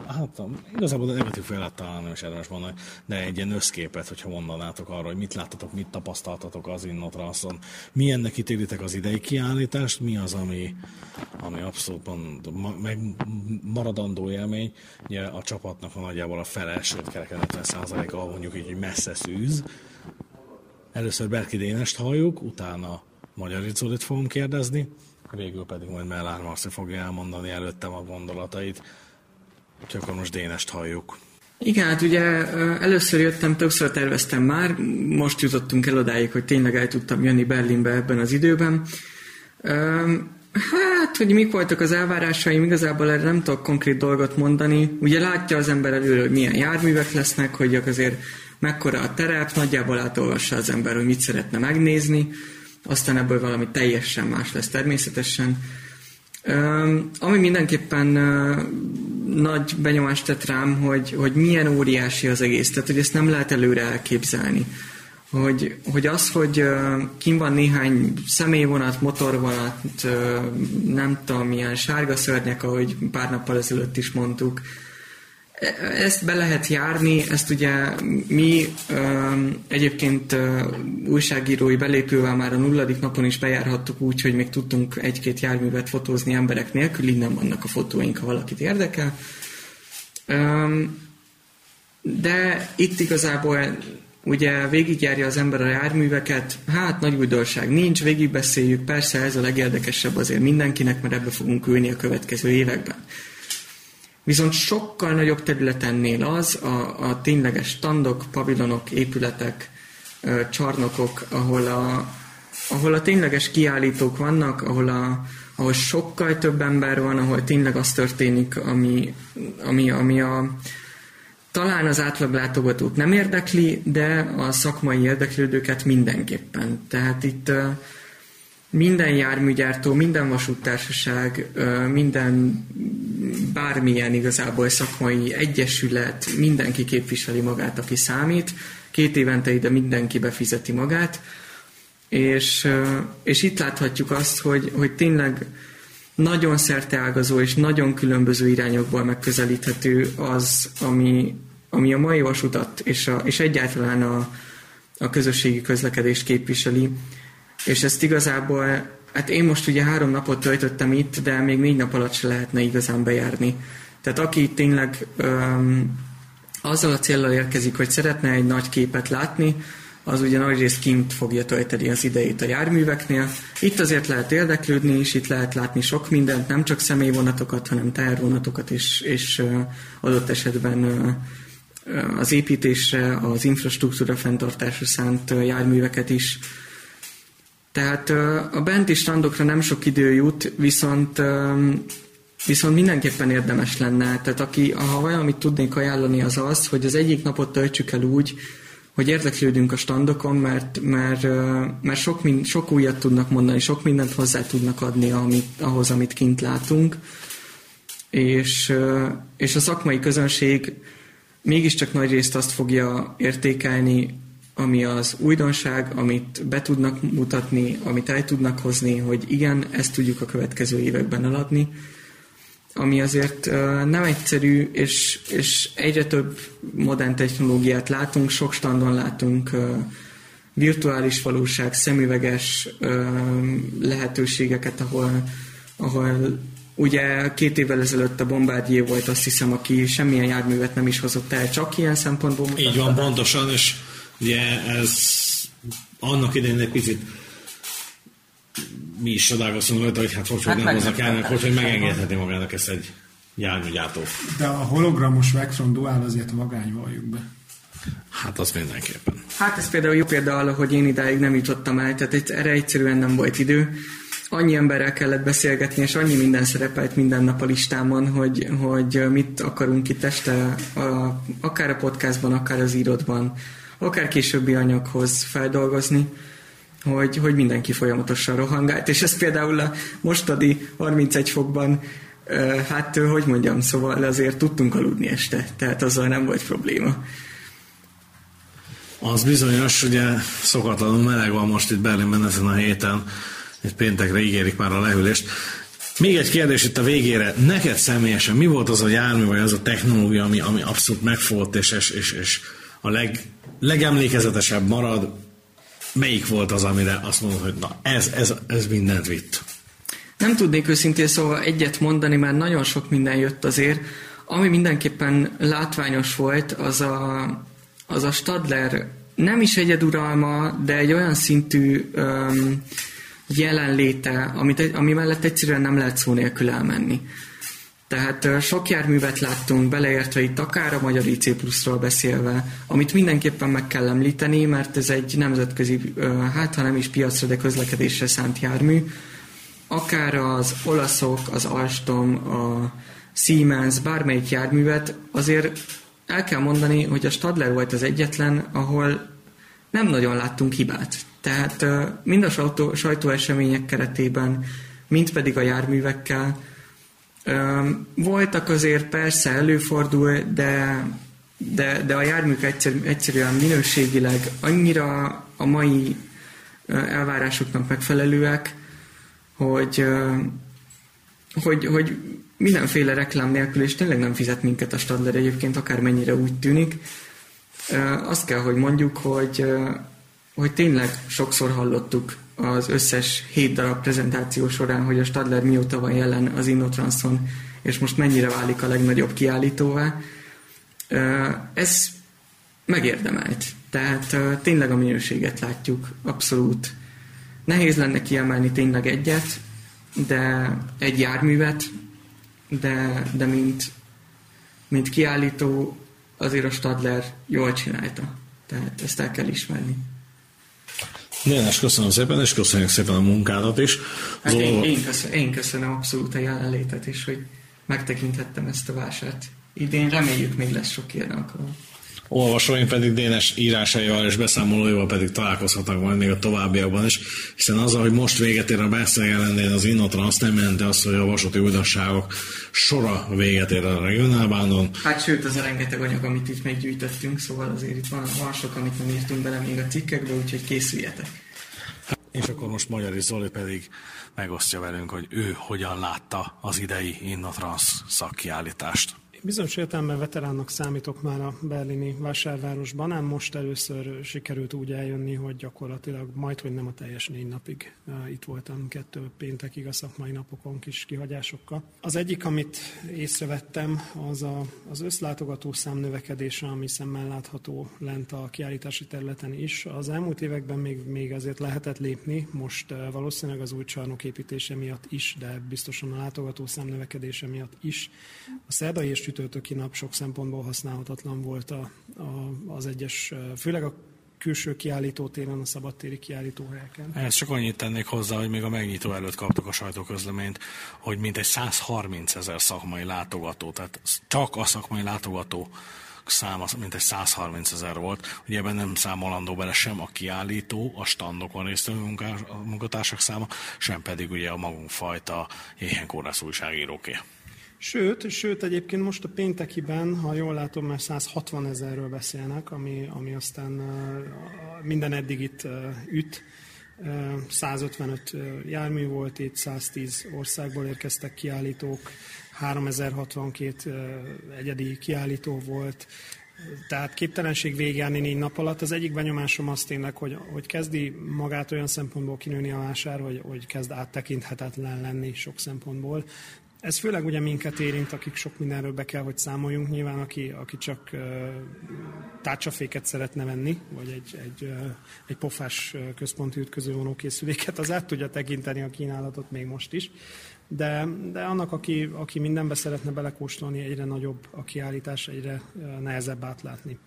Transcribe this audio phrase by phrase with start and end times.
[0.06, 0.42] hát
[0.76, 2.74] igazából negatív félet talán nem is érdemes mondani,
[3.06, 7.58] de egy ilyen összképet, hogyha mondanátok arra, hogy mit láttatok, mit tapasztaltatok az Innotraszon,
[7.92, 10.74] milyennek ítélitek az idei kiállítást, mi az, ami,
[11.40, 12.08] ami abszolút
[12.80, 12.98] meg
[13.62, 14.72] maradandó élmény,
[15.08, 19.14] ugye a csapatnak a nagyjából a fele, sőt kereken 50 a mondjuk így, hogy messze
[19.14, 19.64] szűz.
[20.92, 23.02] Először Berki Dénest halljuk, utána
[23.34, 24.88] Magyar Icódit fogom kérdezni,
[25.30, 28.82] végül pedig majd Mellár Marci fogja elmondani előttem a gondolatait.
[29.83, 31.19] Úgyhogy akkor most Dénest halljuk.
[31.59, 32.21] Igen, hát ugye
[32.81, 34.77] először jöttem, többször terveztem már,
[35.09, 38.83] most jutottunk el odáig, hogy tényleg el tudtam jönni Berlinbe ebben az időben.
[40.53, 44.97] Hát, hogy mik voltak az elvárásaim, igazából erre nem tudok konkrét dolgot mondani.
[45.01, 48.23] Ugye látja az ember előre, hogy milyen járművek lesznek, hogy azért
[48.59, 52.29] mekkora a terep, nagyjából átolvassa az ember, hogy mit szeretne megnézni,
[52.85, 55.57] aztán ebből valami teljesen más lesz természetesen.
[57.18, 58.06] Ami mindenképpen
[59.34, 63.52] nagy benyomást tett rám, hogy, hogy milyen óriási az egész, tehát hogy ezt nem lehet
[63.52, 64.66] előre elképzelni.
[65.30, 66.64] Hogy, hogy az, hogy
[67.18, 70.06] kim van néhány személyvonat, motorvonat,
[70.84, 74.61] nem tudom, milyen sárga szörnyek, ahogy pár nappal ezelőtt is mondtuk,
[75.99, 77.75] ezt be lehet járni, ezt ugye
[78.27, 78.75] mi
[79.68, 80.37] egyébként
[81.07, 86.33] újságírói belépővel már a nulladik napon is bejárhattuk úgy, hogy még tudtunk egy-két járművet fotózni
[86.33, 89.18] emberek nélkül, innen vannak a fotóink, ha valakit érdekel.
[92.03, 93.79] de itt igazából
[94.25, 100.16] ugye végigjárja az ember a járműveket, hát nagy újdonság nincs, végigbeszéljük, persze ez a legérdekesebb
[100.16, 102.97] azért mindenkinek, mert ebbe fogunk ülni a következő években.
[104.29, 109.71] Viszont sokkal nagyobb területennél az a, a tényleges standok, pavilonok, épületek,
[110.51, 112.09] csarnokok, ahol a,
[112.71, 117.93] ahol a tényleges kiállítók vannak, ahol, a, ahol sokkal több ember van, ahol tényleg az
[117.93, 119.14] történik, ami,
[119.64, 120.57] ami, ami a,
[121.51, 126.87] talán az átlaglátogatót nem érdekli, de a szakmai érdeklődőket mindenképpen.
[126.88, 127.53] Tehát itt
[128.70, 131.46] minden járműgyártó, minden vasúttársaság,
[131.92, 132.66] minden
[133.52, 138.54] bármilyen igazából szakmai egyesület, mindenki képviseli magát, aki számít.
[138.90, 141.20] Két évente ide mindenki befizeti magát,
[142.09, 142.68] és,
[143.22, 145.46] és itt láthatjuk azt, hogy, hogy tényleg
[146.14, 151.35] nagyon szerteágazó és nagyon különböző irányokból megközelíthető az, ami,
[151.70, 154.35] ami a mai vasutat és, a, és egyáltalán a,
[154.98, 156.90] a közösségi közlekedést képviseli.
[157.64, 161.94] És ezt igazából, hát én most ugye három napot töltöttem itt, de még négy nap
[161.94, 163.57] alatt se lehetne igazán bejárni.
[164.01, 165.99] Tehát aki tényleg um,
[166.62, 169.57] azzal a célral érkezik, hogy szeretne egy nagy képet látni,
[170.09, 173.31] az ugye nagy részt kint fogja tölteni az idejét a járműveknél.
[173.61, 178.71] Itt azért lehet érdeklődni, és itt lehet látni sok mindent, nem csak személyvonatokat, hanem tehervonatokat
[178.71, 179.42] is, és
[180.01, 181.16] adott esetben
[182.18, 186.38] az építésre, az infrastruktúra fenntartásra szánt járműveket is.
[187.79, 188.11] Tehát
[188.55, 191.23] a benti standokra nem sok idő jut, viszont
[192.47, 194.21] viszont mindenképpen érdemes lenne.
[194.21, 198.35] Tehát aki, ha valamit tudnék ajánlani, az az, hogy az egyik napot töltsük el úgy,
[198.95, 201.23] hogy érdeklődünk a standokon, mert, mert,
[201.83, 206.12] mert sok, mind, sok újat tudnak mondani, sok mindent hozzá tudnak adni amit, ahhoz, amit
[206.12, 206.97] kint látunk,
[208.11, 208.75] és,
[209.37, 210.73] és a szakmai közönség
[211.43, 214.19] mégiscsak nagy részt azt fogja értékelni,
[214.59, 220.21] ami az újdonság, amit be tudnak mutatni, amit el tudnak hozni, hogy igen, ezt tudjuk
[220.21, 221.68] a következő években eladni,
[222.75, 223.51] ami azért
[223.85, 226.38] nem egyszerű, és, és egyre több
[226.75, 229.51] modern technológiát látunk, sok standon látunk
[230.53, 232.68] virtuális valóság, szemüveges
[233.81, 235.23] lehetőségeket, ahol,
[235.77, 236.38] ahol
[236.75, 241.33] ugye két évvel ezelőtt a Bombardier volt, azt hiszem, aki semmilyen járművet nem is hozott
[241.33, 242.68] el, csak ilyen szempontból mutatta.
[242.68, 243.75] Így van, pontosan, és
[244.20, 244.92] Ugye ez
[246.00, 247.02] annak idején egy picit
[248.98, 252.52] mi is csodálkoztunk rajta, hogy hát hogy, hát nem hozzak el, hogy, hogy megengedheti magának
[252.52, 252.92] ezt egy
[253.35, 254.02] járműgyártó.
[254.38, 257.18] De a hologramos Vectron Dual azért magány valljuk be.
[258.11, 259.14] Hát az mindenképpen.
[259.37, 263.16] Hát ez például jó példa hogy én idáig nem jutottam el, tehát erre egyszerűen nem
[263.16, 263.78] volt idő.
[264.28, 269.40] Annyi emberrel kellett beszélgetni, és annyi minden szerepelt minden nap a listámon, hogy, hogy mit
[269.40, 273.35] akarunk itt este, a, akár a podcastban, akár az írodban,
[273.79, 276.09] akár későbbi anyaghoz feldolgozni,
[276.85, 281.81] hogy, hogy mindenki folyamatosan rohangált, és ez például a mostani 31 fokban
[282.69, 287.05] hát, hogy mondjam, szóval azért tudtunk aludni este, tehát azzal nem volt probléma.
[288.99, 290.05] Az bizonyos, ugye
[290.43, 293.05] szokatlanul meleg van most itt Berlinben ezen a héten,
[293.61, 295.29] egy péntekre ígérik már a lehűlést.
[295.99, 297.35] Még egy kérdés itt a végére.
[297.47, 301.57] Neked személyesen mi volt az a jármű, vagy az a technológia, ami, ami abszolút megfogott,
[301.57, 302.41] és, és, és, és
[302.81, 303.21] a leg,
[303.61, 305.12] legemlékezetesebb marad?
[305.92, 309.42] Melyik volt az, amire azt mondod, hogy na ez, ez, ez mindent vitt?
[310.18, 313.81] Nem tudnék őszintén szóval egyet mondani, mert nagyon sok minden jött azért.
[314.25, 317.27] Ami mindenképpen látványos volt, az a,
[317.87, 322.62] az a Stadler nem is egyeduralma, de egy olyan szintű um,
[323.27, 327.01] jelenléte, amit, ami mellett egyszerűen nem lehet szó nélkül elmenni.
[327.88, 333.66] Tehát sok járművet láttunk, beleértve itt akár a magyar IC Plus-ról beszélve, amit mindenképpen meg
[333.66, 335.94] kell említeni, mert ez egy nemzetközi,
[336.35, 338.85] hát ha nem is piacra, de közlekedésre szánt jármű.
[339.66, 342.72] Akár az olaszok, az Alstom, a
[343.12, 345.61] Siemens, bármelyik járművet, azért
[346.07, 349.09] el kell mondani, hogy a Stadler volt az egyetlen, ahol
[349.70, 350.96] nem nagyon láttunk hibát.
[351.20, 351.66] Tehát
[352.05, 354.44] mind a sajtó, sajtóesemények keretében,
[354.88, 356.38] mind pedig a járművekkel
[357.95, 360.85] voltak azért persze előfordul, de,
[361.37, 365.97] de, de a járműk egyszer, egyszerűen minőségileg annyira a mai
[366.67, 368.55] elvárásoknak megfelelőek,
[369.37, 369.85] hogy,
[371.43, 371.97] hogy, hogy
[372.37, 376.77] mindenféle reklám nélkül, és tényleg nem fizet minket a Stadler egyébként, akármennyire úgy tűnik.
[378.05, 379.45] Azt kell, hogy mondjuk, hogy,
[380.35, 385.92] hogy tényleg sokszor hallottuk az összes hét darab prezentáció során, hogy a Stadler mióta van
[385.92, 387.29] jelen az Innotranson,
[387.62, 390.01] és most mennyire válik a legnagyobb kiállítóvá.
[391.55, 391.88] Ez
[392.64, 393.44] megérdemelt.
[393.70, 396.72] Tehát tényleg a minőséget látjuk, abszolút.
[397.44, 399.40] Nehéz lenne kiemelni tényleg egyet,
[400.07, 401.64] de egy járművet,
[402.48, 403.64] de, de mint,
[404.68, 405.77] mint kiállító
[406.16, 408.14] azért a Stadler jól csinálta.
[408.46, 409.77] Tehát ezt el kell ismerni.
[411.24, 413.78] Dénes, köszönöm szépen, és köszönjük szépen a munkádat is.
[414.22, 417.18] Hát én, én, köszönöm, én köszönöm abszolút a jelenlétet, és hogy
[417.66, 419.24] megtekinthettem ezt a vásárt.
[419.52, 421.57] Idén reméljük még lesz sok ilyen alkalom
[422.09, 427.01] olvasóink pedig Dénes írásaival és beszámolóival pedig találkozhatnak majd még a továbbiakban is,
[427.37, 431.05] hiszen azzal, hogy most véget ér a beszélgelendén az Innotrans nem jelenti azt, hogy a
[431.05, 432.14] vasúti újdonságok
[432.51, 434.71] sora véget ér a regionálbánon.
[434.85, 438.57] Hát sőt, az a rengeteg anyag, amit itt meggyűjtöttünk, szóval azért itt van, van sok,
[438.57, 441.07] amit nem írtunk bele még a cikkekbe, úgyhogy készüljetek.
[442.12, 443.68] És akkor most Magyari Zoli pedig
[444.14, 448.94] megosztja velünk, hogy ő hogyan látta az idei Innotrans szakkiállítást.
[449.22, 455.37] Bizonyos értelemben veteránnak számítok már a berlini vásárvárosban, ám most először sikerült úgy eljönni, hogy
[455.37, 457.72] gyakorlatilag majd, hogy nem a teljes négy napig
[458.11, 461.62] itt voltam, kettő péntekig a szakmai napokon kis kihagyásokkal.
[461.81, 462.59] Az egyik, amit
[462.94, 469.66] észrevettem, az a, az összlátogató szám növekedése, ami szemmel látható lent a kiállítási területen is.
[469.66, 474.85] Az elmúlt években még, még azért lehetett lépni, most valószínűleg az új csarnok építése miatt
[474.88, 477.90] is, de biztosan a látogató szám növekedése miatt is.
[478.46, 483.75] A szerdai és csütörtöki nap sok szempontból használhatatlan volt a, a, az egyes, főleg a
[484.18, 486.92] külső kiállítótéren, a szabadtéri kiállítóhelyeken.
[486.94, 490.38] Ehhez csak annyit tennék hozzá, hogy még a megnyitó előtt kaptuk a sajtóközleményt,
[490.79, 495.49] hogy mintegy 130 ezer szakmai látogató, tehát csak a szakmai látogató
[496.05, 498.07] száma mintegy 130 ezer volt.
[498.29, 501.81] Ugye ebben nem számolandó bele sem a kiállító, a standokon résztvevő
[502.44, 503.27] munkatársak száma,
[503.59, 506.97] sem pedig ugye a magunk fajta éhenkórász újságíróké.
[507.61, 513.14] Sőt, sőt, egyébként most a péntekiben, ha jól látom, már 160 ezerről beszélnek, ami, ami
[513.14, 513.51] aztán
[514.62, 515.49] minden eddig itt
[515.90, 516.25] üt.
[517.29, 518.16] 155
[518.47, 521.81] jármű volt itt, 110 országból érkeztek kiállítók,
[522.33, 524.03] 3062
[524.38, 525.87] egyedi kiállító volt,
[526.68, 528.62] tehát képtelenség végigjárni négy nap alatt.
[528.62, 533.21] Az egyik benyomásom az tényleg, hogy, hogy kezdi magát olyan szempontból kinőni a vásár, hogy,
[533.23, 536.05] hogy kezd áttekinthetetlen lenni sok szempontból.
[536.61, 539.68] Ez főleg ugye minket érint, akik sok mindenről be kell, hogy számoljunk.
[539.68, 541.01] Nyilván, aki, aki csak uh,
[542.23, 544.75] tárcsaféket szeretne venni, vagy egy, egy, uh,
[545.07, 549.90] egy pofás központi ütközővonókészüléket, az át tudja tekinteni a kínálatot még most is.
[550.49, 555.42] De, de annak, aki, aki mindenbe szeretne belekóstolni, egyre nagyobb a kiállítás, egyre
[555.81, 556.79] nehezebb átlátni.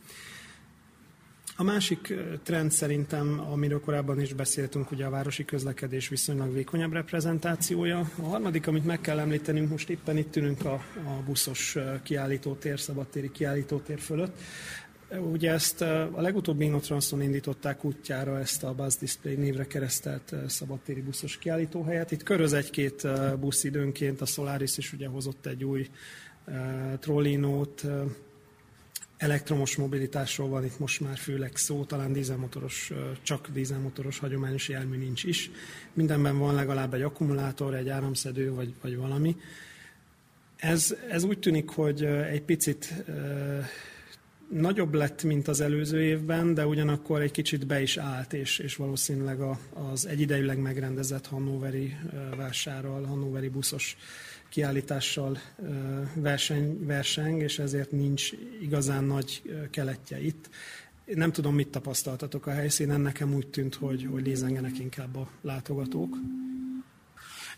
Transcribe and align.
A 1.55 1.63
másik 1.63 2.13
trend 2.43 2.71
szerintem, 2.71 3.39
amiről 3.51 3.79
korábban 3.79 4.21
is 4.21 4.33
beszéltünk, 4.33 4.91
ugye 4.91 5.05
a 5.05 5.09
városi 5.09 5.45
közlekedés 5.45 6.07
viszonylag 6.07 6.53
vékonyabb 6.53 6.93
reprezentációja. 6.93 8.11
A 8.19 8.21
harmadik, 8.21 8.67
amit 8.67 8.85
meg 8.85 9.01
kell 9.01 9.19
említenünk, 9.19 9.69
most 9.69 9.89
éppen 9.89 10.17
itt 10.17 10.35
ülünk 10.35 10.65
a, 10.65 10.73
a 11.05 11.23
buszos 11.25 11.77
kiállítótér, 12.03 12.79
szabadtéri 12.79 13.31
kiállítótér 13.31 13.99
fölött. 13.99 14.39
Ugye 15.31 15.51
ezt 15.51 15.81
a 15.81 16.21
legutóbbi 16.21 16.65
Innotranszon 16.65 17.21
indították 17.21 17.83
útjára 17.83 18.39
ezt 18.39 18.63
a 18.63 18.73
Buzz 18.73 18.95
Display 18.95 19.35
névre 19.35 19.65
keresztelt 19.65 20.35
szabadtéri 20.47 21.01
buszos 21.01 21.37
kiállítóhelyet. 21.37 22.11
Itt 22.11 22.23
köröz 22.23 22.53
egy-két 22.53 23.07
busz 23.39 23.63
időnként, 23.63 24.21
a 24.21 24.25
Solaris 24.25 24.77
is 24.77 24.93
ugye 24.93 25.07
hozott 25.07 25.45
egy 25.45 25.63
új 25.63 25.89
trollinót, 26.99 27.85
elektromos 29.21 29.75
mobilitásról 29.75 30.49
van 30.49 30.65
itt 30.65 30.79
most 30.79 30.99
már 31.01 31.17
főleg 31.17 31.55
szó, 31.55 31.83
talán 31.83 32.13
dízelmotoros, 32.13 32.91
csak 33.21 33.47
dízelmotoros 33.53 34.19
hagyományos 34.19 34.69
jármű 34.69 34.97
nincs 34.97 35.23
is. 35.23 35.51
Mindenben 35.93 36.37
van 36.37 36.55
legalább 36.55 36.93
egy 36.93 37.01
akkumulátor, 37.01 37.73
egy 37.73 37.89
áramszedő 37.89 38.53
vagy, 38.53 38.73
vagy 38.81 38.97
valami. 38.97 39.35
Ez, 40.55 40.95
ez 41.09 41.23
úgy 41.23 41.39
tűnik, 41.39 41.69
hogy 41.69 42.03
egy 42.05 42.41
picit 42.41 42.93
nagyobb 44.49 44.93
lett, 44.93 45.23
mint 45.23 45.47
az 45.47 45.61
előző 45.61 46.01
évben, 46.01 46.53
de 46.53 46.67
ugyanakkor 46.67 47.21
egy 47.21 47.31
kicsit 47.31 47.67
be 47.67 47.81
is 47.81 47.97
állt, 47.97 48.33
és, 48.33 48.59
és 48.59 48.75
valószínűleg 48.75 49.41
a, 49.41 49.59
az 49.73 50.05
egyidejűleg 50.07 50.57
megrendezett 50.57 51.27
Hannoveri 51.27 51.97
vásárral, 52.35 53.03
Hannoveri 53.03 53.49
buszos 53.49 53.97
kiállítással 54.51 55.37
verseny, 56.13 56.85
verseng, 56.85 57.41
és 57.41 57.59
ezért 57.59 57.91
nincs 57.91 58.31
igazán 58.61 59.03
nagy 59.03 59.41
keletje 59.69 60.21
itt. 60.23 60.49
Nem 61.05 61.31
tudom, 61.31 61.55
mit 61.55 61.67
tapasztaltatok 61.67 62.45
a 62.45 62.51
helyszínen, 62.51 63.01
nekem 63.01 63.33
úgy 63.33 63.47
tűnt, 63.47 63.75
hogy, 63.75 64.07
hogy 64.11 64.25
lézengenek 64.25 64.79
inkább 64.79 65.15
a 65.15 65.29
látogatók. 65.41 66.15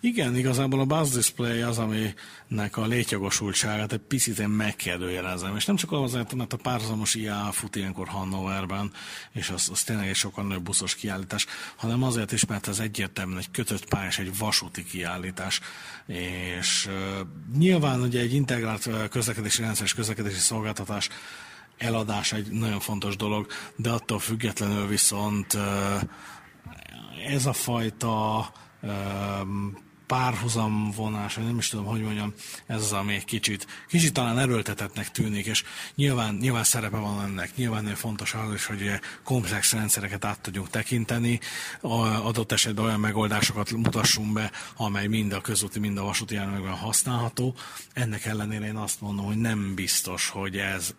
Igen, 0.06 0.36
igazából 0.36 0.80
a 0.80 0.86
buzz 0.86 1.16
display 1.16 1.62
az, 1.62 1.78
aminek 1.78 2.78
a 2.78 2.86
létjogosultságát 2.86 3.94
egy 3.94 4.00
picit 4.00 4.40
én 4.40 4.50
megkérdőjelezem. 4.50 5.56
És 5.56 5.66
nem 5.66 5.76
csak 5.76 5.92
azért, 5.92 6.34
mert 6.34 6.54
a 6.54 6.58
párhuzamos 6.58 7.16
IA 7.16 7.50
fut 7.52 7.76
ilyenkor 7.76 8.08
Hannoverben, 8.08 8.92
és 9.32 9.50
az, 9.50 9.70
az 9.72 9.84
tényleg 9.84 10.08
egy 10.08 10.16
sokkal 10.16 10.44
nagyobb 10.44 10.64
buszos 10.64 10.96
kiállítás, 10.96 11.46
hanem 11.76 12.04
azért 12.04 12.32
is, 12.32 12.46
mert 12.46 12.68
ez 12.68 12.80
egyértelműen 12.80 13.38
egy 13.38 13.52
kötött 13.52 13.86
pályás, 13.86 14.20
egy 14.20 14.38
vasúti 14.38 14.84
kiállítás. 14.84 15.60
És 16.06 16.88
uh, 16.88 17.28
nyilván 17.58 18.02
ugye 18.02 18.20
egy 18.20 18.34
integrált 18.34 19.10
közlekedési 19.10 19.62
rendszer 19.62 19.86
és 19.86 19.94
közlekedési 19.94 20.40
szolgáltatás 20.40 21.10
eladás 21.78 22.34
egy 22.34 22.48
nagyon 22.52 22.80
fontos 22.80 23.16
dolog, 23.16 23.48
de 23.76 23.90
attól 23.90 24.20
függetlenül 24.20 24.88
viszont 24.88 25.54
uh, 25.54 25.62
ez 27.28 27.46
a 27.46 27.54
fajta 27.54 28.52
párhuzamvonás, 30.08 31.36
vagy 31.36 31.46
nem 31.46 31.58
is 31.58 31.70
tudom, 31.70 31.86
hogy 31.86 32.02
mondjam, 32.02 32.34
ez 32.66 32.82
az, 32.82 32.94
ami 32.94 33.14
egy 33.14 33.26
kicsit, 33.26 33.68
kicsit 33.88 34.14
talán 34.14 34.40
erőltetetnek 34.40 35.12
tűnik, 35.12 35.46
és 35.46 35.64
nyilván, 35.96 36.36
nyilván 36.36 36.64
szerepe 36.64 36.98
van 36.98 37.24
ennek, 37.24 37.56
nyilván 37.56 37.96
fontos 37.96 38.34
az 38.34 38.54
is, 38.54 38.66
hogy 38.66 38.92
komplex 39.24 39.74
rendszereket 39.74 40.26
át 40.26 40.42
tudjunk 40.42 40.70
tekinteni, 40.70 41.40
adott 41.82 42.52
esetben 42.52 42.86
olyan 42.86 43.00
megoldásokat 43.00 43.72
mutassunk 43.72 44.34
be, 44.34 44.52
amely 44.76 45.08
mind 45.08 45.34
a 45.34 45.42
közúti, 45.42 45.80
mind 45.80 45.98
a 45.98 46.04
vasúti 46.04 46.36
járművekben 46.36 46.74
használható. 46.74 47.56
Ennek 47.94 48.26
ellenére 48.26 48.66
én 48.66 48.76
azt 48.76 49.02
mondom, 49.02 49.26
hogy 49.26 49.38
nem 49.38 49.76
biztos, 49.76 50.30
hogy 50.30 50.58
ez, 50.58 50.94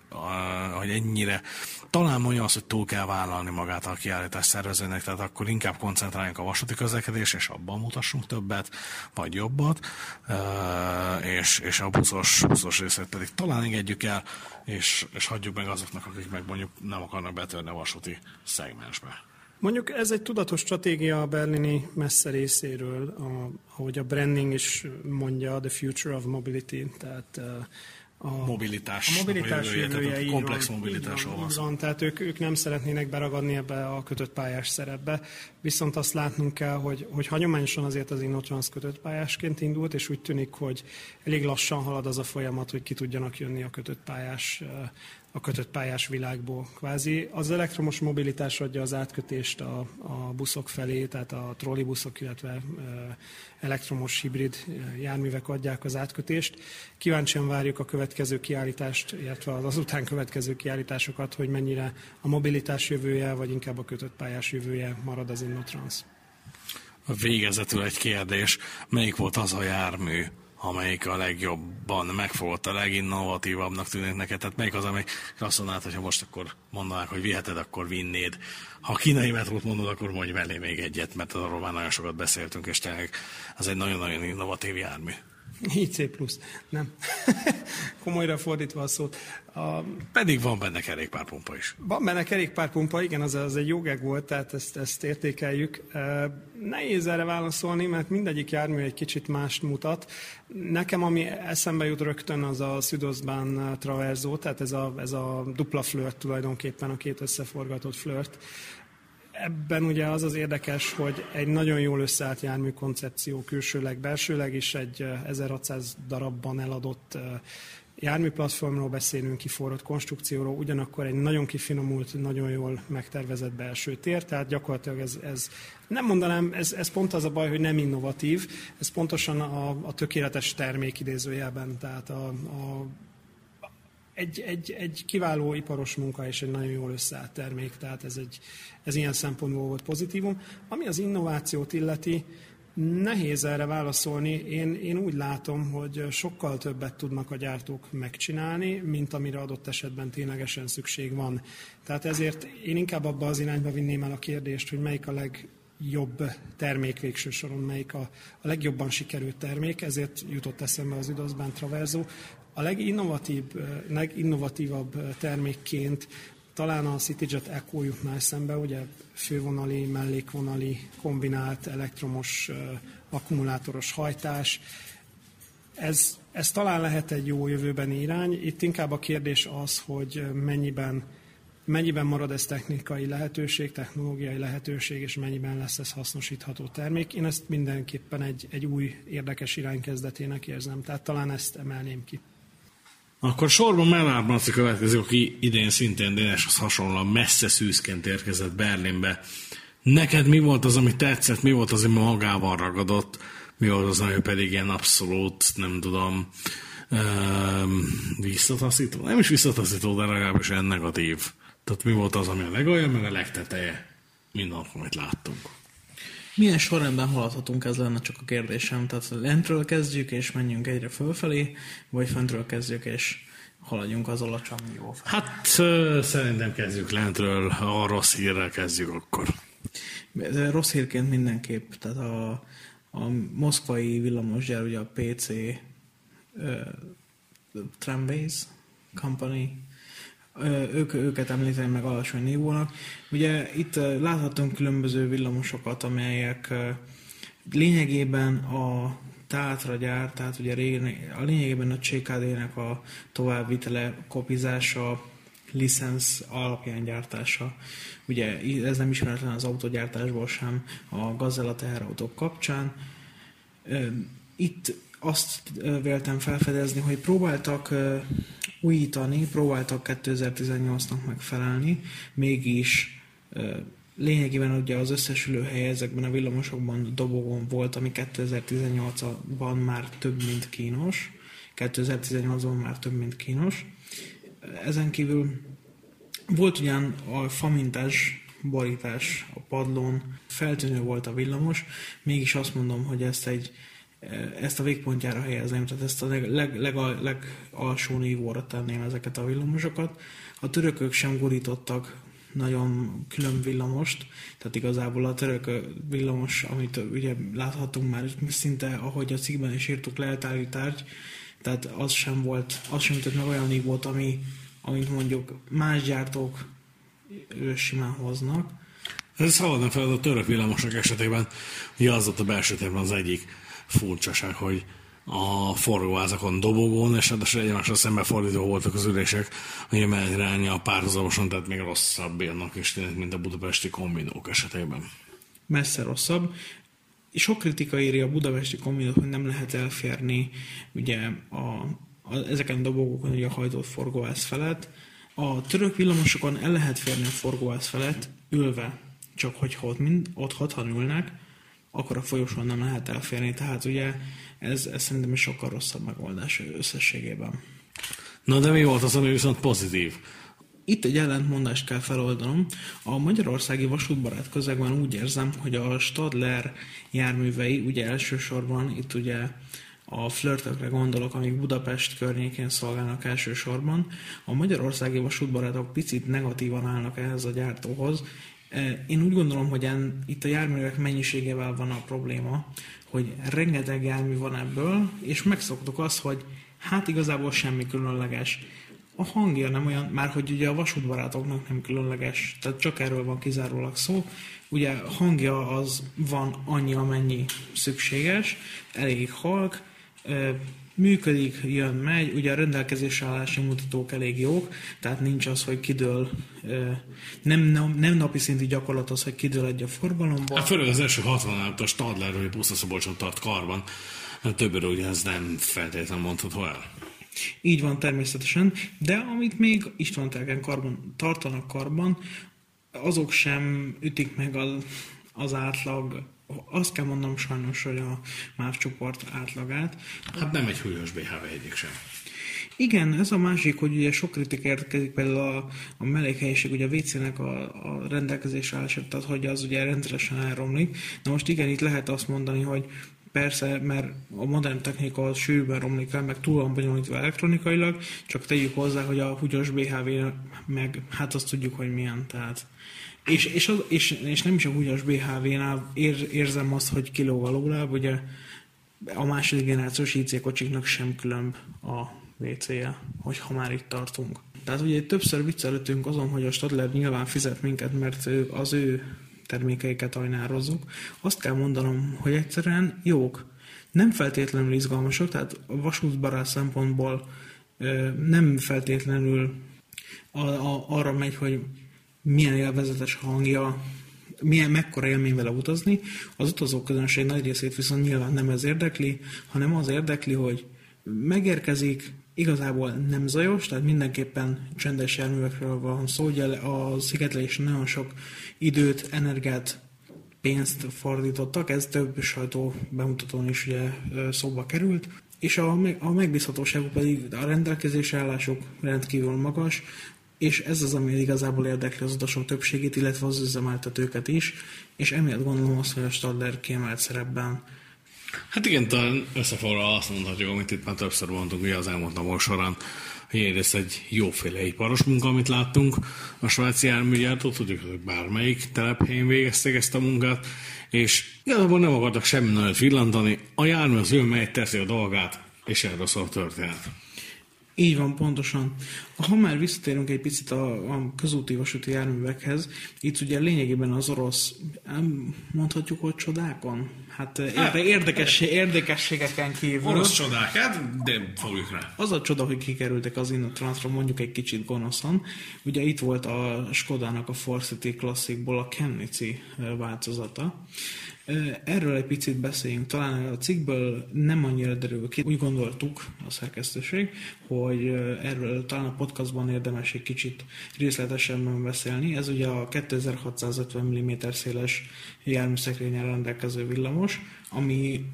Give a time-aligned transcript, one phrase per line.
[0.79, 1.43] hogy ennyire,
[1.91, 6.39] talán mondja azt, hogy túl kell vállalni magát a kiállítás szervezőnek, tehát akkor inkább koncentráljunk
[6.39, 8.71] a vasúti közlekedés, és abban mutassunk többet,
[9.15, 9.81] vagy jobbat,
[11.39, 14.23] és, és a buszos, buszos részét pedig talán engedjük el,
[14.65, 19.25] és, és hagyjuk meg azoknak, akik meg mondjuk nem akarnak betörni a vasúti szegmensbe.
[19.59, 25.61] Mondjuk ez egy tudatos stratégia a berlini messze részéről, a, ahogy a branding is mondja,
[25.61, 27.41] the future of mobility, tehát
[28.25, 32.55] a mobilitás, a mobilitás jövője, jövője tehát a komplex van, van, tehát ők, ők nem
[32.55, 35.21] szeretnének beragadni ebbe a kötött pályás szerepbe,
[35.61, 40.21] viszont azt látnunk kell, hogy, hogy hagyományosan azért az InnoTrans kötött pályásként indult, és úgy
[40.21, 40.85] tűnik, hogy
[41.25, 44.63] elég lassan halad az a folyamat, hogy ki tudjanak jönni a kötött pályás
[45.37, 46.69] a kötött pályás világból.
[46.77, 52.63] Kvázi az elektromos mobilitás adja az átkötést a, a buszok felé, tehát a trollibuszok, illetve
[53.61, 54.57] elektromos hibrid
[55.01, 56.61] járművek adják az átkötést.
[56.99, 63.33] Kíváncsian várjuk a következő kiállítást, illetve az azután következő kiállításokat, hogy mennyire a mobilitás jövője,
[63.33, 66.05] vagy inkább a kötött pályás jövője marad az Innotrans.
[67.21, 68.59] Végezetül egy kérdés,
[68.89, 70.25] melyik volt az a jármű,
[70.69, 74.39] amelyik a legjobban megfogott, a leginnovatívabbnak tűnik neked?
[74.39, 78.39] Tehát melyik az, amelyik azt mondanád, hogy ha most akkor mondanák, hogy viheted, akkor vinnéd.
[78.81, 82.15] Ha a kínai metrót mondod, akkor mondj mellé még egyet, mert arról már nagyon sokat
[82.15, 83.11] beszéltünk, és tényleg
[83.57, 85.13] az egy nagyon-nagyon innovatív jármű.
[85.75, 86.39] IC plusz,
[86.69, 86.93] nem.
[88.05, 89.17] Komolyra fordítva a szót.
[89.55, 89.81] A...
[90.13, 91.75] Pedig van benne kerékpárpumpa is.
[91.79, 95.83] Van benne kerékpárpumpa, igen, az, az egy jó gag volt, tehát ezt, ezt értékeljük.
[96.61, 100.11] Nehéz erre válaszolni, mert mindegyik jármű egy kicsit mást mutat.
[100.47, 105.83] Nekem, ami eszembe jut rögtön, az a Südostbahn Traverso, tehát ez a, ez a dupla
[105.83, 108.39] flört tulajdonképpen, a két összeforgatott flört
[109.43, 114.75] Ebben ugye az az érdekes, hogy egy nagyon jól összeállt jármű koncepció külsőleg, belsőleg is
[114.75, 117.19] egy 1600 darabban eladott
[117.95, 124.99] járműplatformról beszélünk, kiforrott konstrukcióról, ugyanakkor egy nagyon kifinomult, nagyon jól megtervezett belső tér, tehát gyakorlatilag
[124.99, 125.51] ez, ez
[125.87, 129.95] nem mondanám, ez, ez pont az a baj, hogy nem innovatív, ez pontosan a, a
[129.95, 132.87] tökéletes termék idézőjelben, tehát a, a
[134.15, 138.39] egy, egy, egy kiváló iparos munka és egy nagyon jól összeállt termék, tehát ez, egy,
[138.83, 140.41] ez ilyen szempontból volt pozitívum.
[140.69, 142.25] Ami az innovációt illeti,
[142.75, 144.31] nehéz erre válaszolni.
[144.31, 150.11] Én, én úgy látom, hogy sokkal többet tudnak a gyártók megcsinálni, mint amire adott esetben
[150.11, 151.43] ténylegesen szükség van.
[151.85, 156.23] Tehát ezért én inkább abba az irányba vinném el a kérdést, hogy melyik a legjobb
[156.57, 158.11] termék végső soron, melyik a,
[158.41, 162.05] a legjobban sikerült termék, ezért jutott eszembe az Üdvözben Traverso,
[162.55, 163.45] a leginnovatív,
[163.89, 166.09] leginnovatívabb termékként
[166.55, 172.51] talán a CityJet Echo jutná eszembe, ugye fővonali, mellékvonali, kombinált elektromos
[173.11, 174.61] akkumulátoros hajtás.
[175.75, 178.33] Ez, ez talán lehet egy jó jövőbeni irány.
[178.47, 181.03] Itt inkább a kérdés az, hogy mennyiben,
[181.65, 187.15] mennyiben marad ez technikai lehetőség, technológiai lehetőség, és mennyiben lesz ez hasznosítható termék.
[187.15, 192.21] Én ezt mindenképpen egy, egy új érdekes irány kezdetének érzem, tehát talán ezt emelném ki.
[193.25, 199.21] Akkor sorban Mellár Marci következik, aki idén szintén Déneshoz hasonlóan messze szűzként érkezett Berlinbe.
[199.83, 203.19] Neked mi volt az, ami tetszett, mi volt az, ami magával ragadott,
[203.59, 206.29] mi volt az, ami pedig ilyen abszolút, nem tudom,
[206.91, 207.85] um,
[208.21, 211.33] visszataszító, nem is visszataszító, de legalábbis olyan negatív.
[211.65, 213.87] Tehát mi volt az, ami a legalja, meg a legteteje
[214.33, 215.39] minden, amit láttunk.
[216.37, 218.87] Milyen sorrendben haladhatunk, ez lenne csak a kérdésem.
[218.87, 221.57] Tehát lentről kezdjük, és menjünk egyre fölfelé,
[221.91, 223.25] vagy föntről kezdjük, és
[223.61, 225.47] haladjunk az alacsony jó Hát
[226.03, 229.29] szerintem kezdjük lentről, a rossz hírrel kezdjük akkor.
[230.13, 232.31] De rossz hírként mindenképp, tehát a,
[232.91, 236.61] a moszkvai villamosgyár, ugye a PC uh,
[237.79, 238.35] Tramways
[238.95, 239.64] Company,
[240.75, 242.73] ők, őket említeni meg alacsony névónak.
[243.11, 246.55] Ugye itt láthatunk különböző villamosokat, amelyek
[247.53, 252.83] lényegében a Tátra gyár, tehát ugye régen, a lényegében a CKD-nek a
[253.13, 255.05] továbbvitele, kopizása,
[255.53, 257.57] licensz alapján gyártása.
[258.05, 262.73] Ugye ez nem ismeretlen az autogyártásból sem a Gazella teherautók kapcsán.
[264.37, 264.75] Itt
[265.05, 265.53] azt
[265.83, 267.75] véltem felfedezni, hogy próbáltak
[268.61, 271.81] újítani, próbáltak 2018-nak megfelelni,
[272.15, 273.03] mégis
[273.97, 280.49] lényegében ugye az összes ülőhely ezekben a villamosokban dobogon volt, ami 2018-ban már több, mint
[280.49, 281.13] kínos.
[281.57, 283.67] 2018-ban már több, mint kínos.
[284.65, 285.41] Ezen kívül
[286.27, 291.65] volt ugyan a famintás borítás a padlón, feltűnő volt a villamos,
[292.03, 293.53] mégis azt mondom, hogy ezt egy
[294.41, 299.25] ezt a végpontjára helyezném, tehát ezt a leg, leg, leg, legalsó nívóra tenném ezeket a
[299.25, 300.01] villamosokat.
[300.41, 302.03] A törökök sem gurítottak
[302.33, 304.07] nagyon külön villamost,
[304.39, 305.51] tehát igazából a török
[305.91, 310.85] villamos, amit ugye láthatunk már szinte, ahogy a cikkben is írtuk, leltári tárgy,
[311.43, 314.19] tehát az sem volt, az sem jutott meg olyan volt, ami,
[314.63, 316.45] amit mondjuk más gyártók
[317.55, 318.51] simán hoznak.
[319.17, 321.29] Ez szabadna fel a török villamosok esetében,
[321.77, 323.27] hogy az volt a belső térben az egyik
[323.67, 324.65] furcsaság, hogy
[325.05, 329.29] a forgóházakon dobogón, és ráadásul egymásra fordítva voltak az ülések,
[329.69, 334.29] hogy a menetránya a párhuzamosan, tehát még rosszabb érnak is tényleg, mint a budapesti kombinók
[334.29, 334.91] esetében.
[335.47, 336.35] Messze rosszabb.
[337.15, 340.31] Sok kritika éri a budapesti kombinót, hogy nem lehet elférni
[340.73, 340.99] ugye
[341.29, 341.37] a,
[342.03, 344.69] a, ezeken a dobogókon ugye a hajtott forgóház felett.
[345.15, 348.79] A török villamosokon el lehet férni a forgóház felett ülve,
[349.15, 351.13] csak hogyha ott, mind, ott hatan ülnek,
[351.77, 353.35] akkor a folyosón nem lehet elférni.
[353.35, 353.95] Tehát ugye
[354.39, 357.41] ez, ez szerintem is sokkal rosszabb megoldás összességében.
[358.25, 359.95] Na de mi volt az, ami viszont pozitív?
[360.65, 362.47] Itt egy ellentmondást kell feloldanom.
[362.83, 366.53] A magyarországi vasútbarát közegben úgy érzem, hogy a Stadler
[366.91, 369.29] járművei, ugye elsősorban itt ugye
[369.85, 373.87] a flörtökre gondolok, amik Budapest környékén szolgálnak elsősorban.
[374.25, 378.03] A magyarországi vasútbarátok picit negatívan állnak ehhez a gyártóhoz,
[378.87, 382.47] én úgy gondolom, hogy en, itt a járművek mennyiségével van a probléma,
[382.91, 386.25] hogy rengeteg jármű van ebből, és megszoktuk azt, hogy
[386.59, 388.39] hát igazából semmi különleges.
[388.97, 393.19] A hangja nem olyan, már hogy ugye a vasútbarátoknak nem különleges, tehát csak erről van
[393.19, 394.05] kizárólag szó.
[394.49, 398.37] Ugye hangja az van annyi, amennyi szükséges,
[398.73, 399.63] elég halk,
[400.75, 406.11] működik, jön, megy, ugye a rendelkezésre állási mutatók elég jók, tehát nincs az, hogy kidől,
[407.23, 410.37] nem, nem, nem napi szintű gyakorlat az, hogy kidől egy a forgalomba.
[410.37, 413.63] Hát főleg az első 60 át a Stadler, hogy Pusztaszobolcson tart karban,
[414.23, 416.73] hát többről ugye ez nem feltétlenül mondható el.
[417.41, 421.99] Így van természetesen, de amit még István Telken karban tartanak karban,
[422.73, 424.65] azok sem ütik meg az,
[425.13, 426.03] az átlag
[426.51, 428.01] azt kell mondanom sajnos, hogy a
[428.37, 429.77] MÁV csoport átlagát.
[430.19, 431.71] Hát nem egy húlyos BHV egyik sem.
[432.57, 436.75] Igen, ez a másik, hogy ugye sok kritika érkezik például a, a mellékhelyiség, ugye a
[436.75, 440.77] WC-nek a, a rendelkezésre állását, tehát hogy az ugye rendszeresen elromlik.
[441.03, 442.67] Na most igen, itt lehet azt mondani, hogy
[443.13, 448.27] persze, mert a modern technika az sűrűben romlik el, meg túl van bonyolítva elektronikailag, csak
[448.27, 449.89] tegyük hozzá, hogy a húgyos BHV
[450.47, 452.47] meg hát azt tudjuk, hogy milyen, tehát
[453.05, 457.27] és, és, az, és, és nem is a húgyas BHV-nál ér, érzem azt, hogy kilóg
[457.27, 458.01] a lóláb, ugye
[458.95, 464.19] a második generációs IC kocsiknak sem különb a WC-je, hogy ha már itt tartunk.
[464.45, 468.97] Tehát ugye többször viccelődtünk azon, hogy a Stadler nyilván fizet minket, mert az ő
[469.27, 470.71] termékeiket ajnározzuk.
[471.01, 473.25] Azt kell mondanom, hogy egyszerűen jók.
[473.71, 477.09] Nem feltétlenül izgalmasak, tehát a vasútbarát szempontból
[478.07, 479.35] nem feltétlenül
[480.11, 481.41] a, a, arra megy, hogy
[482.05, 483.63] milyen élvezetes hangja,
[484.23, 485.81] milyen mekkora élmény vele utazni.
[486.17, 490.45] Az utazók közönség nagy részét viszont nyilván nem ez érdekli, hanem az érdekli, hogy
[490.83, 497.93] megérkezik, igazából nem zajos, tehát mindenképpen csendes járművekről van szó, hogy a szigetlés nagyon sok
[498.39, 499.63] időt, energiát,
[500.21, 503.71] pénzt fordítottak, ez több sajtó bemutatón is ugye
[504.11, 504.89] szóba került,
[505.19, 509.63] és a, a megbízhatóságuk pedig a rendelkezésre állások rendkívül magas,
[510.19, 514.35] és ez az, ami igazából érdekli az utasok többségét, illetve az üzemeltetőket is,
[514.77, 517.43] és emiatt gondolom azt, hogy a Stadler kiemelt szerepben
[518.29, 522.21] Hát igen, talán összefoglalva azt mondhatjuk, amit itt már többször mondtunk ugye az elmúlt napok
[522.21, 522.57] során,
[523.11, 525.77] hogy ez egy jóféle iparos munka, amit láttunk.
[526.19, 530.27] A svájci járműgyártó, tudjuk, hogy bármelyik telephelyen végezték ezt a munkát,
[530.71, 533.19] és igazából nem akartak semmi nagyot villantani.
[533.35, 536.69] A jármű az ő megy, teszi a dolgát, és erről szól a történet.
[537.55, 538.55] Így van, pontosan.
[538.97, 542.49] Ha már visszatérünk egy picit a, a közúti vasúti járművekhez,
[542.81, 544.35] itt ugye lényegében az orosz,
[545.33, 546.71] mondhatjuk, hogy csodákon?
[546.89, 549.69] Hát, hát érde, érdekes, érdekességeken kívül.
[549.69, 551.75] Orosz csodák, hát de fogjuk rá.
[551.77, 555.03] Az a csoda, hogy kikerültek az Innotransra, mondjuk egy kicsit gonoszan.
[555.43, 559.23] Ugye itt volt a Skodának a Forcity Classicból a Chemnici
[559.59, 560.47] változata,
[561.45, 562.67] Erről egy picit beszéljünk.
[562.67, 565.03] Talán a cikkből nem annyira derül ki.
[565.03, 566.91] Úgy gondoltuk a szerkesztőség,
[567.27, 567.67] hogy
[568.03, 570.25] erről talán a podcastban érdemes egy kicsit
[570.59, 571.97] részletesebben beszélni.
[571.97, 574.63] Ez ugye a 2650 mm széles
[575.05, 577.85] járműszekrényen rendelkező villamos, ami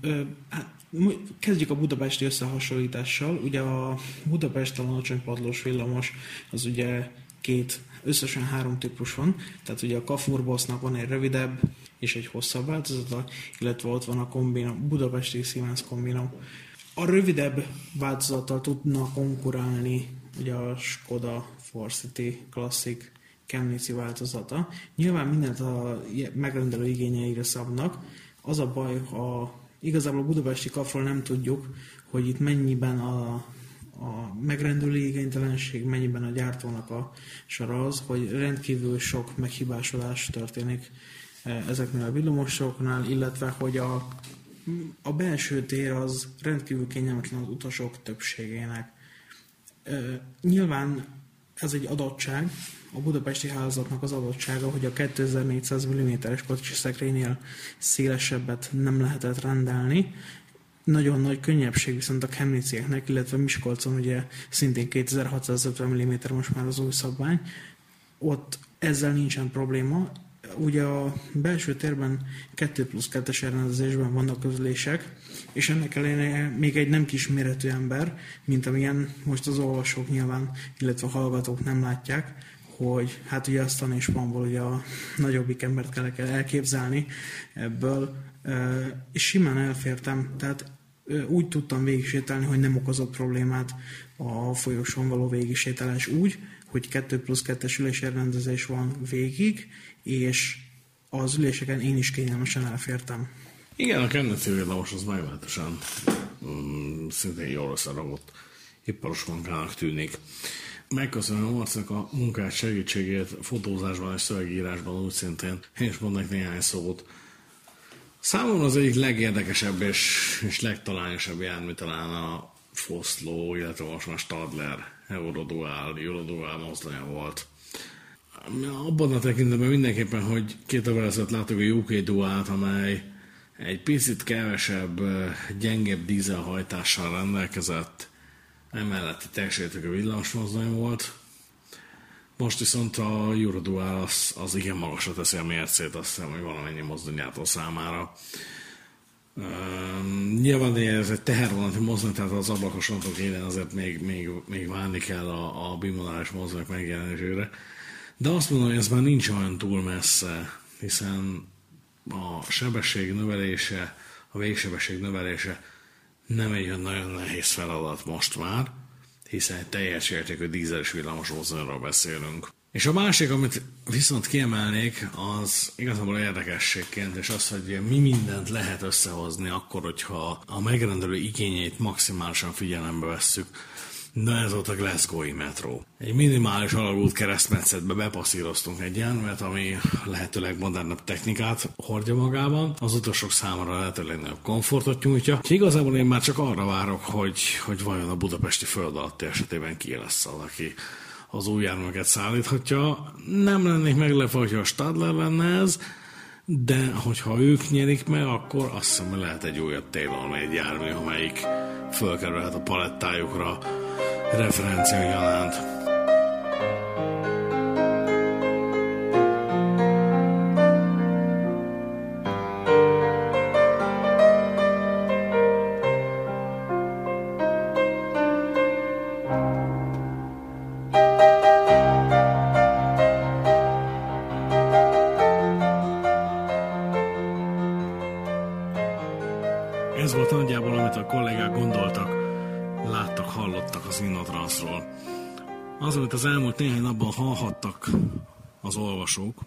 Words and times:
hát, 0.48 0.78
Kezdjük 1.38 1.70
a 1.70 1.74
budapesti 1.74 2.24
összehasonlítással. 2.24 3.40
Ugye 3.44 3.61
a 3.61 3.98
Budapest 4.24 4.78
alacsony 4.78 5.22
padlós 5.22 5.62
villamos 5.62 6.12
az 6.50 6.64
ugye 6.64 7.11
két, 7.40 7.80
összesen 8.02 8.44
három 8.44 8.78
típus 8.78 9.14
van. 9.14 9.36
Tehát 9.64 9.82
ugye 9.82 9.96
a 9.96 10.04
Kafurbosznak 10.04 10.80
van 10.80 10.96
egy 10.96 11.08
rövidebb, 11.08 11.61
és 12.01 12.16
egy 12.16 12.26
hosszabb 12.26 12.66
változata, 12.66 13.24
illetve 13.59 13.88
ott 13.88 14.05
van 14.05 14.18
a 14.18 14.28
kombina, 14.28 14.74
budapesti 14.74 15.42
Siemens 15.42 15.84
kombina. 15.84 16.32
A 16.94 17.05
rövidebb 17.05 17.66
változattal 17.92 18.61
tudna 18.61 19.12
konkurálni 19.12 20.09
ugye 20.38 20.53
a 20.53 20.76
Skoda 20.76 21.46
Forcity 21.59 22.38
Classic 22.51 23.05
Chemnici 23.46 23.92
változata. 23.92 24.68
Nyilván 24.96 25.26
mindent 25.26 25.61
a 25.61 26.03
megrendelő 26.34 26.88
igényeire 26.88 27.42
szabnak. 27.42 27.98
Az 28.42 28.59
a 28.59 28.72
baj, 28.72 28.98
ha 28.98 29.55
igazából 29.80 30.20
a 30.20 30.24
budapesti 30.24 30.70
kapról 30.70 31.03
nem 31.03 31.22
tudjuk, 31.22 31.74
hogy 32.11 32.28
itt 32.28 32.38
mennyiben 32.38 32.98
a, 32.98 33.32
a 33.98 34.34
megrendelő 34.40 34.96
igénytelenség, 34.96 35.84
mennyiben 35.84 36.24
a 36.24 36.30
gyártónak 36.30 36.90
a 36.90 37.12
sora 37.46 37.86
az, 37.86 38.03
hogy 38.07 38.30
rendkívül 38.30 38.98
sok 38.98 39.36
meghibásodás 39.36 40.26
történik 40.26 40.90
ezeknél 41.45 42.05
a 42.05 42.12
villamosoknál, 42.12 43.05
illetve 43.05 43.49
hogy 43.49 43.76
a, 43.76 44.09
a 45.03 45.12
belső 45.12 45.66
tér 45.66 45.91
az 45.91 46.28
rendkívül 46.43 46.86
kényelmetlen 46.86 47.43
az 47.43 47.49
utasok 47.49 48.03
többségének. 48.03 48.93
E, 49.82 50.20
nyilván 50.41 51.05
ez 51.55 51.72
egy 51.72 51.86
adottság, 51.86 52.51
a 52.93 53.01
budapesti 53.01 53.49
házatnak 53.49 54.03
az 54.03 54.12
adottsága, 54.12 54.70
hogy 54.70 54.84
a 54.84 54.93
2400 54.93 55.86
mm-es 55.86 56.43
kocsi 56.43 56.74
szekrénynél 56.74 57.38
szélesebbet 57.78 58.68
nem 58.72 59.01
lehetett 59.01 59.41
rendelni. 59.41 60.14
Nagyon 60.84 61.20
nagy 61.20 61.41
könnyebbség 61.41 61.95
viszont 61.95 62.24
a 62.24 62.28
Chemnicieknek, 62.28 63.09
illetve 63.09 63.36
Miskolcon 63.36 63.95
ugye 63.95 64.26
szintén 64.49 64.88
2650 64.88 65.88
mm 65.88 66.14
most 66.34 66.55
már 66.55 66.66
az 66.66 66.78
új 66.78 66.91
szabvány. 66.91 67.41
Ott 68.18 68.59
ezzel 68.78 69.12
nincsen 69.12 69.51
probléma, 69.51 70.12
ugye 70.57 70.82
a 70.82 71.14
belső 71.32 71.74
térben 71.74 72.26
2 72.55 72.86
plusz 72.86 73.09
2-es 73.12 73.43
elrendezésben 73.43 74.12
vannak 74.12 74.41
közlések, 74.41 75.12
és 75.53 75.68
ennek 75.68 75.95
ellenére 75.95 76.49
még 76.59 76.76
egy 76.76 76.88
nem 76.88 77.05
kis 77.05 77.28
méretű 77.28 77.68
ember, 77.68 78.18
mint 78.45 78.66
amilyen 78.66 79.14
most 79.24 79.47
az 79.47 79.59
olvasók 79.59 80.09
nyilván, 80.11 80.51
illetve 80.78 81.07
a 81.07 81.11
hallgatók 81.11 81.64
nem 81.64 81.82
látják, 81.82 82.34
hogy 82.76 83.20
hát 83.26 83.47
ugye 83.47 83.62
azt 83.62 83.82
a 83.82 84.01
spamból 84.01 84.47
ugye 84.47 84.61
a 84.61 84.82
nagyobbik 85.16 85.62
embert 85.62 86.14
kell 86.14 86.26
elképzelni 86.26 87.07
ebből, 87.55 88.16
és 89.12 89.26
simán 89.26 89.59
elfértem, 89.59 90.34
tehát 90.38 90.72
úgy 91.26 91.49
tudtam 91.49 91.84
végigsétálni, 91.84 92.45
hogy 92.45 92.61
nem 92.61 92.76
okozott 92.76 93.16
problémát 93.16 93.74
a 94.16 94.55
folyosón 94.55 95.09
való 95.09 95.28
végisétálás 95.28 96.07
úgy, 96.07 96.38
hogy 96.70 96.88
2 96.88 97.20
plusz 97.20 97.42
2-es 97.46 97.80
ülésrendezés 97.80 98.66
van 98.66 98.96
végig, 99.10 99.68
és 100.02 100.56
az 101.08 101.36
üléseken 101.36 101.80
én 101.80 101.96
is 101.96 102.10
kényelmesen 102.10 102.66
elfértem. 102.66 103.28
Igen, 103.76 104.02
a 104.02 104.06
Kennedy 104.06 104.50
villamos 104.50 104.92
az 104.92 105.04
meglehetősen 105.04 105.78
um, 106.38 107.06
szintén 107.10 107.48
jól 107.48 107.72
összeragott 107.72 108.32
iparos 108.84 109.24
munkának 109.24 109.74
tűnik. 109.74 110.18
Megköszönöm 110.88 111.42
Marcinak 111.42 111.90
a 111.90 112.08
munkát 112.12 112.52
segítségét 112.52 113.28
fotózásban 113.42 114.14
és 114.14 114.20
szövegírásban 114.20 115.04
úgy 115.04 115.12
szintén. 115.12 115.58
Én 115.78 115.88
is 115.88 115.98
mondok 115.98 116.30
néhány 116.30 116.60
szót. 116.60 117.04
Számomra 118.18 118.64
az 118.64 118.76
egyik 118.76 118.94
legérdekesebb 118.94 119.80
és, 119.80 120.42
és 120.46 120.60
legtalányosabb 120.60 121.40
jármű 121.40 121.72
talán 121.72 122.10
a 122.10 122.52
Foszló, 122.72 123.54
illetve 123.54 123.84
most 123.84 124.06
már 124.06 124.18
Stadler 124.18 124.89
Eurodual, 125.11 125.98
Eurodual 125.98 126.58
mozdonya 126.58 127.04
volt 127.04 127.46
abban 128.86 129.12
a 129.12 129.18
tekintetben 129.18 129.68
mindenképpen, 129.68 130.22
hogy 130.22 130.56
két 130.66 130.86
évvel 130.86 131.04
ezelőtt 131.04 131.30
láttuk 131.30 131.58
a 131.58 131.62
UK 131.62 131.92
Dualt, 131.92 132.48
amely 132.48 133.04
egy 133.56 133.82
picit 133.82 134.22
kevesebb, 134.22 135.00
gyengebb 135.58 136.04
dízelhajtással 136.04 137.11
rendelkezett, 137.11 138.08
emellett 138.70 139.28
teljesítők 139.32 139.84
a 139.84 139.88
villamosmozdony 139.88 140.72
volt. 140.72 141.12
Most 142.36 142.58
viszont 142.58 142.96
a 142.96 143.32
Eurodual 143.32 144.02
az, 144.02 144.34
az 144.36 144.54
igen 144.54 144.76
magasra 144.76 145.12
teszi 145.12 145.36
a 145.36 145.44
mércét, 145.44 145.94
azt 145.94 146.14
hiszem, 146.14 146.30
hogy 146.30 146.40
valamennyi 146.40 146.80
mozdonyától 146.80 147.44
számára. 147.44 148.12
Uh, 149.35 150.41
nyilván 150.41 150.76
ez 150.76 151.11
egy 151.11 151.22
tehervonati 151.22 151.78
mozdony, 151.78 152.12
tehát 152.12 152.31
az 152.31 152.51
ablakos 152.51 152.89
rontok 152.89 153.18
élen 153.18 153.43
azért 153.43 153.72
még, 153.72 154.01
még, 154.01 154.31
még 154.47 154.68
várni 154.68 154.99
kell 154.99 155.28
a, 155.28 155.72
a 155.72 155.76
bimonális 155.76 156.31
mozdonyok 156.31 156.68
megjelenésére. 156.68 157.51
De 158.16 158.28
azt 158.28 158.51
mondom, 158.51 158.68
hogy 158.68 158.76
ez 158.76 158.89
már 158.89 159.03
nincs 159.03 159.28
olyan 159.28 159.59
túl 159.59 159.83
messze, 159.83 160.61
hiszen 160.81 161.49
a 162.09 162.51
sebesség 162.51 163.12
növelése, 163.12 163.97
a 164.28 164.39
végsebesség 164.39 165.01
növelése 165.01 165.62
nem 166.26 166.53
egy 166.53 166.64
olyan 166.64 166.81
nagyon 166.81 167.11
nehéz 167.11 167.53
feladat 167.53 168.05
most 168.05 168.39
már, 168.39 168.70
hiszen 169.28 169.59
egy 169.59 169.66
teljes 169.66 170.11
értékű 170.11 170.47
dízeles 170.47 170.91
villamos 170.91 171.28
mozdonyról 171.28 171.78
beszélünk. 171.78 172.49
És 172.72 172.86
a 172.86 172.92
másik, 172.92 173.30
amit 173.30 173.62
viszont 173.90 174.26
kiemelnék, 174.26 175.08
az 175.42 175.72
igazából 175.76 176.18
érdekességként, 176.18 177.16
és 177.16 177.28
az, 177.28 177.48
hogy 177.48 177.80
mi 177.88 177.98
mindent 177.98 178.48
lehet 178.48 178.82
összehozni 178.82 179.48
akkor, 179.48 179.82
hogyha 179.82 180.42
a 180.46 180.60
megrendelő 180.60 181.16
igényeit 181.16 181.78
maximálisan 181.78 182.52
figyelembe 182.52 183.06
vesszük. 183.06 183.46
Na 184.12 184.36
ez 184.36 184.52
volt 184.52 184.68
a 184.68 184.74
Glasgow-i 184.74 185.32
metró. 185.32 185.84
Egy 185.98 186.14
minimális 186.14 186.72
alagút 186.72 187.12
keresztmetszetbe 187.12 187.94
bepasszíroztunk 187.94 188.80
egy 188.80 188.96
járművet, 188.96 189.40
ami 189.40 189.76
lehetőleg 190.04 190.58
modernebb 190.58 191.04
technikát 191.04 191.68
hordja 191.76 192.14
magában, 192.14 192.74
az 192.78 192.94
utasok 192.94 193.32
számára 193.32 193.78
lehetőleg 193.78 194.14
legnagyobb 194.14 194.42
komfortot 194.42 195.04
nyújtja. 195.04 195.40
És 195.42 195.50
igazából 195.50 195.96
én 195.96 196.06
már 196.06 196.20
csak 196.20 196.38
arra 196.38 196.64
várok, 196.64 197.04
hogy, 197.04 197.40
hogy 197.64 197.82
vajon 197.82 198.08
a 198.08 198.16
budapesti 198.16 198.64
föld 198.64 198.96
alatti 198.96 199.26
esetében 199.26 199.76
ki 199.76 199.94
lesz 199.94 200.26
az, 200.26 200.42
aki 200.42 200.74
az 201.31 201.47
új 201.47 201.62
járműveket 201.62 202.05
szállíthatja. 202.05 203.12
Nem 203.26 203.66
lennék 203.66 203.97
meglepve, 203.97 204.39
hogyha 204.39 204.59
a 204.59 204.64
Stadler 204.64 205.12
lenne 205.12 205.61
ez, 205.61 205.78
de 206.45 206.93
hogyha 206.95 207.41
ők 207.41 207.70
nyerik 207.70 208.07
meg, 208.07 208.24
akkor 208.26 208.70
azt 208.74 208.89
hiszem, 208.89 209.11
hogy 209.11 209.18
lehet 209.18 209.45
egy 209.45 209.59
újabb 209.59 209.91
Taylor 209.91 210.37
egy 210.37 210.53
jármű, 210.53 210.91
amelyik 210.91 211.47
fölkerülhet 211.93 212.55
a 212.55 212.61
palettájukra 212.61 213.59
referencia 214.33 214.99
gyanánt. 214.99 215.89
Az 248.70 248.76
olvasók, 248.76 249.40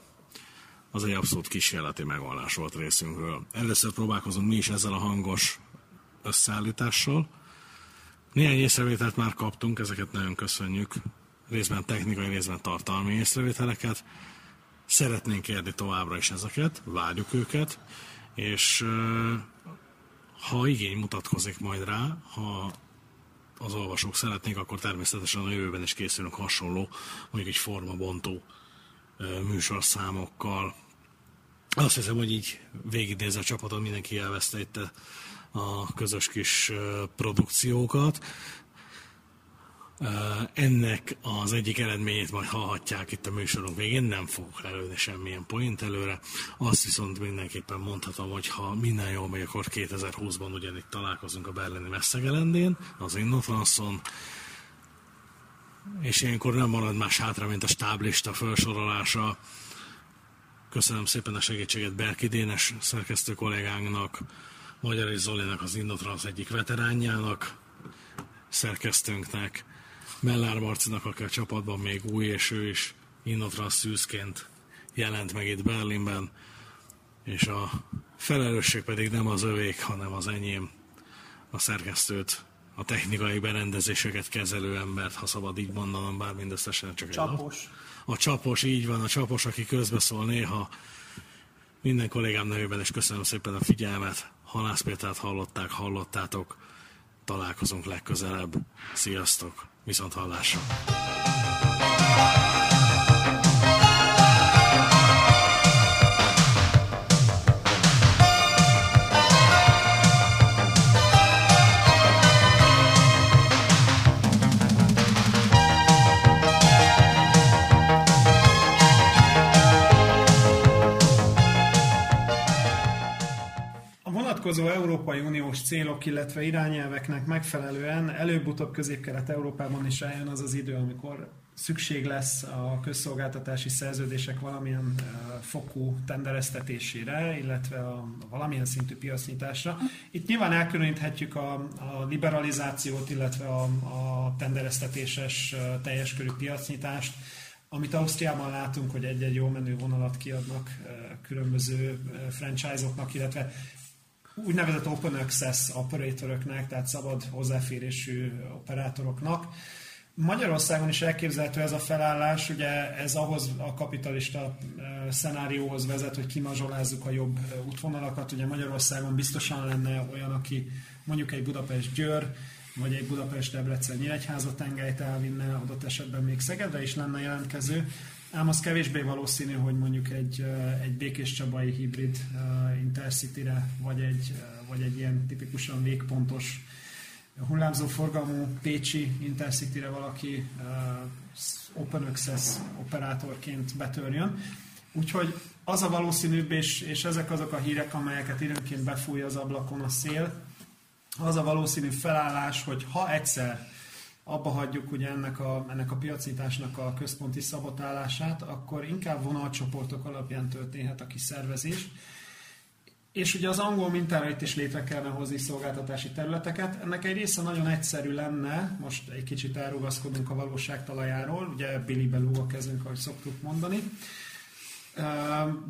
az 0.92 1.04
egy 1.04 1.12
abszolút 1.12 1.48
kísérleti 1.48 2.04
megoldás 2.04 2.56
volt 2.56 2.76
részünkről. 2.76 3.46
Először 3.52 3.92
próbálkozunk 3.92 4.48
mi 4.48 4.56
is 4.56 4.70
ezzel 4.70 4.94
a 4.94 4.98
hangos 4.98 5.60
összeállítással. 6.24 7.30
Néhány 8.34 8.58
észrevételt 8.58 9.16
már 9.16 9.34
kaptunk, 9.34 9.80
ezeket 9.80 10.12
nagyon 10.12 10.36
köszönjük. 10.36 10.94
Részben 11.50 11.86
technikai, 11.86 12.28
részben 12.28 12.62
tartalmi 12.62 13.14
észrevételeket. 13.14 14.04
Szeretnénk 14.86 15.42
kérni 15.42 15.74
továbbra 15.74 16.18
is 16.18 16.32
ezeket, 16.32 16.82
várjuk 16.86 17.34
őket, 17.34 17.80
és 18.36 18.86
ha 20.50 20.68
igény 20.68 20.98
mutatkozik 20.98 21.60
majd 21.60 21.86
rá, 21.86 22.18
ha 22.34 22.72
az 23.58 23.74
olvasók 23.74 24.16
szeretnék, 24.16 24.58
akkor 24.58 24.80
természetesen 24.80 25.42
a 25.42 25.50
jövőben 25.50 25.82
is 25.82 25.94
készülünk 25.94 26.34
hasonló, 26.34 26.90
mondjuk 27.32 27.56
egy 27.56 27.62
formabontó 27.62 28.44
műsorszámokkal. 29.48 30.76
Azt 31.70 31.96
hiszem, 31.96 32.16
hogy 32.16 32.32
így 32.32 32.60
végignézve 32.90 33.40
a 33.40 33.44
csapatot, 33.44 33.82
mindenki 33.82 34.18
elveszte 34.18 34.60
itt 34.60 34.80
a 35.52 35.94
közös 35.94 36.28
kis 36.28 36.72
produkciókat. 37.16 38.26
Ennek 40.54 41.18
az 41.22 41.54
egyik 41.54 41.80
eredményét 41.80 42.32
majd 42.32 42.48
hallhatják 42.48 43.12
itt 43.12 43.28
a 43.28 43.32
műsorunk 43.32 43.78
végén, 43.78 44.04
nem 44.04 44.26
fogok 44.26 44.62
előni 44.64 44.96
semmilyen 44.96 45.46
point 45.48 45.82
előre. 45.82 46.20
Azt 46.58 46.84
viszont 46.84 47.20
mindenképpen 47.20 47.80
mondhatom, 47.80 48.32
hogy 48.32 48.48
ha 48.48 48.76
minden 48.76 49.12
jól 49.12 49.30
megy, 49.30 49.42
akkor 49.42 49.66
2020-ban 49.70 50.54
ugyanitt 50.54 50.90
találkozunk 50.90 51.48
a 51.48 51.52
berlini 51.52 51.90
messzegelendén, 51.90 52.78
az 52.98 53.16
Innotranszon, 53.16 54.02
és 56.02 56.22
ilyenkor 56.22 56.54
nem 56.54 56.70
marad 56.70 56.96
más 56.96 57.18
hátra, 57.18 57.48
mint 57.48 57.64
a 57.64 57.68
stáblista 57.68 58.34
felsorolása. 58.34 59.38
Köszönöm 60.70 61.06
szépen 61.06 61.36
a 61.36 61.42
segítséget 61.42 61.96
Berki 61.96 62.28
Dénes 62.28 62.74
szerkesztő 62.80 63.34
kollégánknak, 63.34 64.20
Magyar 64.80 65.12
és 65.12 65.20
Zolinak, 65.20 65.62
az 65.62 65.76
Indotrans 65.76 66.26
egyik 66.26 66.50
veteránjának, 66.50 67.58
szerkesztőnknek, 68.50 69.66
Mellár 70.20 70.60
Marcinak, 70.60 71.06
aki 71.06 71.24
a 71.24 71.30
csapatban 71.30 71.80
még 71.80 72.06
új, 72.06 72.26
és 72.26 72.52
ő 72.52 72.68
is 72.70 72.94
Indotrans 73.24 73.74
szűzként 73.74 74.50
jelent 74.94 75.34
meg 75.34 75.48
itt 75.48 75.64
Berlinben, 75.64 76.32
és 77.24 77.44
a 77.44 77.72
felelősség 78.18 78.84
pedig 78.84 79.12
nem 79.12 79.28
az 79.28 79.44
övék, 79.44 79.82
hanem 79.82 80.14
az 80.14 80.28
enyém, 80.28 80.72
a 81.52 81.60
szerkesztőt, 81.60 82.46
a 82.76 82.84
technikai 82.84 83.40
berendezéseket 83.40 84.30
kezelő 84.30 84.78
embert, 84.78 85.16
ha 85.16 85.26
szabad 85.26 85.58
így 85.58 85.72
mondanom, 85.72 86.18
bár 86.18 86.34
mindösszesen 86.34 86.96
csak 86.96 87.10
csapos. 87.10 87.56
egy 87.56 87.70
A 88.06 88.18
csapos, 88.18 88.64
így 88.64 88.88
van, 88.88 89.02
a 89.02 89.08
csapos, 89.08 89.46
aki 89.46 89.66
közbeszól 89.66 90.26
néha. 90.26 90.70
Minden 91.82 92.10
kollégám 92.10 92.48
nevében 92.48 92.80
is 92.80 92.92
köszönöm 92.92 93.24
szépen 93.24 93.56
a 93.56 93.64
figyelmet. 93.64 94.32
Halász 94.44 94.82
Pétert 94.82 95.18
hallották, 95.18 95.72
hallottátok. 95.72 96.58
Találkozunk 97.26 97.86
legközelebb. 97.86 98.54
Sziasztok! 98.94 99.66
Viszont 99.84 100.14
hallásra! 100.14 100.60
Vonatkozó 124.56 124.82
Európai 124.82 125.20
Uniós 125.20 125.62
célok, 125.62 126.06
illetve 126.06 126.44
irányelveknek 126.44 127.26
megfelelően 127.26 128.10
előbb-utóbb 128.10 128.72
közép-kelet-európában 128.74 129.86
is 129.86 130.02
eljön 130.02 130.28
az 130.28 130.42
az 130.42 130.54
idő, 130.54 130.76
amikor 130.76 131.30
szükség 131.54 132.06
lesz 132.06 132.44
a 132.44 132.80
közszolgáltatási 132.82 133.70
szerződések 133.70 134.40
valamilyen 134.40 134.96
fokú 135.42 135.98
tendereztetésére, 136.06 137.38
illetve 137.38 137.78
a 137.78 138.08
valamilyen 138.30 138.66
szintű 138.66 138.96
piacnyitásra. 138.96 139.78
Itt 140.12 140.28
nyilván 140.28 140.52
elkülöníthetjük 140.52 141.36
a, 141.36 141.54
a 141.78 142.06
liberalizációt, 142.10 143.10
illetve 143.10 143.46
a, 143.46 143.64
a 143.84 144.36
tendereztetéses 144.38 145.56
teljes 145.84 146.14
körű 146.14 146.30
piacnyitást, 146.38 147.14
amit 147.70 147.94
Ausztriában 147.94 148.50
látunk, 148.50 148.92
hogy 148.92 149.06
egy-egy 149.06 149.34
jó 149.34 149.48
menő 149.48 149.76
vonalat 149.78 150.18
kiadnak 150.18 150.70
különböző 151.22 152.00
franchise-oknak, 152.30 153.14
illetve 153.14 153.52
úgynevezett 154.36 154.88
open 154.88 155.14
access 155.14 155.70
operatoroknak, 155.76 156.68
tehát 156.68 156.88
szabad 156.88 157.24
hozzáférésű 157.30 158.32
operátoroknak. 158.54 159.48
Magyarországon 160.16 160.90
is 160.90 161.02
elképzelhető 161.02 161.62
ez 161.62 161.72
a 161.72 161.80
felállás, 161.80 162.50
ugye 162.50 162.96
ez 162.96 163.16
ahhoz 163.16 163.50
a 163.58 163.74
kapitalista 163.74 164.58
szenárióhoz 165.10 165.86
vezet, 165.88 166.16
hogy 166.16 166.26
kimazsolázzuk 166.26 167.06
a 167.06 167.12
jobb 167.12 167.40
útvonalakat. 167.66 168.32
Ugye 168.32 168.46
Magyarországon 168.46 169.16
biztosan 169.16 169.66
lenne 169.66 170.08
olyan, 170.12 170.32
aki 170.32 170.72
mondjuk 171.04 171.32
egy 171.32 171.44
Budapest-Győr, 171.44 172.36
vagy 172.76 172.94
egy 172.94 173.08
Budapest-Debrecen 173.08 173.98
Nyíregyháza 173.98 174.56
tengelyt 174.56 175.00
elvinne, 175.00 175.56
adott 175.56 175.84
esetben 175.84 176.24
még 176.24 176.40
Szegedre 176.40 176.82
is 176.82 176.96
lenne 176.96 177.22
jelentkező, 177.22 177.88
Ám 178.36 178.48
az 178.48 178.60
kevésbé 178.60 179.02
valószínű, 179.02 179.54
hogy 179.54 179.78
mondjuk 179.78 180.10
egy, 180.10 180.46
egy 180.82 180.92
Békés 180.92 181.34
Csabai 181.34 181.72
hibrid 181.72 182.18
Intercity-re, 182.82 183.68
vagy 183.78 184.02
egy, 184.02 184.34
vagy 184.68 184.82
egy 184.82 184.98
ilyen 184.98 185.28
tipikusan 185.28 185.84
végpontos 185.84 186.66
hullámzó 187.48 187.88
forgalmú 187.88 188.48
Pécsi 188.62 189.12
Intercity-re 189.20 189.90
valaki 189.90 190.50
open 191.74 192.04
access 192.04 192.56
operátorként 192.80 193.78
betörjön. 193.78 194.44
Úgyhogy 194.92 195.40
az 195.64 195.82
a 195.82 195.90
valószínűbb, 195.90 196.52
és, 196.52 196.82
és 196.82 197.06
ezek 197.06 197.32
azok 197.32 197.52
a 197.52 197.58
hírek, 197.58 197.94
amelyeket 197.94 198.42
időnként 198.42 198.84
befúj 198.84 199.22
az 199.22 199.36
ablakon 199.36 199.82
a 199.82 199.90
szél, 199.90 200.34
az 201.20 201.36
a 201.36 201.44
valószínű 201.44 201.90
felállás, 201.90 202.64
hogy 202.64 202.86
ha 202.92 203.12
egyszer 203.12 203.72
abba 204.24 204.50
hagyjuk 204.50 204.92
ugye 204.92 205.10
ennek 205.10 205.40
a, 205.40 205.66
ennek 205.70 205.92
a 205.92 205.96
piacnyitásnak 205.96 206.78
a 206.78 206.94
központi 206.94 207.42
szabotálását, 207.42 208.42
akkor 208.42 208.86
inkább 208.86 209.24
vonalcsoportok 209.24 210.06
alapján 210.06 210.50
történhet 210.50 211.02
a 211.02 211.08
kiszervezés. 211.08 211.90
És 213.12 213.36
ugye 213.36 213.50
az 213.50 213.60
angol 213.60 213.90
mintára 213.90 214.30
itt 214.30 214.42
is 214.42 214.56
létre 214.56 214.84
kellene 214.84 215.10
hozni 215.10 215.38
szolgáltatási 215.38 216.10
területeket. 216.10 216.82
Ennek 216.84 217.06
egy 217.06 217.14
része 217.14 217.42
nagyon 217.42 217.68
egyszerű 217.68 218.14
lenne, 218.14 218.78
most 218.82 219.10
egy 219.10 219.24
kicsit 219.24 219.58
elrugaszkodunk 219.58 220.30
a 220.30 220.36
valóság 220.36 220.86
talajáról, 220.86 221.48
ugye 221.48 221.80
Billy 221.80 222.08
Belú 222.08 222.40
a 222.40 222.48
kezünk, 222.48 222.86
ahogy 222.86 222.98
szoktuk 222.98 223.42
mondani. 223.42 223.84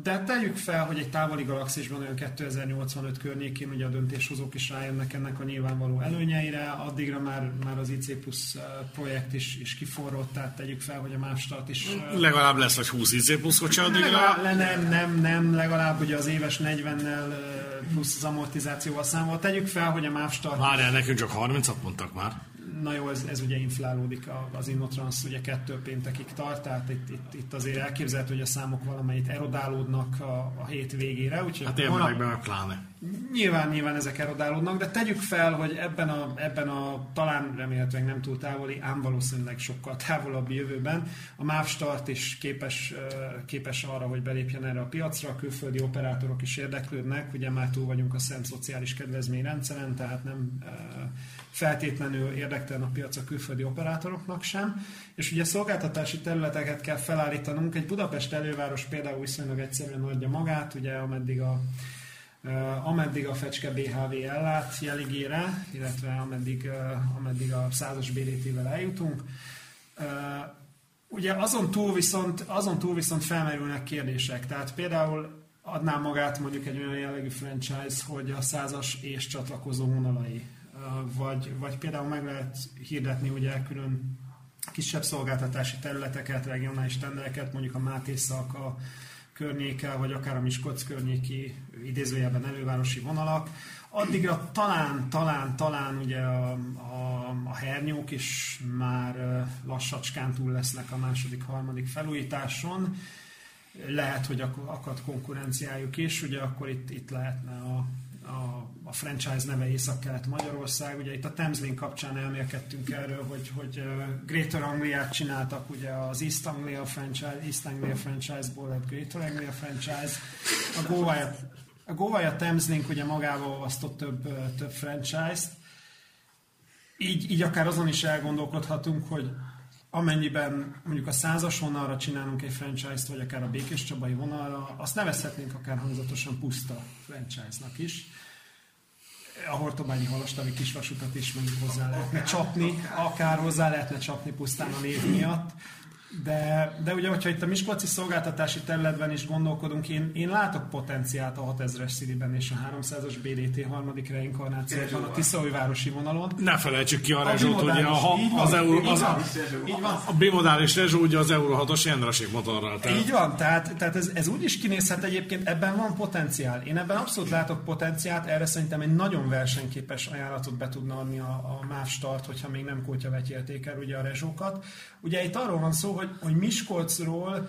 De 0.02 0.22
tegyük 0.26 0.56
fel, 0.56 0.84
hogy 0.84 0.98
egy 0.98 1.10
távoli 1.10 1.42
galaxisban 1.42 2.00
olyan 2.00 2.14
2085 2.14 3.18
környékén 3.18 3.68
ugye 3.68 3.84
a 3.84 3.88
döntéshozók 3.88 4.54
is 4.54 4.70
rájönnek 4.70 5.12
ennek 5.12 5.40
a 5.40 5.44
nyilvánvaló 5.44 6.00
előnyeire, 6.00 6.70
addigra 6.70 7.18
már, 7.20 7.50
már 7.64 7.78
az 7.78 7.88
IC 7.88 8.20
Plus 8.20 8.56
projekt 8.94 9.32
is, 9.32 9.56
is 9.56 9.74
kiforrott, 9.74 10.32
tehát 10.32 10.56
tegyük 10.56 10.80
fel, 10.80 11.00
hogy 11.00 11.14
a 11.14 11.18
Mávstart 11.18 11.68
is... 11.68 11.86
Legalább 12.16 12.56
lesz, 12.56 12.76
hogy 12.76 12.88
20 12.88 13.12
IC 13.12 13.40
Plus 13.40 13.58
kocsi 13.58 13.80
addigra? 13.80 14.00
Legalább, 14.00 14.56
nem, 14.56 14.88
nem, 14.88 15.20
nem, 15.20 15.54
legalább 15.54 16.00
ugye 16.00 16.16
az 16.16 16.26
éves 16.26 16.60
40-nel 16.62 17.34
plusz 17.92 18.16
az 18.16 18.24
amortizációval 18.24 19.02
számol. 19.02 19.38
Tegyük 19.38 19.66
fel, 19.66 19.90
hogy 19.90 20.06
a 20.06 20.10
Mávstart... 20.10 20.58
Várjál, 20.58 20.90
nekünk 20.90 21.18
csak 21.18 21.30
30-at 21.36 21.82
mondtak 21.82 22.14
már 22.14 22.32
na 22.82 22.94
jó, 22.94 23.08
ez, 23.08 23.26
ez 23.30 23.40
ugye 23.40 23.56
inflálódik 23.56 24.28
az 24.52 24.68
Innotrans, 24.68 25.24
ugye 25.24 25.40
kettő 25.40 25.80
péntekig 25.82 26.26
tart, 26.34 26.62
tehát 26.62 26.88
itt, 26.88 27.10
itt, 27.10 27.34
itt 27.34 27.52
azért 27.52 27.76
elképzelhető, 27.76 28.32
hogy 28.32 28.42
a 28.42 28.46
számok 28.46 28.84
valamelyik 28.84 29.28
erodálódnak 29.28 30.20
a, 30.20 30.52
a 30.56 30.66
hét 30.66 30.92
végére. 30.92 31.44
Úgyhogy 31.44 31.66
hát 31.66 31.78
években 31.78 32.28
meg 32.28 32.40
pláne. 32.40 32.82
Nyilván, 33.32 33.68
nyilván 33.68 33.94
ezek 33.94 34.18
erodálódnak, 34.18 34.78
de 34.78 34.90
tegyük 34.90 35.20
fel, 35.20 35.52
hogy 35.52 35.76
ebben 35.76 36.08
a, 36.08 36.32
ebben 36.36 36.68
a 36.68 37.06
talán 37.12 37.54
remélhetőleg 37.56 38.06
nem 38.06 38.20
túl 38.20 38.38
távoli, 38.38 38.80
ám 38.80 39.02
valószínűleg 39.02 39.58
sokkal 39.58 39.96
távolabb 40.06 40.50
jövőben 40.50 41.10
a 41.36 41.44
MÁV 41.44 41.66
Start 41.66 42.08
is 42.08 42.38
képes, 42.38 42.94
képes 43.46 43.84
arra, 43.84 44.06
hogy 44.06 44.22
belépjen 44.22 44.64
erre 44.64 44.80
a 44.80 44.86
piacra, 44.86 45.28
a 45.28 45.36
külföldi 45.36 45.82
operátorok 45.82 46.42
is 46.42 46.56
érdeklődnek, 46.56 47.32
ugye 47.32 47.50
már 47.50 47.70
túl 47.70 47.86
vagyunk 47.86 48.14
a 48.14 48.18
szem 48.18 48.42
szociális 48.42 48.94
kedvezményrendszeren, 48.94 49.94
tehát 49.94 50.24
nem 50.24 50.58
feltétlenül 51.54 52.32
érdektelen 52.32 52.82
a 52.82 52.90
piac 52.92 53.16
a 53.16 53.24
külföldi 53.24 53.64
operátoroknak 53.64 54.42
sem, 54.42 54.86
és 55.14 55.32
ugye 55.32 55.44
szolgáltatási 55.44 56.18
területeket 56.18 56.80
kell 56.80 56.96
felállítanunk. 56.96 57.74
Egy 57.74 57.86
Budapest 57.86 58.32
előváros 58.32 58.84
például 58.84 59.20
viszonylag 59.20 59.58
egyszerűen 59.58 60.02
adja 60.02 60.28
magát, 60.28 60.74
ugye 60.74 60.94
ameddig 60.94 61.40
a 61.40 61.60
ameddig 62.84 63.26
a 63.26 63.34
fecske 63.34 63.70
BHV 63.70 64.12
ellát 64.12 64.78
jeligére, 64.80 65.66
illetve 65.70 66.14
ameddig, 66.14 66.70
ameddig 67.18 67.52
a 67.52 67.68
százas 67.70 68.10
BDT-vel 68.10 68.66
eljutunk. 68.66 69.22
Ugye 71.08 71.32
azon 71.32 71.70
túl, 71.70 71.92
viszont, 71.92 72.44
azon 72.46 72.78
túl 72.78 72.94
viszont 72.94 73.24
felmerülnek 73.24 73.82
kérdések. 73.82 74.46
Tehát 74.46 74.74
például 74.74 75.42
adná 75.62 75.96
magát 75.96 76.38
mondjuk 76.38 76.66
egy 76.66 76.78
olyan 76.78 76.98
jellegű 76.98 77.28
franchise, 77.28 78.04
hogy 78.06 78.30
a 78.30 78.40
százas 78.40 78.98
és 79.00 79.26
csatlakozó 79.26 79.84
vonalai. 79.84 80.44
Vagy, 81.12 81.58
vagy 81.58 81.78
például 81.78 82.08
meg 82.08 82.24
lehet 82.24 82.56
hirdetni 82.88 83.28
ugye 83.28 83.62
külön 83.62 84.18
kisebb 84.72 85.02
szolgáltatási 85.02 85.76
területeket, 85.76 86.46
regionális 86.46 86.98
tendereket, 86.98 87.52
mondjuk 87.52 87.74
a 87.74 87.78
Máté 87.78 88.14
a 88.30 88.76
környéke, 89.32 89.92
vagy 89.92 90.12
akár 90.12 90.36
a 90.36 90.40
Miskolc 90.40 90.82
környéki 90.82 91.54
idézőjelben 91.84 92.46
elővárosi 92.46 93.00
vonalak. 93.00 93.50
Addigra 93.88 94.50
talán, 94.52 95.08
talán, 95.08 95.56
talán 95.56 95.96
ugye 95.96 96.20
a, 96.20 96.52
a, 96.76 97.28
a 97.44 97.54
hernyók 97.54 98.10
is 98.10 98.60
már 98.76 99.46
lassacskán 99.64 100.32
túl 100.32 100.52
lesznek 100.52 100.90
a 100.90 100.96
második, 100.96 101.42
harmadik 101.42 101.86
felújításon. 101.86 102.96
Lehet, 103.86 104.26
hogy 104.26 104.40
akad 104.64 105.02
konkurenciájuk 105.04 105.96
is, 105.96 106.22
ugye 106.22 106.40
akkor 106.40 106.68
itt, 106.68 106.90
itt 106.90 107.10
lehetne 107.10 107.52
a, 107.52 107.86
a, 108.26 108.70
a 108.84 108.92
franchise 108.92 109.46
neve 109.46 109.70
Észak-Kelet 109.70 110.26
Magyarország. 110.26 110.98
Ugye 110.98 111.12
itt 111.12 111.24
a 111.24 111.32
Thameslink 111.32 111.74
kapcsán 111.74 112.16
elmélkedtünk 112.16 112.90
erről, 112.90 113.24
hogy, 113.26 113.52
hogy 113.54 113.82
Greater 114.26 114.62
Angliát 114.62 115.12
csináltak 115.12 115.70
ugye 115.70 115.90
az 115.90 116.22
East 116.22 116.46
Anglia 116.46 116.84
franchise, 116.84 117.40
East 117.44 117.66
Anglia 117.66 117.96
franchise-ból 117.96 118.68
lett 118.68 118.86
Greater 118.86 119.20
Anglia 119.20 119.52
franchise. 119.52 120.18
A 120.76 120.88
Góvája, 120.88 121.36
a 121.84 121.94
Góvája 121.94 122.36
Thameslink 122.36 122.88
ugye 122.88 123.04
magával 123.04 123.50
olvasztott 123.50 123.96
több, 123.96 124.54
több 124.56 124.70
franchise-t. 124.70 125.50
Így, 126.96 127.30
így 127.30 127.42
akár 127.42 127.66
azon 127.66 127.88
is 127.88 128.04
elgondolkodhatunk, 128.04 129.08
hogy 129.08 129.30
amennyiben 129.94 130.74
mondjuk 130.84 131.06
a 131.06 131.12
százas 131.12 131.58
vonalra 131.58 131.96
csinálunk 131.96 132.42
egy 132.42 132.52
franchise-t, 132.52 133.06
vagy 133.06 133.20
akár 133.20 133.42
a 133.42 133.50
Békés 133.50 133.84
Csabai 133.84 134.14
vonalra, 134.14 134.74
azt 134.76 134.94
nevezhetnénk 134.94 135.54
akár 135.54 135.78
hangzatosan 135.78 136.38
puszta 136.38 136.82
franchise-nak 137.06 137.78
is. 137.78 138.06
A 139.50 139.54
Hortobányi 139.54 140.04
Halastavi 140.04 140.52
kisvasutat 140.52 141.14
is 141.14 141.32
mondjuk 141.32 141.56
hozzá 141.60 141.90
lehetne 141.90 142.22
csapni, 142.22 142.82
akár 142.96 143.38
hozzá 143.38 143.70
lehetne 143.70 143.98
csapni 143.98 144.32
pusztán 144.32 144.72
a 144.72 144.80
név 144.80 145.06
miatt. 145.10 145.50
De, 146.22 146.72
de 146.84 146.94
ugye, 146.94 147.08
hogyha 147.08 147.28
itt 147.28 147.42
a 147.42 147.46
Miskolci 147.46 147.86
szolgáltatási 147.86 148.60
területben 148.60 149.12
is 149.12 149.26
gondolkodunk, 149.26 149.88
én, 149.88 150.10
én 150.14 150.28
látok 150.28 150.70
potenciált 150.70 151.38
a 151.38 151.54
6000-es 151.58 151.88
Sziriben 151.88 152.34
és 152.34 152.50
a 152.50 152.76
300-as 152.78 153.14
BDT 153.22 153.66
harmadik 153.70 154.10
reinkarnációban 154.10 155.02
a 155.02 155.10
Tiszaújvárosi 155.10 155.90
vonalon. 155.90 156.32
Ne 156.38 156.58
felejtsük 156.58 157.00
ki 157.00 157.12
a 157.12 157.22
rezsót, 157.22 157.62
ugye 157.62 157.82
a, 157.82 157.92
ha, 157.92 158.16
az, 158.42 158.52
euró, 158.52 158.88
az, 158.88 159.02
a, 159.02 159.18
így 159.66 159.80
van. 159.80 160.02
a 160.04 160.12
bimodális 160.12 160.76
rezsó 160.76 161.00
ugye 161.00 161.18
az 161.18 161.30
Euro 161.30 161.64
6-os 161.66 161.84
Jendrasik 161.84 162.32
motorral. 162.32 162.78
Tehát. 162.80 162.98
Így 162.98 163.10
van, 163.10 163.36
tehát, 163.36 163.76
tehát 163.76 163.96
ez, 163.96 164.10
ez 164.14 164.28
úgy 164.28 164.42
is 164.42 164.58
kinézhet 164.58 165.04
egyébként, 165.04 165.48
ebben 165.48 165.76
van 165.76 165.94
potenciál. 165.94 166.62
Én 166.62 166.76
ebben 166.76 166.96
abszolút 166.96 167.30
látok 167.30 167.64
potenciált, 167.64 168.26
erre 168.26 168.46
szerintem 168.46 168.80
egy 168.80 168.94
nagyon 168.94 169.28
versenyképes 169.28 170.06
ajánlatot 170.06 170.54
be 170.54 170.68
tudna 170.68 170.98
adni 170.98 171.18
a, 171.18 171.24
a 171.24 171.66
MÁV 171.68 171.86
Start, 171.86 172.26
hogyha 172.26 172.48
még 172.48 172.64
nem 172.64 172.82
kótya 172.86 173.10
vetjelték 173.10 173.66
el 173.66 173.78
ugye 173.78 173.96
a 173.96 174.02
rezsókat. 174.02 174.64
Ugye 175.00 175.24
itt 175.24 175.36
arról 175.36 175.58
van 175.58 175.72
szó, 175.72 175.92
hogy, 175.92 176.03
hogy 176.20 176.36
Miskolcról 176.36 177.48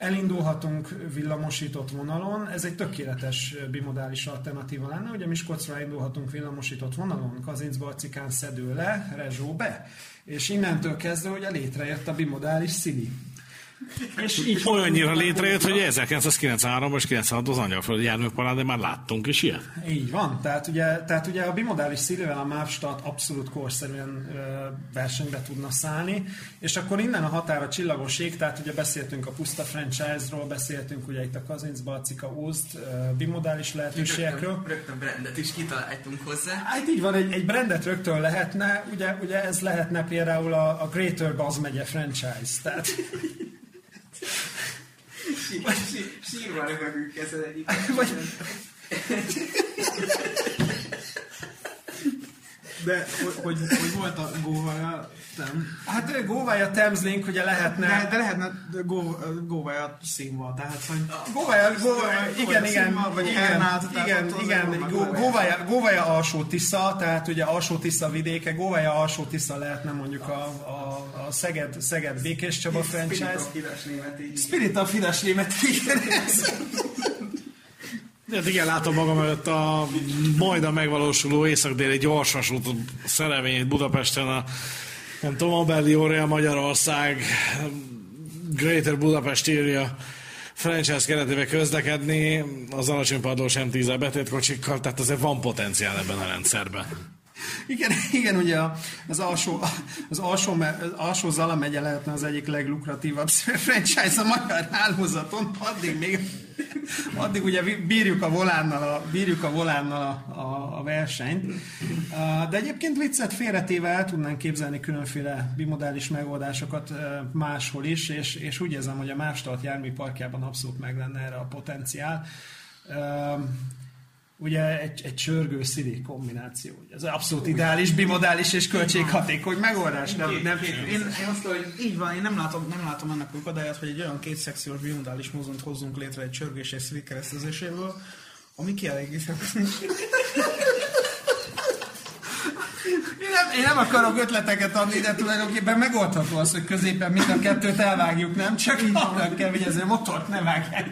elindulhatunk 0.00 0.88
villamosított 1.14 1.90
vonalon, 1.90 2.48
ez 2.48 2.64
egy 2.64 2.74
tökéletes 2.74 3.54
bimodális 3.70 4.26
alternatíva 4.26 4.88
lenne, 4.88 5.10
ugye 5.10 5.26
Miskolcról 5.26 5.76
elindulhatunk 5.76 6.30
villamosított 6.30 6.94
vonalon, 6.94 7.40
Kazincbarcikán 7.44 8.30
szedő 8.30 8.74
le, 8.74 9.12
Rezsó 9.16 9.54
be, 9.54 9.88
és 10.24 10.48
innentől 10.48 10.96
kezdve 10.96 11.30
ugye 11.30 11.50
létrejött 11.50 12.08
a 12.08 12.14
bimodális 12.14 12.70
szili. 12.70 13.10
És 14.22 14.46
így 14.46 14.62
olyannyira 14.64 15.12
létrejött, 15.12 15.62
hogy 15.62 15.78
1993 15.78 16.94
és 16.94 17.06
96 17.06 17.48
az 17.48 17.58
angyalföldi 17.58 18.02
járműparádé 18.02 18.62
már 18.62 18.78
láttunk 18.78 19.26
is 19.26 19.42
ilyen. 19.42 19.60
Így 19.88 20.10
van, 20.10 20.40
tehát 20.42 20.66
ugye, 20.66 21.04
tehát 21.06 21.26
ugye 21.26 21.42
a 21.42 21.52
bimodális 21.52 21.98
szílével 21.98 22.38
a 22.38 22.44
Mávstat 22.44 23.00
abszolút 23.04 23.50
korszerűen 23.50 24.30
ö, 24.34 24.38
versenybe 24.92 25.42
tudna 25.42 25.70
szállni, 25.70 26.24
és 26.58 26.76
akkor 26.76 27.00
innen 27.00 27.24
a 27.24 27.28
határa 27.28 27.68
csillagoség, 27.68 28.36
tehát 28.36 28.58
ugye 28.58 28.72
beszéltünk 28.72 29.26
a 29.26 29.30
Puszta 29.30 29.62
franchise-ról, 29.62 30.46
beszéltünk 30.46 31.08
ugye 31.08 31.24
itt 31.24 31.34
a 31.34 31.42
Kazinc, 31.46 31.80
Balcika, 31.80 32.32
Úzt, 32.32 32.78
bimodális 33.16 33.74
lehetőségekről. 33.74 34.50
Rögtön, 34.50 34.76
rögtön 34.76 34.98
brandet 34.98 35.38
is 35.38 35.52
kitaláltunk 35.52 36.20
hozzá. 36.24 36.62
Hát 36.64 36.88
így 36.88 37.00
van, 37.00 37.14
egy, 37.14 37.32
egy 37.32 37.44
brandet 37.44 37.84
rögtön 37.84 38.20
lehetne, 38.20 38.84
ugye, 38.92 39.14
ugye 39.22 39.44
ez 39.44 39.60
lehetne 39.60 40.04
például 40.04 40.52
a, 40.52 40.82
a 40.82 40.88
Greater 40.88 41.36
Baz 41.36 41.58
megye 41.58 41.84
franchise, 41.84 42.60
tehát 42.62 42.86
Sírva 46.22 46.64
röhögünk 46.64 47.16
ezen 47.16 47.44
egyik. 47.44 47.70
De 52.84 53.06
hogy, 53.24 53.34
hogy, 53.42 53.58
hogy 53.68 53.94
volt 53.96 54.18
a 54.18 54.30
góvaja 54.42 55.10
nem. 55.36 55.66
Hát 55.86 56.26
góvája 56.26 56.70
Thameslink 56.70 57.26
ugye 57.26 57.44
lehetne... 57.44 57.86
De, 57.86 58.08
de 58.10 58.16
lehetne 58.16 58.50
go, 58.84 59.02
góvája 59.46 59.98
színval, 60.02 60.54
tehát 60.54 60.84
hogy... 60.88 60.98
Góvája 61.32 61.70
igen, 62.38 62.64
igen, 62.64 63.06
vagy 63.14 63.26
igen, 63.26 63.62
igen, 64.04 64.34
igen, 64.42 64.88
góvája, 65.14 65.64
góvája 65.68 66.04
alsó 66.04 66.44
Tisza, 66.44 66.96
tehát 66.98 67.28
ugye 67.28 67.44
alsó 67.44 67.78
Tisza 67.78 68.10
vidéke, 68.10 68.52
góvája 68.52 68.94
alsó 68.94 69.24
Tisza 69.24 69.56
lehetne 69.56 69.92
mondjuk 69.92 70.28
a, 70.28 70.44
a, 70.66 71.10
a 71.26 71.32
Szeged, 71.32 71.80
Szeged 71.80 72.22
Békés 72.22 72.58
Csaba 72.58 72.82
franchise. 72.82 73.38
Spirit 74.36 74.76
of 74.76 74.90
Fidesz 74.90 75.22
német, 75.22 75.52
igen. 75.62 75.98
Hát 78.32 78.46
igen, 78.46 78.66
látom 78.66 78.94
magam 78.94 79.18
előtt 79.18 79.46
a 79.46 79.88
a 80.62 80.70
megvalósuló 80.70 81.46
észak-déli 81.46 81.98
gyorsvasút 81.98 82.68
szerelvényét 83.04 83.68
Budapesten 83.68 84.28
a 84.28 84.44
nem 85.20 85.36
tudom, 85.36 85.54
Abelli 85.54 85.92
Aurea 85.92 86.26
Magyarország, 86.26 87.22
Greater 88.54 88.98
Budapest 88.98 89.48
írja 89.48 89.96
franchise 90.54 91.06
keretében 91.06 91.46
közlekedni 91.46 92.44
az 92.70 92.88
alacsony 92.88 93.20
padlós 93.20 93.54
M10 93.58 93.96
betétkocsikkal, 93.98 94.80
tehát 94.80 95.00
azért 95.00 95.20
van 95.20 95.40
potenciál 95.40 95.98
ebben 95.98 96.18
a 96.18 96.26
rendszerben. 96.26 96.86
Igen, 97.66 97.90
igen, 98.12 98.36
ugye 98.36 98.58
az 99.08 99.18
alsó, 99.18 99.62
az 100.08 100.18
alsó, 100.18 100.52
az 100.60 100.92
alsó 100.96 101.30
Zala 101.30 101.56
megye 101.56 101.80
lehetne 101.80 102.12
az 102.12 102.24
egyik 102.24 102.46
leglukratívabb 102.46 103.28
franchise 103.28 104.20
a 104.20 104.24
magyar 104.24 104.68
hálózaton, 104.70 105.50
addig 105.58 105.98
még 105.98 106.18
addig 107.14 107.44
ugye 107.44 107.62
bírjuk 107.86 108.22
a 108.22 108.30
volánnal 108.30 108.82
a, 108.82 109.02
bírjuk 109.10 109.42
a, 109.42 109.50
volánnal 109.50 110.02
a, 110.02 110.40
a, 110.40 110.78
a 110.78 110.82
versenyt. 110.82 111.52
De 112.50 112.56
egyébként 112.56 112.98
viccet 112.98 113.32
félretéve 113.32 113.88
el 113.88 114.04
tudnánk 114.04 114.38
képzelni 114.38 114.80
különféle 114.80 115.52
bimodális 115.56 116.08
megoldásokat 116.08 116.92
máshol 117.32 117.84
is, 117.84 118.08
és, 118.08 118.34
és 118.34 118.60
úgy 118.60 118.72
érzem, 118.72 118.96
hogy 118.96 119.10
a 119.10 119.16
Mástalt 119.16 119.62
járműparkjában 119.62 120.42
abszolút 120.42 120.78
meg 120.78 120.96
lenne 120.96 121.20
erre 121.20 121.36
a 121.36 121.46
potenciál 121.50 122.26
ugye 124.40 124.80
egy, 124.80 125.00
egy 125.04 125.14
csörgő 125.14 125.62
szili 125.62 126.02
kombináció. 126.02 126.72
Ez 126.90 127.02
abszolút 127.02 127.46
ideális, 127.46 127.92
bimodális 127.92 128.52
és 128.52 128.68
költséghatékony 128.68 129.56
megoldás. 129.56 130.14
Nem, 130.14 130.30
nem, 130.42 130.58
én, 130.62 130.86
én, 130.88 131.26
azt 131.30 131.44
hogy 131.44 131.74
így 131.80 131.98
van, 131.98 132.14
én 132.14 132.22
nem 132.22 132.36
látom, 132.36 132.66
nem 132.68 132.84
látom 132.84 133.10
annak 133.10 133.34
akadályát, 133.34 133.76
hogy 133.76 133.88
egy 133.88 134.00
olyan 134.00 134.18
kétszekciós 134.18 134.80
bimodális 134.80 135.30
mozont 135.30 135.60
hozzunk 135.60 135.96
létre 135.96 136.22
egy 136.22 136.30
csörgés 136.30 136.72
és 136.72 136.82
szili 136.82 137.02
keresztezéséből, 137.02 137.94
ami 138.56 138.74
kielégíthető. 138.74 139.46
Én 143.20 143.30
nem, 143.32 143.58
én 143.58 143.62
nem 143.62 143.78
akarok 143.78 144.18
ötleteket 144.18 144.76
adni, 144.76 145.00
de 145.00 145.14
tulajdonképpen 145.14 145.78
megoldható 145.78 146.36
az, 146.36 146.52
hogy 146.52 146.64
középen 146.64 147.12
mind 147.12 147.30
a 147.30 147.38
kettőt 147.38 147.78
elvágjuk, 147.78 148.36
nem? 148.36 148.56
Csak 148.56 148.82
így 148.82 148.98
kell 149.36 149.50
vigyázni, 149.50 149.80
a 149.80 149.86
motort 149.86 150.28
ne 150.28 150.42
vágják. 150.42 150.88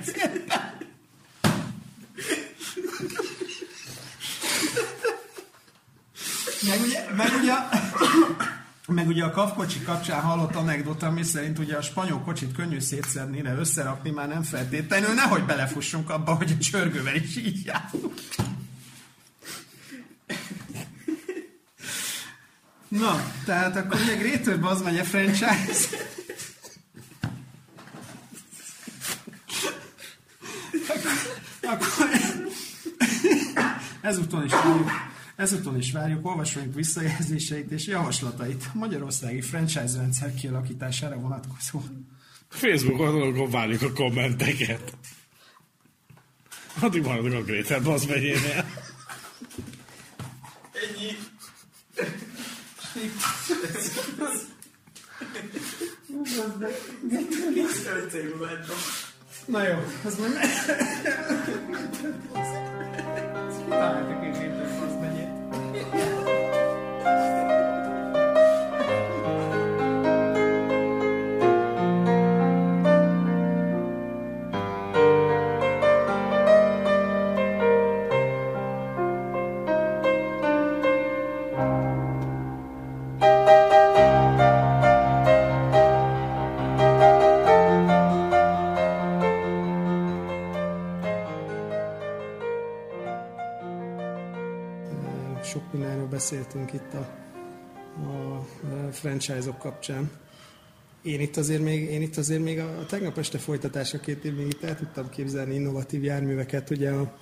Meg 6.66 6.80
ugye, 6.80 7.04
meg 7.16 7.32
ugye, 7.40 7.54
meg 8.86 9.06
ugye 9.06 9.24
a 9.24 9.30
kafkocsi 9.30 9.82
kapcsán 9.82 10.20
hallott 10.20 10.54
anekdota, 10.54 11.06
ami 11.06 11.22
szerint 11.22 11.58
ugye 11.58 11.76
a 11.76 11.82
spanyol 11.82 12.20
kocsit 12.20 12.54
könnyű 12.54 12.80
szétszedni, 12.80 13.42
de 13.42 13.54
összerakni 13.54 14.10
már 14.10 14.28
nem 14.28 14.42
feltétlenül, 14.42 15.14
nehogy 15.14 15.44
belefussunk 15.44 16.10
abba, 16.10 16.34
hogy 16.34 16.54
a 16.58 16.62
csörgővel 16.62 17.14
is 17.14 17.36
így 17.36 17.64
járunk. 17.64 18.14
Na, 22.88 23.32
tehát 23.44 23.76
akkor 23.76 24.00
még 24.06 24.22
Rétőbb 24.22 24.64
az 24.64 24.82
megy 24.82 24.98
a 24.98 25.04
franchise. 25.04 25.88
akkor, 30.88 31.12
akkor 31.62 32.10
Ezúton 34.00 34.44
is 34.44 34.50
várjuk, 34.50 34.90
ezúton 35.38 35.76
is 35.76 35.92
várjuk 35.92 36.26
olvasóink 36.26 36.74
visszajelzéseit 36.74 37.70
és 37.70 37.86
javaslatait 37.86 38.64
a 38.74 38.78
magyarországi 38.78 39.40
franchise 39.40 39.96
rendszer 39.96 40.34
kialakítására 40.34 41.18
vonatkozó. 41.18 41.80
Facebookon 42.48 43.22
akkor 43.22 43.50
várjuk 43.50 43.82
a 43.82 43.92
kommenteket. 43.92 44.96
Addig 46.80 47.02
maradok 47.02 47.32
a 47.32 47.42
Gréter 47.42 47.82
Basz 47.82 48.06
megyénél. 48.06 48.64
Ennyi. 50.72 51.16
Na 59.46 59.62
jó, 59.68 59.76
az 60.04 60.18
majd... 60.18 60.32
Találtak 63.68 64.24
egy 64.24 64.32
Gréter 64.32 64.78
Basz. 64.78 65.17
Sok 65.90 67.67
beszéltünk 96.54 96.72
itt 96.72 96.94
a, 96.94 97.08
a 98.08 98.46
franchise-ok 98.92 99.58
kapcsán. 99.58 100.10
Én 101.02 101.20
itt 101.20 101.36
azért 101.36 101.62
még, 101.62 101.90
én 101.90 102.02
itt 102.02 102.16
azért 102.16 102.42
még 102.42 102.58
a, 102.58 102.78
a 102.78 102.86
tegnap 102.86 103.18
este 103.18 103.38
folytatásaként 103.38 104.24
én 104.24 104.32
még 104.32 104.46
itt 104.46 104.62
el 104.62 104.76
tudtam 104.76 105.08
képzelni 105.08 105.54
innovatív 105.54 106.04
járműveket. 106.04 106.70
Ugye, 106.70 106.90
a, 106.90 107.18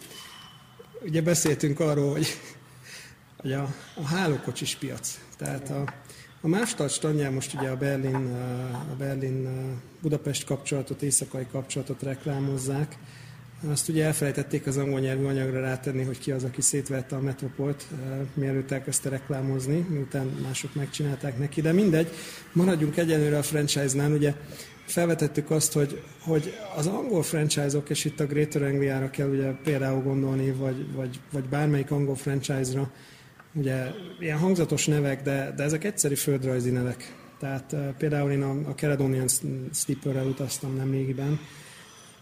ugye 1.02 1.22
beszéltünk 1.22 1.80
arról, 1.80 2.10
hogy, 2.10 2.26
hogy 3.36 3.52
a, 3.52 3.74
a 3.94 4.06
hálókocsis 4.06 4.74
piac. 4.74 5.18
Tehát 5.36 5.70
a, 5.70 5.84
a 6.40 6.48
Mástart 6.48 6.92
standján 6.92 7.32
most 7.32 7.54
ugye 7.54 7.68
a 7.68 7.76
Berlin, 7.76 8.14
a 8.92 8.94
Berlin 8.98 9.48
Budapest 10.02 10.44
kapcsolatot, 10.44 11.02
éjszakai 11.02 11.46
kapcsolatot 11.50 12.02
reklámozzák. 12.02 12.98
Azt 13.64 13.88
ugye 13.88 14.04
elfelejtették 14.04 14.66
az 14.66 14.76
angol 14.76 15.00
nyelvű 15.00 15.24
anyagra 15.24 15.60
rátenni, 15.60 16.02
hogy 16.02 16.18
ki 16.18 16.30
az, 16.30 16.44
aki 16.44 16.60
szétvette 16.60 17.16
a 17.16 17.20
Metropolt, 17.20 17.86
eh, 17.92 18.18
mielőtt 18.34 18.70
elkezdte 18.70 19.08
reklámozni, 19.08 19.86
miután 19.88 20.26
mások 20.42 20.74
megcsinálták 20.74 21.38
neki, 21.38 21.60
de 21.60 21.72
mindegy, 21.72 22.08
maradjunk 22.52 22.96
egyenlőre 22.96 23.38
a 23.38 23.42
franchise-nál, 23.42 24.12
ugye 24.12 24.34
felvetettük 24.86 25.50
azt, 25.50 25.72
hogy, 25.72 26.02
hogy 26.20 26.54
az 26.76 26.86
angol 26.86 27.22
franchise-ok, 27.22 27.90
és 27.90 28.04
itt 28.04 28.20
a 28.20 28.26
Greater 28.26 28.62
Angliára 28.62 29.10
kell 29.10 29.28
ugye 29.28 29.50
például 29.50 30.02
gondolni, 30.02 30.50
vagy, 30.50 30.92
vagy, 30.94 31.20
vagy 31.32 31.44
bármelyik 31.44 31.90
angol 31.90 32.16
franchise-ra, 32.16 32.90
ugye 33.52 33.86
ilyen 34.20 34.38
hangzatos 34.38 34.86
nevek, 34.86 35.22
de, 35.22 35.52
de 35.56 35.62
ezek 35.62 35.84
egyszerű 35.84 36.14
földrajzi 36.14 36.70
nevek. 36.70 37.14
Tehát 37.38 37.72
uh, 37.72 37.88
például 37.88 38.30
én 38.30 38.42
a, 38.42 38.50
a 38.68 38.74
Caledonian 38.74 39.28
Sleeper-rel 39.72 40.26
utaztam 40.26 40.76
nemrégiben, 40.76 41.40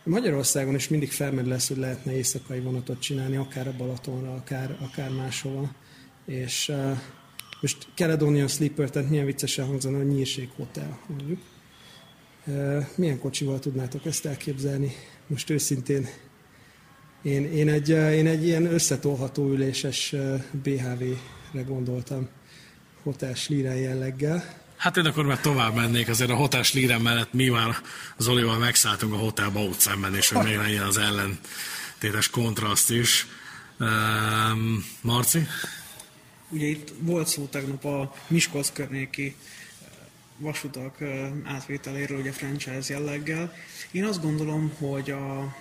Magyarországon 0.04 0.74
is 0.74 0.88
mindig 0.88 1.12
felmerül 1.12 1.50
lesz, 1.50 1.68
hogy 1.68 1.76
lehetne 1.76 2.12
éjszakai 2.12 2.60
vonatot 2.60 3.00
csinálni, 3.00 3.36
akár 3.36 3.68
a 3.68 3.74
Balatonra, 3.76 4.34
akár, 4.34 4.76
akár 4.80 5.10
máshova. 5.10 5.74
És 6.26 6.68
uh, 6.68 6.98
most 7.60 7.86
Caledonian 7.94 8.48
Sleeper, 8.48 8.90
tehát 8.90 9.08
milyen 9.08 9.26
viccesen 9.26 9.66
hangzana, 9.66 9.96
hogy 9.96 10.06
Nyírség 10.06 10.48
Hotel, 10.56 10.98
mondjuk. 11.08 11.40
Uh, 12.46 12.84
milyen 12.96 13.18
kocsival 13.18 13.58
tudnátok 13.58 14.06
ezt 14.06 14.26
elképzelni? 14.26 14.92
Most 15.26 15.50
őszintén 15.50 16.08
én, 17.24 17.52
én, 17.52 17.68
egy, 17.68 17.88
én 17.88 18.26
egy 18.26 18.44
ilyen 18.44 18.64
összetolható 18.64 19.50
üléses 19.50 20.14
BHV-re 20.62 21.62
gondoltam, 21.66 22.28
Hotel 23.02 23.34
Slíren 23.34 23.76
jelleggel. 23.76 24.63
Hát 24.84 24.96
én 24.96 25.04
akkor 25.04 25.24
már 25.24 25.40
tovább 25.40 25.74
mennék, 25.74 26.08
azért 26.08 26.30
a 26.30 26.34
Hotel 26.34 26.62
Slíren 26.62 27.00
mellett 27.00 27.32
mi 27.32 27.48
már 27.48 27.76
az 28.16 28.28
Olival 28.28 28.58
megszálltunk 28.58 29.12
a 29.12 29.16
hotelba 29.16 29.60
ott 29.60 29.78
szemben, 29.78 30.14
és 30.14 30.28
hogy 30.28 30.44
még 30.44 30.56
legyen 30.56 30.82
az 30.82 30.98
ellentétes 30.98 32.30
kontraszt 32.30 32.90
is. 32.90 33.26
Um, 33.80 34.84
Marci? 35.00 35.46
Ugye 36.48 36.66
itt 36.66 36.92
volt 36.98 37.26
szó 37.26 37.46
tegnap 37.46 37.84
a 37.84 38.14
Miskolc 38.26 38.72
környéki 38.72 39.36
vasutak 40.36 40.96
átvételéről, 41.44 42.18
ugye 42.18 42.32
franchise 42.32 42.92
jelleggel. 42.92 43.52
Én 43.90 44.04
azt 44.04 44.22
gondolom, 44.22 44.72
hogy 44.78 45.10
a 45.10 45.56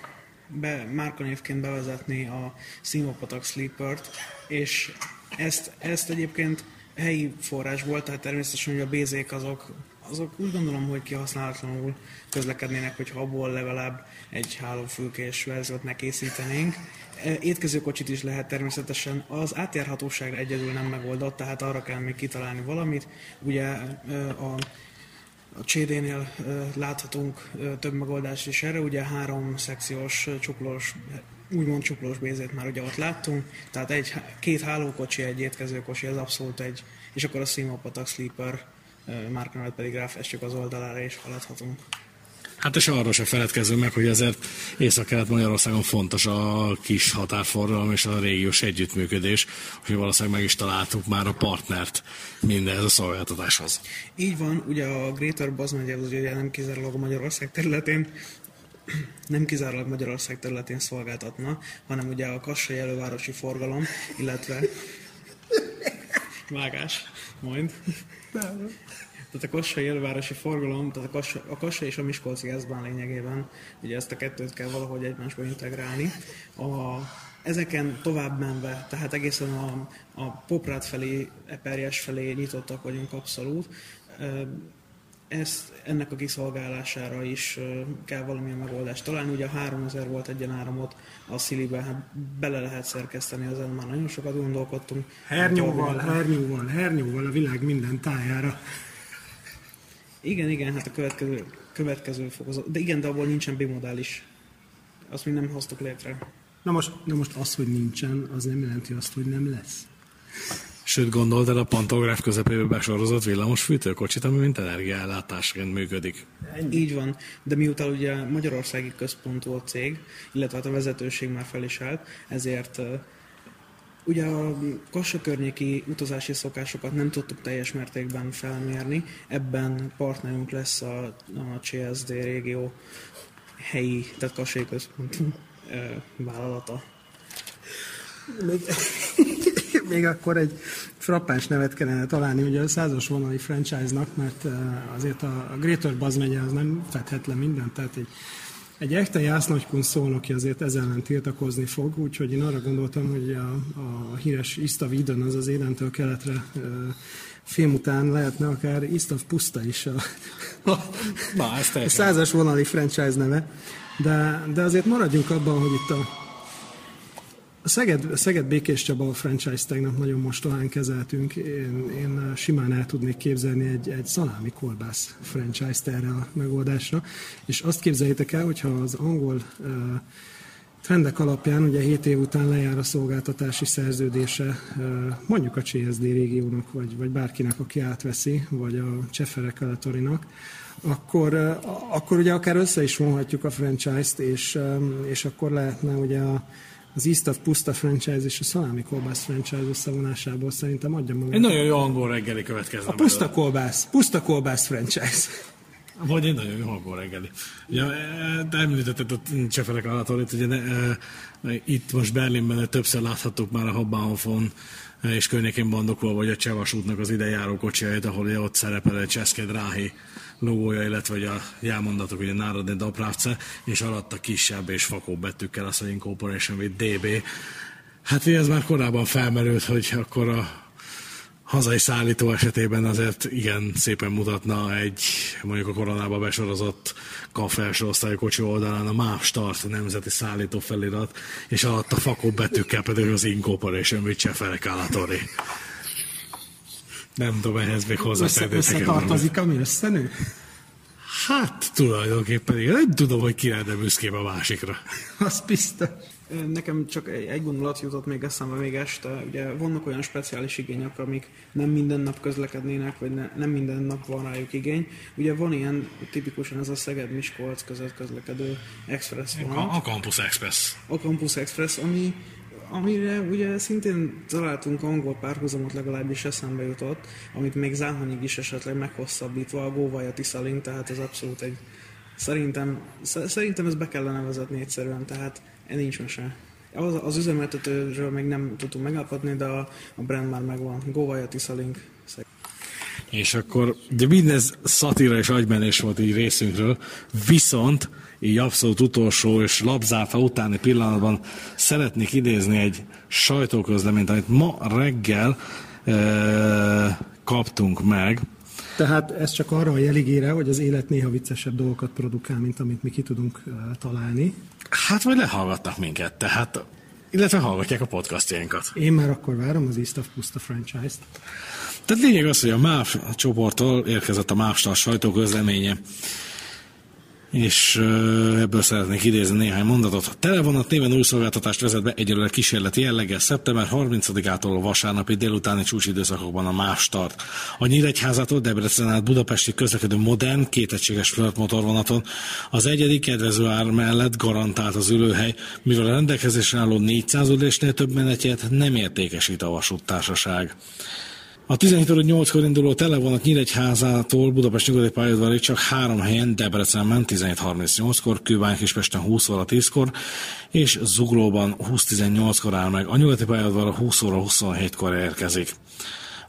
be, 0.47 0.83
márkanévként 0.91 1.61
bevezetni 1.61 2.27
a 2.27 2.55
Simopatak 2.81 3.43
Sleepert, 3.43 4.09
és 4.47 4.91
ezt, 5.37 5.71
ezt 5.77 6.09
egyébként 6.09 6.63
helyi 6.95 7.33
forrás 7.39 7.83
volt, 7.83 8.03
tehát 8.03 8.21
természetesen, 8.21 8.73
hogy 8.73 8.81
a 8.81 8.89
bézék 8.89 9.31
azok, 9.31 9.71
azok 10.09 10.33
úgy 10.37 10.51
gondolom, 10.51 10.87
hogy 10.87 11.01
kihasználatlanul 11.01 11.95
közlekednének, 12.29 12.95
hogyha 12.95 13.19
abból 13.19 13.51
legalább 13.51 14.05
egy 14.29 14.55
hálófülkés 14.55 15.43
verziót 15.43 15.83
megkészítenénk. 15.83 16.75
Étkezőkocsit 17.39 18.09
is 18.09 18.23
lehet 18.23 18.47
természetesen. 18.47 19.25
Az 19.27 19.55
átjárhatóságra 19.55 20.37
egyedül 20.37 20.71
nem 20.71 20.85
megoldott, 20.85 21.35
tehát 21.35 21.61
arra 21.61 21.81
kell 21.81 21.99
még 21.99 22.15
kitalálni 22.15 22.61
valamit. 22.61 23.07
Ugye 23.41 23.67
a 24.39 24.55
a 25.55 25.61
CD-nél 25.61 26.31
láthatunk 26.75 27.49
több 27.79 27.93
megoldást 27.93 28.47
is 28.47 28.63
erre, 28.63 28.79
ugye 28.79 29.03
három 29.03 29.57
szekciós 29.57 30.29
csuklós, 30.39 30.95
úgymond 31.51 31.83
csuklós 31.83 32.17
bézét 32.17 32.53
már 32.53 32.67
ugye 32.67 32.81
ott 32.81 32.95
láttunk, 32.95 33.43
tehát 33.71 33.91
egy, 33.91 34.13
két 34.39 34.61
hálókocsi, 34.61 35.21
egy 35.21 35.39
étkezőkocsi, 35.39 36.07
ez 36.07 36.17
abszolút 36.17 36.59
egy, 36.59 36.83
és 37.13 37.23
akkor 37.23 37.41
a 37.41 37.45
Simopatak 37.45 38.07
Sleeper 38.07 38.65
márkanevet 39.31 39.73
pedig 39.73 39.93
ráfestjük 39.93 40.41
az 40.41 40.53
oldalára 40.53 41.01
és 41.01 41.17
haladhatunk. 41.23 41.79
Hát 42.63 42.75
és 42.75 42.87
arról 42.87 43.11
se 43.11 43.25
feledkezzünk 43.25 43.79
meg, 43.79 43.93
hogy 43.93 44.07
ezért 44.07 44.45
Észak-Kelet 44.77 45.29
Magyarországon 45.29 45.81
fontos 45.81 46.25
a 46.25 46.77
kis 46.81 47.11
határforgalom 47.11 47.91
és 47.91 48.05
a 48.05 48.19
régiós 48.19 48.61
együttműködés, 48.61 49.45
hogy 49.85 49.95
valószínűleg 49.95 50.37
meg 50.37 50.47
is 50.47 50.55
találtuk 50.55 51.07
már 51.07 51.27
a 51.27 51.33
partnert 51.33 52.03
mindez 52.39 52.83
a 52.83 52.89
szolgáltatáshoz. 52.89 53.81
Így 54.15 54.37
van, 54.37 54.63
ugye 54.67 54.85
a 54.85 55.11
Greater 55.11 55.53
Baz 55.53 55.71
megye 55.71 55.95
az 55.95 56.07
ugye 56.07 56.33
nem 56.33 56.51
kizárólag 56.51 56.95
Magyarország 56.95 57.51
területén, 57.51 58.07
nem 59.27 59.45
kizárólag 59.45 59.87
Magyarország 59.87 60.39
területén 60.39 60.79
szolgáltatna, 60.79 61.59
hanem 61.87 62.07
ugye 62.07 62.27
a 62.27 62.39
Kassai 62.39 62.77
elővárosi 62.77 63.31
forgalom, 63.31 63.83
illetve 64.17 64.59
vágás, 66.49 67.03
majd. 67.39 67.73
Tehát 68.31 69.47
a 69.47 69.49
Kassai 69.49 69.87
elővárosi 69.87 70.33
forgalom, 70.33 70.91
tehát 70.91 71.09
a 71.09 71.11
Kassa, 71.11 71.43
a 71.47 71.57
Kassa 71.57 71.85
és 71.85 71.97
a 71.97 72.03
Miskolci 72.03 72.49
Eszbán 72.49 72.83
lényegében, 72.83 73.49
ugye 73.81 73.95
ezt 73.95 74.11
a 74.11 74.17
kettőt 74.17 74.53
kell 74.53 74.69
valahogy 74.69 75.03
egymásba 75.03 75.43
integrálni. 75.43 76.11
A, 76.57 76.99
ezeken 77.43 77.99
tovább 78.03 78.39
menve, 78.39 78.87
tehát 78.89 79.13
egészen 79.13 79.53
a, 79.53 79.89
a 80.15 80.29
Poprát 80.29 80.85
felé, 80.85 81.29
Eperjes 81.45 81.99
felé 81.99 82.31
nyitottak 82.31 82.83
vagyunk 82.83 83.13
abszolút. 83.13 83.69
Ezt, 85.39 85.71
ennek 85.83 86.11
a 86.11 86.15
kiszolgálására 86.15 87.23
is 87.23 87.59
kell 88.05 88.23
valamilyen 88.23 88.57
megoldást 88.57 89.03
találni. 89.03 89.31
Ugye 89.31 89.45
a 89.45 89.49
3000 89.49 90.07
volt 90.07 90.27
egyen 90.27 90.51
áramot 90.51 90.95
a 91.27 91.37
Szilibe, 91.37 91.81
hát 91.81 92.15
bele 92.39 92.59
lehet 92.59 92.85
szerkeszteni, 92.85 93.45
ezen 93.45 93.69
már 93.69 93.87
nagyon 93.87 94.07
sokat 94.07 94.33
gondolkodtunk. 94.33 95.05
Hernyóval, 95.27 95.97
hernyóval, 95.97 96.65
hernyóval 96.65 97.25
a 97.25 97.31
világ 97.31 97.63
minden 97.63 97.99
tájára. 97.99 98.59
Igen, 100.21 100.49
igen, 100.49 100.73
hát 100.73 100.87
a 100.87 100.91
következő, 100.91 101.45
következő 101.71 102.29
fokozat. 102.29 102.71
De 102.71 102.79
igen, 102.79 103.01
de 103.01 103.07
abból 103.07 103.25
nincsen 103.25 103.55
bimodális. 103.55 104.25
Azt 105.09 105.25
mi 105.25 105.31
nem 105.31 105.49
hoztuk 105.49 105.79
létre. 105.79 106.17
Na 106.63 106.71
most, 106.71 106.91
na 107.05 107.15
most 107.15 107.35
az, 107.35 107.55
hogy 107.55 107.67
nincsen, 107.67 108.29
az 108.35 108.43
nem 108.43 108.59
jelenti 108.59 108.93
azt, 108.93 109.13
hogy 109.13 109.25
nem 109.25 109.49
lesz. 109.49 109.87
Sőt, 110.83 111.09
gondoltad 111.09 111.57
a 111.57 111.63
pantográf 111.63 112.21
közepébe 112.21 112.63
besorozott 112.63 113.23
villamos 113.23 113.61
fűtőkocsit, 113.61 114.23
ami 114.23 114.37
mint 114.37 114.57
energiállátásként 114.57 115.73
működik. 115.73 116.25
Ennyi. 116.55 116.75
Így 116.75 116.93
van, 116.93 117.15
de 117.43 117.55
miután 117.55 117.89
ugye 117.89 118.23
Magyarországi 118.23 118.93
központú 118.95 119.53
a 119.53 119.63
cég, 119.63 119.99
illetve 120.31 120.57
hát 120.57 120.65
a 120.65 120.71
vezetőség 120.71 121.29
már 121.29 121.45
fel 121.45 121.63
is 121.63 121.81
állt, 121.81 122.07
ezért 122.27 122.81
Ugye 124.05 124.25
a 124.25 124.57
Kassa 124.91 125.21
környéki 125.21 125.83
utazási 125.87 126.33
szokásokat 126.33 126.93
nem 126.93 127.09
tudtuk 127.11 127.41
teljes 127.41 127.71
mértékben 127.71 128.31
felmérni, 128.31 129.03
ebben 129.27 129.93
partnerünk 129.97 130.49
lesz 130.49 130.81
a, 130.81 131.15
a 131.35 131.59
CSD 131.61 132.09
régió 132.09 132.73
helyi, 133.57 134.05
tehát 134.17 134.35
Kassai 134.35 134.65
központú 134.65 135.33
vállalata. 136.17 136.83
Még, 139.93 140.05
akkor 140.05 140.37
egy 140.37 140.59
frappáns 140.97 141.47
nevet 141.47 141.73
kellene 141.73 142.05
találni 142.05 142.41
ugye 142.41 142.61
a 142.61 142.67
százas 142.67 143.07
vonali 143.07 143.37
franchise-nak, 143.37 144.15
mert 144.15 144.45
azért 144.95 145.23
a 145.23 145.57
Greater 145.59 145.95
Buzz 145.95 146.15
megye 146.15 146.39
az 146.39 146.51
nem 146.51 146.85
fedhet 146.89 147.27
le 147.27 147.33
mindent, 147.33 147.73
tehát 147.73 147.95
egy 147.97 148.07
egy 148.77 148.93
echte 148.93 149.21
jásznagykun 149.21 149.81
szólnoki 149.81 150.33
azért 150.33 150.61
ezzel 150.61 150.83
ellen 150.83 151.01
tiltakozni 151.01 151.65
fog, 151.65 151.97
úgyhogy 151.97 152.31
én 152.31 152.43
arra 152.43 152.61
gondoltam, 152.61 153.09
hogy 153.09 153.31
a, 153.33 153.81
a 154.11 154.15
híres 154.15 154.57
Ista 154.57 154.87
Vidon, 154.87 155.21
az 155.21 155.35
az 155.35 155.47
édentől 155.47 155.91
keletre 155.91 156.43
film 157.43 157.73
után 157.73 158.11
lehetne 158.11 158.47
akár 158.47 158.83
Istav 158.83 159.21
Puszta 159.27 159.65
is 159.65 159.85
a, 159.85 159.95
a, 160.71 160.77
Na, 161.35 161.57
ez 161.57 161.75
a 161.85 161.89
százas 161.89 162.31
vonali 162.31 162.63
franchise 162.63 163.15
neve. 163.15 163.49
De, 163.97 164.43
de 164.53 164.61
azért 164.61 164.85
maradjunk 164.85 165.29
abban, 165.29 165.59
hogy 165.59 165.71
itt 165.71 165.89
a, 165.89 166.22
a 167.63 167.69
Szeged, 167.69 168.11
a 168.11 168.17
Szeged 168.17 168.45
Békés 168.45 168.83
Csaba 168.83 169.13
franchise 169.13 169.65
tegnap 169.67 169.97
nagyon 169.97 170.19
mostolán 170.19 170.69
kezeltünk. 170.69 171.35
Én, 171.35 171.91
én 171.97 172.33
simán 172.35 172.73
el 172.73 172.85
tudnék 172.85 173.17
képzelni 173.17 173.67
egy, 173.67 173.89
egy 173.89 174.05
szalámi 174.05 174.51
kolbász 174.59 175.15
franchise-t 175.21 175.87
erre 175.87 176.07
a 176.07 176.27
megoldásra. 176.33 177.03
És 177.45 177.61
azt 177.61 177.79
képzeljétek 177.79 178.31
el, 178.31 178.43
hogyha 178.43 178.69
az 178.69 178.93
angol 178.93 179.41
trendek 180.81 181.19
alapján 181.19 181.63
ugye 181.63 181.81
7 181.81 182.05
év 182.05 182.19
után 182.19 182.49
lejár 182.49 182.77
a 182.77 182.83
szolgáltatási 182.83 183.65
szerződése 183.65 184.59
mondjuk 185.27 185.55
a 185.55 185.61
CSD 185.61 186.01
régiónak, 186.01 186.71
vagy, 186.71 186.97
vagy 186.97 187.09
bárkinek, 187.09 187.59
aki 187.59 187.79
átveszi, 187.79 188.47
vagy 188.49 188.77
a 188.77 188.99
Csefere 189.09 189.51
Keletorinak, 189.51 190.25
akkor, 190.81 191.33
akkor 191.89 192.17
ugye 192.17 192.33
akár 192.33 192.55
össze 192.55 192.83
is 192.83 192.97
vonhatjuk 192.97 193.43
a 193.43 193.49
franchise-t, 193.49 194.19
és, 194.19 194.59
és 195.05 195.25
akkor 195.25 195.51
lehetne 195.51 195.95
ugye 195.95 196.19
a, 196.19 196.47
az 196.95 197.07
East 197.07 197.39
Puszta 197.43 197.73
franchise 197.73 198.25
és 198.25 198.39
a 198.39 198.43
Szalámi 198.43 198.83
Kolbász 198.83 199.23
franchise 199.23 199.61
összevonásából 199.69 200.51
szerintem 200.51 200.93
adja 200.93 201.15
magát. 201.15 201.33
Egy 201.33 201.39
nagyon 201.39 201.63
jó 201.63 201.77
angol 201.77 202.09
reggeli 202.09 202.43
következne. 202.43 202.91
A 202.91 202.93
Puszta 202.93 203.29
Kolbász, 203.29 203.87
Puszta 203.91 204.21
Kolbász 204.21 204.67
franchise. 204.67 205.29
Vagy 205.97 206.25
egy 206.25 206.35
nagyon 206.35 206.57
jó 206.57 206.69
angol 206.69 206.97
reggeli. 206.97 207.29
Ugye, 207.67 207.83
te 208.49 208.57
említetted 208.57 209.11
a 209.11 209.19
Cseferek 209.49 209.85
Alatorit, 209.85 210.33
ugye 210.33 210.45
ne, 210.45 210.55
e, 210.55 210.97
itt 211.65 211.91
most 211.91 212.13
Berlinben 212.13 212.69
többször 212.69 213.01
láthattuk 213.01 213.51
már 213.51 213.67
a 213.67 213.71
Hauptbahnhofon 213.71 214.51
és 215.01 215.27
környékén 215.27 215.69
bandokol, 215.69 216.13
vagy 216.13 216.29
a 216.29 216.35
Csevasútnak 216.35 216.99
az 216.99 217.09
idejáró 217.09 217.57
kocsijait, 217.57 218.05
ahol 218.05 218.25
ugye 218.25 218.39
ott 218.39 218.55
szerepel 218.55 218.99
egy 218.99 219.07
Cseszke 219.07 219.45
Dráhi 219.45 219.91
logója, 220.39 220.83
illetve 220.83 221.31
a 221.31 221.41
jelmondatok, 221.59 222.19
ugye 222.19 222.33
Národni 222.33 222.75
Dapravce, 222.75 223.37
és 223.63 223.81
alatta 223.81 224.19
kisebb 224.19 224.69
és 224.69 224.85
fakóbb 224.85 225.19
betűkkel 225.19 225.65
az, 225.65 225.77
hogy 225.77 225.89
Incorporation 225.89 226.57
with 226.57 226.75
DB. 226.75 227.07
Hát 228.01 228.27
ez 228.27 228.47
már 228.47 228.63
korábban 228.63 229.05
felmerült, 229.05 229.63
hogy 229.63 229.89
akkor 229.95 230.29
a 230.29 230.62
hazai 231.53 231.79
szállító 231.79 232.31
esetében 232.31 232.85
azért 232.85 233.25
igen 233.31 233.71
szépen 233.75 234.11
mutatna 234.11 234.75
egy 234.77 235.03
mondjuk 235.43 235.67
a 235.67 235.73
koronába 235.73 236.19
besorozott 236.19 236.93
felső 237.47 237.85
osztályú 237.85 238.15
kocsi 238.15 238.41
oldalán 238.41 238.87
a 238.87 238.93
MÁV 238.93 239.21
Start 239.21 239.69
nemzeti 239.69 240.09
szállító 240.09 240.59
felirat, 240.59 241.17
és 241.47 241.63
alatt 241.63 241.91
a 241.91 241.95
fakó 241.95 242.31
betűkkel 242.31 242.81
pedig 242.81 243.07
az 243.07 243.23
Incorporation 243.23 244.03
with 244.03 244.19
Cseferek 244.19 244.65
Alatori. 244.65 245.19
Nem 247.15 247.39
tudom, 247.41 247.57
ehhez 247.57 247.85
még 247.85 247.99
hozzá 247.99 248.25
Össze, 248.25 248.47
Összetartozik, 248.51 249.37
ami 249.37 249.57
összenő? 249.57 250.11
Hát 251.27 251.71
tulajdonképpen 251.73 252.59
igen. 252.59 252.73
Nem 252.73 252.91
tudom, 252.91 253.19
hogy 253.19 253.35
ki 253.35 253.49
lenne 253.49 253.73
büszkébb 253.75 254.13
a 254.13 254.23
másikra. 254.23 254.77
Az 255.19 255.43
biztos. 255.47 255.87
Nekem 256.47 256.87
csak 256.87 257.07
egy 257.09 257.43
gondolat 257.43 257.79
jutott 257.79 258.05
még 258.05 258.23
eszembe 258.23 258.55
még 258.55 258.75
este. 258.75 259.23
Ugye 259.27 259.53
vannak 259.53 259.87
olyan 259.87 260.01
speciális 260.01 260.57
igények, 260.57 260.99
amik 260.99 261.29
nem 261.51 261.69
minden 261.69 261.99
nap 261.99 262.19
közlekednének, 262.19 262.99
vagy 262.99 263.13
ne, 263.13 263.29
nem 263.35 263.49
minden 263.49 263.83
nap 263.83 264.05
van 264.05 264.23
rájuk 264.23 264.53
igény. 264.53 264.87
Ugye 265.15 265.33
van 265.33 265.53
ilyen, 265.53 265.89
tipikusan 266.11 266.59
ez 266.59 266.69
a 266.69 266.75
Szeged-Miskolc 266.75 267.63
között 267.63 267.93
közlekedő 267.95 268.57
express 268.87 269.35
vonat. 269.41 269.57
A, 269.57 269.75
a 269.75 269.81
Campus 269.81 270.19
Express. 270.19 270.75
A 270.87 270.95
Campus 270.95 271.35
Express, 271.35 271.77
ami 271.77 272.13
amire 272.69 273.19
ugye 273.19 273.57
szintén 273.57 274.23
találtunk 274.27 274.83
angol 274.83 275.15
párhuzamot 275.15 275.73
legalábbis 275.73 276.25
eszembe 276.25 276.63
jutott, 276.63 277.07
amit 277.33 277.55
még 277.55 277.73
Záhonyig 277.73 278.23
is 278.23 278.37
esetleg 278.37 278.77
meghosszabbítva 278.77 279.65
a 279.65 279.71
Góvaja 279.71 280.13
Tiszalink, 280.13 280.61
tehát 280.61 280.89
ez 280.89 280.99
abszolút 280.99 281.41
egy 281.41 281.57
szerintem, 282.15 282.81
szerintem 283.25 283.65
ez 283.65 283.75
be 283.75 283.87
kellene 283.87 284.21
vezetni 284.21 284.61
egyszerűen, 284.61 285.05
tehát 285.05 285.41
nincs 285.75 285.99
mese. 285.99 286.35
Az, 286.73 286.99
az 287.03 287.17
üzemeltetőről 287.17 288.09
még 288.09 288.25
nem 288.25 288.53
tudtunk 288.57 288.83
megállapodni, 288.83 289.35
de 289.35 289.45
a, 289.45 289.67
a 289.95 290.01
brand 290.01 290.29
már 290.29 290.41
megvan. 290.41 290.83
Góvaja 290.91 291.27
Tiszalink. 291.27 291.91
És 293.09 293.33
akkor, 293.33 293.75
de 293.89 294.07
mindez 294.07 294.53
szatíra 294.63 295.17
és 295.17 295.29
agymenés 295.29 295.79
volt 295.79 295.99
így 295.99 296.13
részünkről, 296.13 296.77
viszont 297.27 297.89
így 298.19 298.37
abszolút 298.37 298.79
utolsó 298.79 299.41
és 299.41 299.61
labzárfa 299.61 300.17
utáni 300.17 300.57
pillanatban 300.57 301.19
szeretnék 301.55 302.13
idézni 302.13 302.57
egy 302.57 302.83
sajtóközleményt, 303.07 304.09
amit 304.09 304.27
ma 304.27 304.57
reggel 304.77 305.37
e, 305.83 305.93
kaptunk 307.23 307.83
meg. 307.83 308.19
Tehát 308.75 309.11
ez 309.11 309.31
csak 309.31 309.51
arra 309.51 309.71
a 309.71 309.77
jeligére, 309.77 310.31
hogy 310.31 310.49
az 310.49 310.59
élet 310.59 310.89
néha 310.89 311.09
viccesebb 311.09 311.55
dolgokat 311.55 311.89
produkál, 311.89 312.37
mint 312.37 312.59
amit 312.59 312.83
mi 312.83 312.89
ki 312.89 313.01
tudunk 313.01 313.43
találni. 313.79 314.33
Hát 314.69 315.03
vagy 315.03 315.17
lehallgatnak 315.17 315.77
minket, 315.77 316.13
tehát 316.13 316.63
illetve 317.09 317.37
hallgatják 317.37 317.81
a 317.81 317.85
podcastjainkat. 317.85 318.71
Én 318.73 318.93
már 318.93 319.09
akkor 319.09 319.35
várom 319.35 319.67
az 319.67 319.77
East 319.77 319.97
of 319.97 320.07
Pusta 320.15 320.39
franchise-t. 320.39 320.99
Tehát 321.85 322.03
lényeg 322.03 322.25
az, 322.25 322.41
hogy 322.41 322.49
a 322.49 322.57
MÁV 322.57 322.95
csoporttól 323.15 323.87
érkezett 323.87 324.31
a 324.31 324.35
MÁV 324.35 324.55
sajtóközleménye, 324.55 325.77
és 327.33 327.75
ebből 328.39 328.61
szeretnék 328.61 329.03
idézni 329.03 329.37
néhány 329.37 329.65
mondatot. 329.65 330.05
A 330.05 330.13
Televonat 330.19 330.69
néven 330.69 330.93
új 330.93 331.01
szolgáltatást 331.01 331.59
vezet 331.59 331.83
be 331.83 331.93
egyelőre 331.95 332.29
kísérleti 332.29 332.81
jelleggel 332.81 333.19
szeptember 333.19 333.67
30-ától 333.71 334.57
a 334.57 334.59
vasárnapi 334.59 335.15
délutáni 335.15 335.63
csúcsidőszakokban 335.63 336.45
a 336.45 336.51
MÁV 336.51 336.77
start. 336.77 337.21
A 337.57 337.65
Nyíregyházától 337.65 338.39
Debrecen 338.39 338.89
át 338.89 339.03
Budapesti 339.03 339.53
közlekedő 339.53 339.95
modern, 339.95 340.49
kétegységes 340.49 341.09
flörtmotorvonaton 341.09 342.03
az 342.49 342.65
egyedik 342.65 343.01
kedvező 343.01 343.47
ár 343.47 343.65
mellett 343.65 344.17
garantált 344.17 344.75
az 344.75 344.89
ülőhely, 344.89 345.35
mivel 345.63 345.85
a 345.85 345.89
rendelkezésre 345.89 346.59
álló 346.59 346.77
400 346.77 347.29
ülésnél 347.29 347.73
több 347.73 347.93
menetjét 347.93 348.49
nem 348.49 348.75
értékesít 348.75 349.41
a 349.41 349.49
vasúttársaság. 349.49 350.55
A 351.45 351.57
17 351.57 351.89
óra 351.89 352.01
8-kor 352.03 352.43
induló 352.43 352.73
televonat 352.73 353.23
Nyíregyházától 353.23 354.31
Budapest 354.31 354.67
nyugati 354.67 354.89
pályaudvarig 354.89 355.39
csak 355.39 355.59
három 355.59 355.99
helyen 355.99 356.35
Debrecenben 356.35 357.05
17.38-kor, 357.07 358.21
Kőbány 358.21 358.57
Kispesten 358.57 359.01
20 359.01 359.29
óra 359.29 359.45
10-kor, 359.47 359.91
és 360.51 360.79
Zuglóban 360.83 361.55
20.18-kor 361.59 362.53
áll 362.53 362.69
meg. 362.69 362.87
A 362.87 362.97
nyugati 362.97 363.25
pályaudvarra 363.25 363.73
20 363.73 364.01
óra 364.01 364.23
27-kor 364.25 364.93
érkezik. 364.93 365.55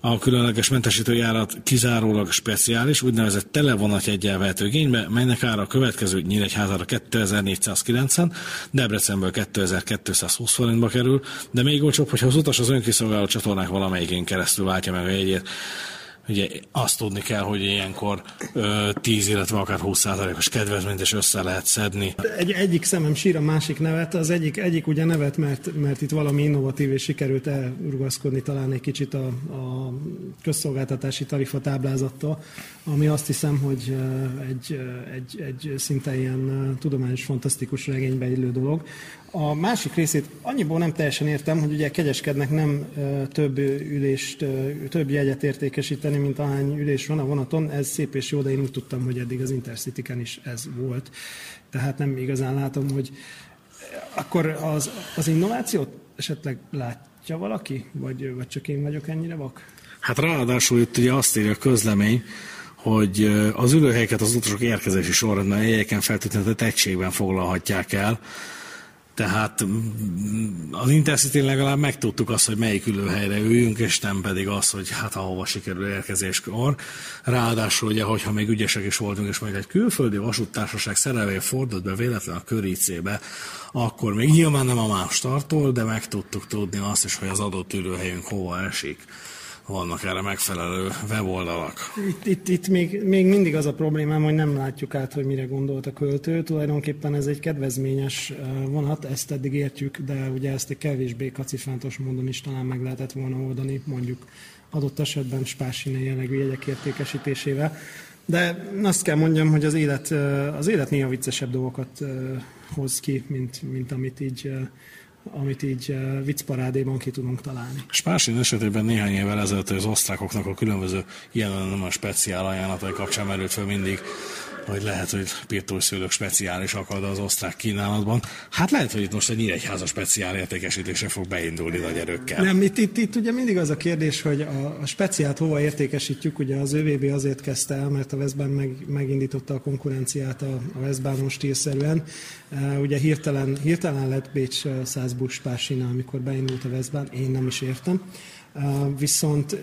A 0.07 0.19
különleges 0.19 0.69
mentesítőjárat 0.69 1.57
kizárólag 1.63 2.31
speciális, 2.31 3.03
úgynevezett 3.03 3.53
televonat 3.53 4.07
egyel 4.07 4.39
vehető 4.39 4.67
igénybe, 4.67 5.07
melynek 5.09 5.43
ára 5.43 5.63
a 5.63 5.67
következő 5.67 6.21
Nyíregyházára 6.21 6.85
2490, 6.85 8.33
Debrecenből 8.71 9.31
2220 9.31 10.53
forintba 10.53 10.89
kerül, 10.89 11.21
de 11.51 11.63
még 11.63 11.83
olcsóbb, 11.83 12.09
hogyha 12.09 12.27
az 12.27 12.37
utas 12.37 12.59
az 12.59 12.71
önkiszolgáló 12.71 13.27
csatornák 13.27 13.69
valamelyikén 13.69 14.25
keresztül 14.25 14.65
váltja 14.65 14.93
meg 14.93 15.05
a 15.05 15.09
jegyét. 15.09 15.49
Ugye 16.29 16.49
azt 16.73 16.99
tudni 16.99 17.21
kell, 17.21 17.41
hogy 17.41 17.63
ilyenkor 17.63 18.23
ö, 18.53 18.91
10, 19.01 19.29
illetve 19.29 19.59
akár 19.59 19.79
20%-os 19.83 20.49
kedvezményt 20.49 21.01
is 21.01 21.13
össze 21.13 21.43
lehet 21.43 21.67
szedni. 21.67 22.15
Egy, 22.39 22.51
egyik 22.51 22.85
szemem 22.85 23.15
sír 23.15 23.37
a 23.37 23.41
másik 23.41 23.81
nevet, 23.81 24.15
az 24.15 24.31
egyik, 24.31 24.57
egyik 24.57 24.87
ugye 24.87 25.05
nevet, 25.05 25.37
mert, 25.37 25.71
mert 25.81 26.03
itt 26.03 26.11
valami 26.11 26.43
innovatív 26.43 26.93
és 26.93 27.03
sikerült 27.03 27.47
elrugaszkodni 27.47 28.43
talán 28.43 28.73
egy 28.73 28.81
kicsit 28.81 29.15
a, 29.15 29.27
a 29.51 29.93
közszolgáltatási 30.43 31.25
tarifa 31.25 31.61
táblázattól, 31.61 32.43
ami 32.85 33.07
azt 33.07 33.27
hiszem, 33.27 33.59
hogy 33.59 33.97
egy, 34.49 34.81
egy, 35.15 35.41
egy 35.41 35.75
szinte 35.79 36.19
ilyen 36.19 36.77
tudományos, 36.81 37.25
fantasztikus 37.25 37.87
regénybe 37.87 38.31
illő 38.31 38.53
dolog. 38.53 38.83
A 39.37 39.55
másik 39.55 39.95
részét 39.95 40.29
annyiból 40.43 40.79
nem 40.79 40.93
teljesen 40.93 41.27
értem, 41.27 41.61
hogy 41.61 41.73
ugye 41.73 41.91
kegyeskednek 41.91 42.51
nem 42.51 42.87
több 43.33 43.59
ülést, 43.59 44.45
több 44.89 45.11
jegyet 45.11 45.43
értékesíteni, 45.43 46.17
mint 46.17 46.39
ahány 46.39 46.79
ülés 46.79 47.07
van 47.07 47.19
a 47.19 47.25
vonaton. 47.25 47.71
Ez 47.71 47.89
szép 47.89 48.15
és 48.15 48.31
jó, 48.31 48.43
de 48.43 48.51
én 48.51 48.61
úgy 48.61 48.71
tudtam, 48.71 49.05
hogy 49.05 49.19
eddig 49.19 49.41
az 49.41 49.51
intercity 49.51 50.03
is 50.21 50.41
ez 50.45 50.65
volt. 50.77 51.11
Tehát 51.71 51.99
nem 51.99 52.17
igazán 52.17 52.55
látom, 52.55 52.91
hogy 52.91 53.11
akkor 54.15 54.47
az, 54.47 54.91
az 55.17 55.29
innovációt 55.29 55.89
esetleg 56.17 56.59
látja 56.71 57.39
valaki, 57.39 57.85
vagy, 57.93 58.35
vagy 58.35 58.49
csak 58.49 58.69
én 58.69 58.83
vagyok 58.83 59.09
ennyire 59.09 59.35
vak? 59.35 59.67
Hát 60.01 60.19
ráadásul 60.19 60.81
itt 60.81 60.97
ugye 60.97 61.13
azt 61.13 61.37
írja 61.37 61.51
a 61.51 61.57
közlemény, 61.57 62.23
hogy 62.75 63.25
az 63.55 63.73
ülőhelyeket 63.73 64.21
az 64.21 64.35
utasok 64.35 64.61
érkezési 64.61 65.13
sorrendben 65.13 65.59
helyeken 65.59 66.01
feltétlenül 66.01 66.55
egységben 66.59 67.11
foglalhatják 67.11 67.93
el, 67.93 68.21
Tehát 69.15 69.65
mm, 69.65 70.73
az 70.73 70.91
intercity 70.91 71.41
legalább 71.41 71.79
megtudtuk 71.79 72.31
azt, 72.31 72.47
hogy 72.47 72.57
melyik 72.57 72.87
ülőhelyre 72.87 73.39
üljünk, 73.39 73.79
és 73.79 74.01
nem 74.01 74.21
pedig 74.21 74.49
az, 74.49 74.71
hogy 74.71 74.91
hát 74.91 75.17
ahova 75.17 75.45
sikerül 75.45 75.89
érkezéskor. 75.89 76.77
Ráadásul 77.25 77.89
ugye, 77.89 78.03
hogyha 78.03 78.33
még 78.33 78.49
ügyesek 78.49 78.85
is 78.85 78.97
voltunk, 78.97 79.29
és 79.29 79.39
majd 79.39 79.55
egy 79.55 79.67
külföldi 79.67 80.17
vasúttársaság 80.17 80.97
szerelvény 80.97 81.41
fordult 81.41 81.83
be 81.83 81.95
véletlen 81.95 82.37
a 82.37 82.45
köricébe, 82.45 83.21
akkor 83.73 84.15
még 84.15 84.31
nyilván 84.31 84.67
nem 84.67 84.79
a 84.79 84.87
más 84.87 85.19
tartól, 85.19 85.73
de 85.73 85.85
meg 85.85 86.09
tudtuk 86.09 86.47
tudni 86.47 86.79
azt 86.79 87.05
is, 87.05 87.15
hogy 87.15 87.29
az 87.29 87.41
adott 87.41 87.73
ülőhelyünk 87.73 88.25
hova 88.25 88.61
esik 88.61 88.99
vannak 89.67 90.05
erre 90.05 90.23
megfelelő 90.23 90.89
weboldalak. 91.09 91.79
Itt, 92.09 92.27
itt, 92.27 92.49
itt 92.49 92.69
még, 92.69 93.03
még 93.03 93.27
mindig 93.27 93.57
az 93.57 93.67
a 93.67 93.75
problémám, 93.75 94.23
hogy 94.23 94.35
nem 94.35 94.57
látjuk 94.57 94.95
át, 94.95 95.13
hogy 95.13 95.25
mire 95.25 95.45
gondolt 95.45 95.87
a 95.87 95.93
költő. 95.93 96.43
Tulajdonképpen 96.43 97.15
ez 97.15 97.27
egy 97.27 97.41
kedvezményes 97.41 98.33
vonat, 98.67 99.05
ezt 99.05 99.31
eddig 99.31 99.55
értjük, 99.55 99.99
de 99.99 100.29
ugye 100.29 100.53
ezt 100.53 100.71
egy 100.71 100.79
kevésbé 100.79 101.31
kacifántos 101.31 101.99
módon 101.99 102.29
is 102.29 102.41
talán 102.41 102.67
meg 102.67 102.83
lehetett 102.83 103.13
volna 103.13 103.37
oldani, 103.37 103.83
mondjuk 103.85 104.27
adott 104.71 104.99
esetben 104.99 105.45
spásine 105.45 105.99
jellegű 105.99 106.39
jegyek 106.39 106.67
értékesítésével. 106.67 107.77
De 108.25 108.71
azt 108.83 109.03
kell 109.03 109.17
mondjam, 109.17 109.51
hogy 109.51 109.65
az 109.65 109.75
élet, 109.75 110.11
az 110.59 110.67
élet 110.67 110.91
néha 110.91 111.09
viccesebb 111.09 111.51
dolgokat 111.51 112.05
hoz 112.75 113.01
ki, 113.01 113.25
mint, 113.27 113.73
mint 113.73 113.93
amit 113.93 114.21
így 114.21 114.53
amit 115.33 115.63
így 115.63 115.87
uh, 115.89 116.25
viccparádéban 116.25 116.99
ki 116.99 117.11
tudunk 117.11 117.41
találni. 117.41 117.83
Spársin 117.91 118.39
esetében 118.39 118.85
néhány 118.85 119.13
évvel 119.13 119.41
ezelőtt 119.41 119.71
az 119.71 119.85
osztrákoknak 119.85 120.47
a 120.47 120.55
különböző 120.55 121.05
ilyen 121.33 121.87
speciál 121.91 122.47
ajánlatai 122.47 122.93
kapcsán 122.93 123.27
merült 123.27 123.53
fel 123.53 123.65
mindig 123.65 124.01
vagy 124.67 124.83
lehet, 124.83 125.11
hogy 125.11 125.29
pirtószőlők 125.47 126.11
speciális 126.11 126.75
akad 126.75 127.05
az 127.05 127.19
osztrák 127.19 127.57
kínálatban. 127.57 128.23
Hát 128.51 128.71
lehet, 128.71 128.93
hogy 128.93 129.03
itt 129.03 129.13
most 129.13 129.31
egy 129.31 129.37
nyíregyháza 129.37 129.87
speciál 129.87 130.37
értékesítése 130.37 131.09
fog 131.09 131.29
beindulni 131.29 131.79
nagy 131.79 131.99
erőkkel. 131.99 132.45
Nem, 132.45 132.63
itt, 132.63 132.79
itt, 132.79 132.97
itt 132.97 133.17
ugye 133.17 133.33
mindig 133.33 133.59
az 133.59 133.71
a 133.71 133.77
kérdés, 133.77 134.23
hogy 134.23 134.41
a, 134.41 134.79
a 134.81 134.87
speciált 134.87 135.39
hova 135.39 135.61
értékesítjük. 135.61 136.39
Ugye 136.39 136.57
az 136.57 136.73
ÖVB 136.73 137.05
azért 137.13 137.41
kezdte 137.41 137.75
el, 137.75 137.89
mert 137.89 138.13
a 138.13 138.17
Veszben 138.17 138.51
meg, 138.51 138.77
megindította 138.87 139.55
a 139.55 139.61
konkurenciát 139.61 140.43
a, 140.43 140.61
a 140.75 140.81
Veszbánon 140.81 141.29
stílszerűen. 141.29 142.05
Uh, 142.51 142.81
ugye 142.81 142.99
hirtelen, 142.99 143.59
hirtelen 143.63 144.09
lett 144.09 144.31
Bécs 144.33 144.63
100 144.85 145.13
busz 145.13 145.41
amikor 145.91 146.21
beindult 146.21 146.65
a 146.65 146.69
Veszbán, 146.69 147.09
én 147.13 147.31
nem 147.31 147.47
is 147.47 147.61
értem. 147.61 148.01
Viszont 148.99 149.57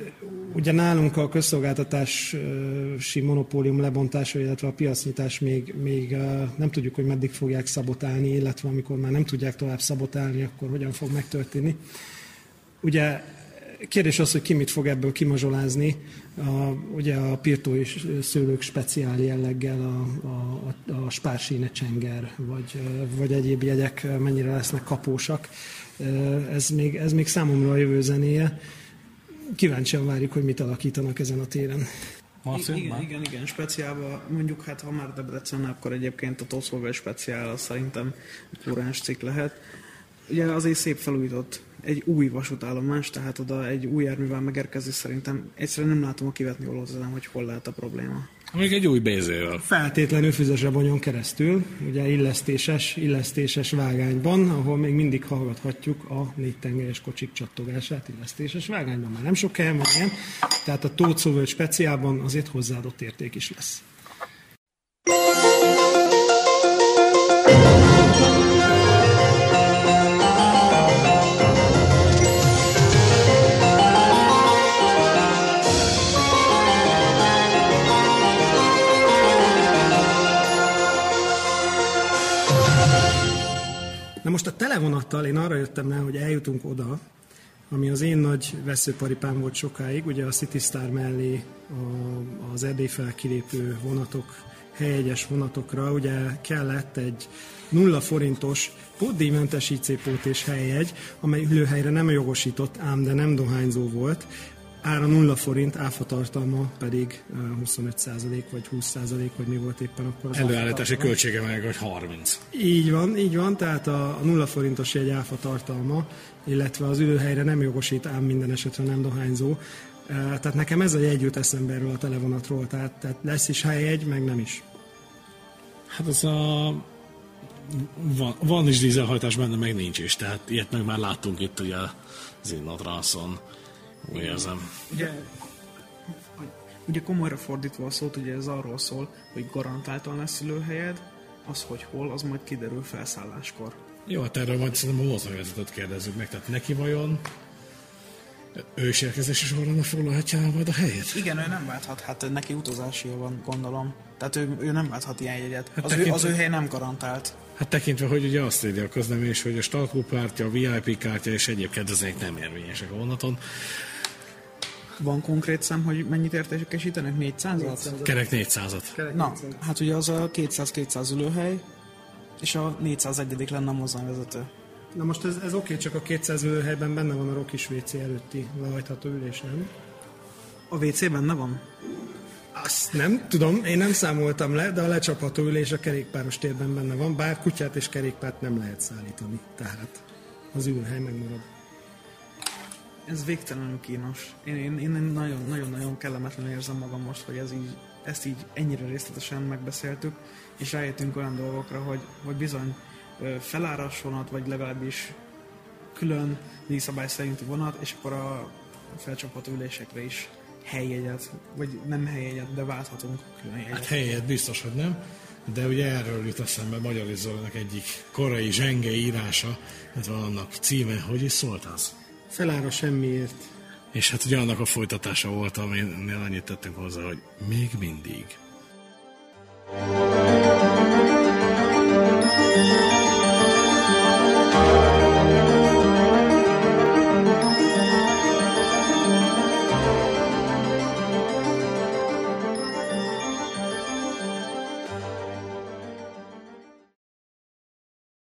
ugye 0.54 0.72
nálunk 0.72 1.18
a 1.18 1.30
közszolgáltatási 1.30 3.22
monopólium 3.24 3.80
lebontása, 3.80 4.40
illetve 4.40 4.68
a 4.68 4.72
piacnyitás 4.72 5.40
még, 5.40 5.74
még 5.82 6.16
nem 6.56 6.70
tudjuk, 6.72 6.96
hogy 6.96 7.06
meddig 7.06 7.32
fogják 7.32 7.68
szabotálni, 7.68 8.34
illetve 8.34 8.70
amikor 8.70 8.98
már 8.98 9.12
nem 9.12 9.26
tudják 9.26 9.56
tovább 9.56 9.82
szabotálni, 9.82 10.44
akkor 10.44 10.70
hogyan 10.70 10.92
fog 10.92 11.12
megtörténni. 11.14 11.76
Ugye 12.82 13.22
kérdés 13.88 14.20
az, 14.20 14.32
hogy 14.32 14.42
ki 14.42 14.54
mit 14.54 14.70
fog 14.70 14.88
ebből 14.88 15.12
kimazsolázni. 15.12 15.96
A, 16.38 16.72
ugye 16.96 17.16
a 17.16 17.38
pirtó 17.38 17.76
és 17.76 18.08
szőlők 18.22 18.62
speciál 18.62 19.20
jelleggel 19.20 19.82
a, 19.82 20.28
a, 20.28 21.06
a 21.06 21.10
spársíne 21.10 21.72
csenger, 21.72 22.32
vagy, 22.38 22.82
vagy 23.18 23.32
egyéb 23.34 23.64
jegyek 23.64 24.08
mennyire 24.20 24.52
lesznek 24.52 24.84
kapósak. 24.84 25.50
Ez 26.52 26.70
még, 26.70 26.96
ez 26.96 27.14
még 27.14 27.28
számomra 27.28 27.72
a 27.72 27.76
jövő 27.76 28.02
zenéje 28.02 28.60
kíváncsian 29.56 30.06
várjuk, 30.06 30.32
hogy 30.32 30.44
mit 30.44 30.60
alakítanak 30.60 31.20
ezen 31.20 31.40
a 31.40 31.46
téren. 31.46 31.86
Marcin, 32.44 32.76
igen, 32.76 32.90
már? 32.90 33.02
igen, 33.02 33.22
igen, 33.24 33.46
speciálban 33.46 34.22
mondjuk, 34.28 34.64
hát 34.64 34.82
ha 34.82 34.92
már 34.92 35.14
Debrecen, 35.14 35.66
akkor 35.66 35.92
egyébként 35.94 36.42
a 36.42 36.46
Toszolve 36.46 36.92
speciál 36.92 37.50
az 37.50 37.62
szerintem 37.62 38.14
kuráns 38.64 39.02
cikk 39.02 39.22
lehet. 39.22 39.60
Ugye 40.30 40.46
azért 40.46 40.78
szép 40.78 40.98
felújított 40.98 41.62
egy 41.82 42.04
új 42.06 42.28
vasútállomás, 42.28 43.10
tehát 43.10 43.40
oda 43.40 43.68
egy 43.68 43.86
új 43.86 44.04
járművel 44.04 44.42
megérkezni 44.42 44.92
szerintem 44.92 45.52
egyszerűen 45.56 45.94
nem 45.94 46.04
látom 46.04 46.28
a 46.28 46.32
kivetni 46.32 46.66
hogy 47.12 47.26
hol 47.26 47.46
lehet 47.46 47.68
a 47.68 47.72
probléma. 47.72 48.28
Még 48.54 48.74
egy 48.74 48.88
új 48.88 49.00
bézével. 49.00 49.58
Feltétlenül 49.58 50.32
füzesrebonyon 50.32 51.00
keresztül, 51.00 51.66
ugye 51.88 52.08
illesztéses, 52.08 52.96
illesztéses 52.96 53.72
vágányban, 53.72 54.50
ahol 54.50 54.78
még 54.78 54.94
mindig 54.94 55.26
hallgathatjuk 55.26 56.10
a 56.10 56.34
négy 56.36 56.58
tengelyes 56.58 57.02
kocsik 57.02 57.34
csattogását 57.34 58.10
illesztéses 58.16 58.68
vágányban. 58.68 59.12
Már 59.12 59.24
nem 59.24 59.34
sok 59.34 59.56
helyen 59.56 59.78
van 59.78 59.88
ilyen, 59.96 60.10
tehát 60.66 60.84
a 60.84 60.94
Tóth 60.94 61.46
speciálban 61.46 62.20
azért 62.20 62.48
hozzáadott 62.48 63.02
érték 63.02 63.36
is 63.36 63.52
lesz. 63.56 63.84
Most 84.32 84.48
a 84.48 84.56
televonattal 84.56 85.26
én 85.26 85.38
arra 85.38 85.56
jöttem 85.56 85.90
rá, 85.90 85.98
hogy 85.98 86.16
eljutunk 86.16 86.66
oda, 86.66 87.00
ami 87.70 87.90
az 87.90 88.02
én 88.02 88.18
nagy 88.18 88.54
veszőparipám 88.64 89.40
volt 89.40 89.54
sokáig, 89.54 90.06
ugye 90.06 90.26
a 90.26 90.30
City 90.30 90.60
Star 90.60 90.90
mellé 90.90 91.44
a, 91.70 92.54
az 92.54 92.64
Erdély 92.64 92.90
kilépő 93.16 93.78
vonatok, 93.84 94.26
helyegyes 94.72 95.28
vonatokra, 95.28 95.92
ugye 95.92 96.18
kellett 96.42 96.98
egy 96.98 97.28
nulla 97.70 98.02
forintos 98.02 98.72
pótdíjmentes 98.98 99.70
IC 99.70 99.88
és 100.24 100.46
helyjegy, 100.46 100.94
amely 101.20 101.44
ülőhelyre 101.44 101.90
nem 101.90 102.10
jogosított, 102.10 102.78
ám 102.78 103.04
de 103.04 103.14
nem 103.14 103.36
dohányzó 103.36 103.90
volt, 103.90 104.28
ára 104.82 105.06
0 105.06 105.36
forint, 105.36 105.76
áfa 105.76 106.06
tartalma 106.06 106.72
pedig 106.80 107.24
25% 107.66 108.44
vagy 108.52 108.70
20% 108.72 109.30
vagy 109.36 109.48
mi 109.48 109.58
volt 109.58 109.82
éppen 109.82 110.06
akkor 110.06 110.30
az 110.30 110.38
Előállítási 110.38 110.98
költsége 110.98 111.42
meg, 111.42 111.64
hogy 111.64 111.78
30. 111.78 112.40
Így 112.64 112.92
van, 112.92 113.18
így 113.18 113.36
van, 113.36 113.58
tehát 113.58 113.88
a, 113.88 114.08
a 114.08 114.20
0 114.24 114.46
forintos 114.46 114.96
egy 114.96 115.10
áfa 115.10 115.38
tartalma, 115.42 116.08
illetve 116.44 116.88
az 116.88 117.00
ülőhelyre 117.00 117.44
nem 117.44 117.62
jogosít, 117.62 118.06
ám 118.06 118.24
minden 118.24 118.52
esetre 118.52 118.84
nem 118.84 119.02
dohányzó. 119.02 119.58
Tehát 120.08 120.54
nekem 120.54 120.82
ez 120.82 120.94
a 120.94 121.00
jegy 121.00 121.22
jut 121.22 121.38
eszembe 121.38 121.74
erről 121.74 121.92
a 121.92 121.98
televonatról, 121.98 122.68
tehát, 122.68 122.92
tehát 122.92 123.18
lesz 123.22 123.50
is 123.50 123.62
helyjegy, 123.62 124.06
meg 124.06 124.24
nem 124.24 124.40
is. 124.40 124.64
Hát 125.88 126.08
az 126.08 126.24
a 126.24 126.74
van, 127.96 128.36
van 128.40 128.68
is 128.68 128.80
dízelhajtás 128.80 129.36
benne, 129.36 129.56
meg 129.56 129.76
nincs 129.76 130.00
is. 130.00 130.16
Tehát 130.16 130.40
ilyet 130.48 130.72
meg 130.72 130.86
már 130.86 130.98
láttunk 130.98 131.40
itt 131.40 131.60
ugye 131.60 131.76
az 132.44 132.52
Innatranszon. 132.52 133.40
Úgy 134.10 134.22
érzem. 134.22 134.70
Ugye, 134.92 135.12
ugye 136.86 137.02
komolyra 137.02 137.38
fordítva 137.38 137.86
a 137.86 137.90
szót, 137.90 138.16
ugye 138.16 138.34
ez 138.34 138.48
arról 138.48 138.78
szól, 138.78 139.14
hogy 139.34 139.50
garantáltan 139.52 140.18
lesz 140.18 140.42
ülőhelyed, 140.42 141.02
az, 141.46 141.64
hogy 141.68 141.86
hol, 141.92 142.12
az 142.12 142.22
majd 142.22 142.44
kiderül 142.44 142.84
felszálláskor. 142.84 143.74
Jó, 144.06 144.22
hát 144.22 144.38
erről 144.38 144.58
majd 144.58 144.76
szerintem 144.76 145.06
a 145.06 145.10
lózvezetőt 145.10 145.72
kérdezzük 145.72 146.16
meg. 146.16 146.30
Tehát 146.30 146.48
neki 146.48 146.74
vajon 146.74 147.20
ő 148.74 148.88
is 148.88 149.02
érkezési 149.02 149.46
során 149.46 149.82
foglalhatja 149.82 150.40
majd 150.40 150.68
a 150.68 150.74
helyét? 150.74 151.16
Igen, 151.16 151.38
ő 151.38 151.48
nem 151.48 151.66
válthat, 151.66 152.02
hát 152.02 152.26
neki 152.32 152.54
utazási 152.54 153.08
van, 153.08 153.42
gondolom. 153.46 153.94
Tehát 154.18 154.36
ő, 154.36 154.58
ő 154.60 154.72
nem 154.72 154.90
válthat 154.90 155.20
ilyen 155.20 155.38
jegyet. 155.38 155.72
Hát 155.76 155.86
az, 155.86 155.90
tekintve, 155.90 156.12
ő, 156.12 156.16
az 156.16 156.24
ő 156.24 156.34
hely 156.34 156.48
nem 156.48 156.68
garantált. 156.68 157.36
Hát 157.56 157.68
tekintve, 157.68 158.08
hogy 158.08 158.26
ugye 158.26 158.42
azt 158.42 158.66
írja 158.66 158.84
a 158.84 158.90
közlemés, 158.90 159.42
hogy 159.42 159.58
a 159.58 159.62
Stalkú 159.62 160.04
pártja, 160.04 160.46
a 160.46 160.50
VIP 160.50 160.98
kártya 160.98 161.32
és 161.32 161.48
egyéb 161.48 161.70
kedvezmények 161.70 162.20
nem 162.20 162.38
érvényesek 162.38 162.92
a 162.92 162.96
vonaton. 162.96 163.38
Van 165.02 165.22
konkrét 165.22 165.62
szám, 165.62 165.84
hogy 165.84 166.08
mennyit 166.08 166.34
értékesítenek? 166.34 167.14
400-at? 167.20 168.00
Kerek 168.04 168.28
400-at. 168.32 168.84
Kerek 168.96 169.16
Na, 169.16 169.28
400 169.28 169.56
hát 169.60 169.80
ugye 169.80 169.96
az 169.96 170.10
a 170.10 170.30
200-200 170.34 171.12
ülőhely, 171.12 171.62
és 172.42 172.56
a 172.56 172.78
401 172.80 173.50
lenne 173.50 173.70
a 173.70 173.74
mozdonyvezető. 173.74 174.50
Na 174.96 175.04
most 175.04 175.26
ez, 175.26 175.38
ez 175.44 175.54
oké, 175.54 175.78
csak 175.78 175.96
a 175.96 176.02
200 176.02 176.44
ülőhelyben 176.44 176.94
benne 176.94 177.14
van 177.14 177.30
a 177.30 177.34
Rokis 177.34 177.70
WC 177.70 177.94
előtti 177.94 178.48
lehajtható 178.62 179.10
ülés, 179.10 179.42
nem? 179.42 179.68
A 180.70 180.86
WC 180.86 181.10
benne 181.10 181.34
van? 181.34 181.60
Azt 182.64 182.94
nem 182.94 183.26
tudom, 183.30 183.64
én 183.66 183.78
nem 183.78 183.94
számoltam 183.94 184.56
le, 184.56 184.72
de 184.72 184.82
a 184.82 184.88
lecsapható 184.88 185.44
ülés 185.44 185.72
a 185.72 185.80
kerékpáros 185.80 186.38
térben 186.38 186.76
benne 186.76 186.96
van, 186.96 187.16
bár 187.16 187.40
kutyát 187.40 187.76
és 187.76 187.90
kerékpárt 187.90 188.42
nem 188.42 188.58
lehet 188.58 188.82
szállítani, 188.82 189.40
tehát 189.56 190.04
az 190.54 190.66
ülőhely 190.66 191.00
megmarad 191.00 191.51
ez 193.06 193.26
végtelenül 193.26 193.80
kínos. 193.80 194.36
Én, 194.44 194.56
én, 194.56 194.80
én 194.80 194.90
nagyon-nagyon 194.92 195.98
kellemetlenül 195.98 196.52
érzem 196.52 196.78
magam 196.78 197.02
most, 197.02 197.22
hogy 197.22 197.38
ez 197.38 197.54
így, 197.54 197.78
ezt 198.04 198.26
így 198.26 198.46
ennyire 198.54 198.86
részletesen 198.86 199.42
megbeszéltük, 199.42 200.16
és 200.58 200.72
rájöttünk 200.72 201.16
olyan 201.16 201.36
dolgokra, 201.36 201.80
hogy, 201.84 202.00
hogy 202.24 202.36
bizony 202.36 202.76
feláras 203.40 204.02
vonat, 204.02 204.30
vagy 204.30 204.48
legalábbis 204.48 205.14
külön 205.94 206.38
díjszabály 206.68 207.08
szerinti 207.08 207.44
vonat, 207.44 207.78
és 207.80 207.96
akkor 207.98 208.14
a 208.14 208.52
felcsapható 208.98 209.52
ülésekre 209.52 210.04
is 210.04 210.30
helyjegyet, 210.64 211.32
vagy 211.56 211.80
nem 211.88 212.06
helyjegyet, 212.06 212.54
de 212.54 212.64
válthatunk 212.64 213.20
külön 213.42 213.58
jegyet. 213.58 213.74
Hát 213.74 213.86
helyjegyet 213.86 214.26
biztos, 214.26 214.62
hogy 214.62 214.74
nem. 214.74 215.04
de 215.54 215.68
ugye 215.68 215.86
erről 215.86 216.26
jut 216.26 216.40
eszembe 216.40 216.78
Magyar 216.80 217.16
Zolinak 217.16 217.56
egyik 217.56 217.84
korai 218.12 218.52
zsenge 218.52 218.92
írása, 218.92 219.58
ez 220.00 220.08
van 220.08 220.24
annak 220.24 220.54
címe, 220.54 221.00
hogy 221.00 221.24
is 221.24 221.32
szólt 221.32 221.66
az? 221.66 221.96
Felára 222.32 222.70
semmiért. 222.70 223.34
És 223.92 224.12
hát 224.12 224.26
ugye 224.26 224.38
annak 224.38 224.60
a 224.60 224.66
folytatása 224.66 225.30
volt, 225.30 225.58
aminél 225.58 226.22
annyit 226.26 226.44
tettünk 226.44 226.76
hozzá, 226.76 227.02
hogy 227.02 227.22
még 227.48 227.70
mindig. 227.80 228.26
thank 232.54 232.94
you 232.94 233.01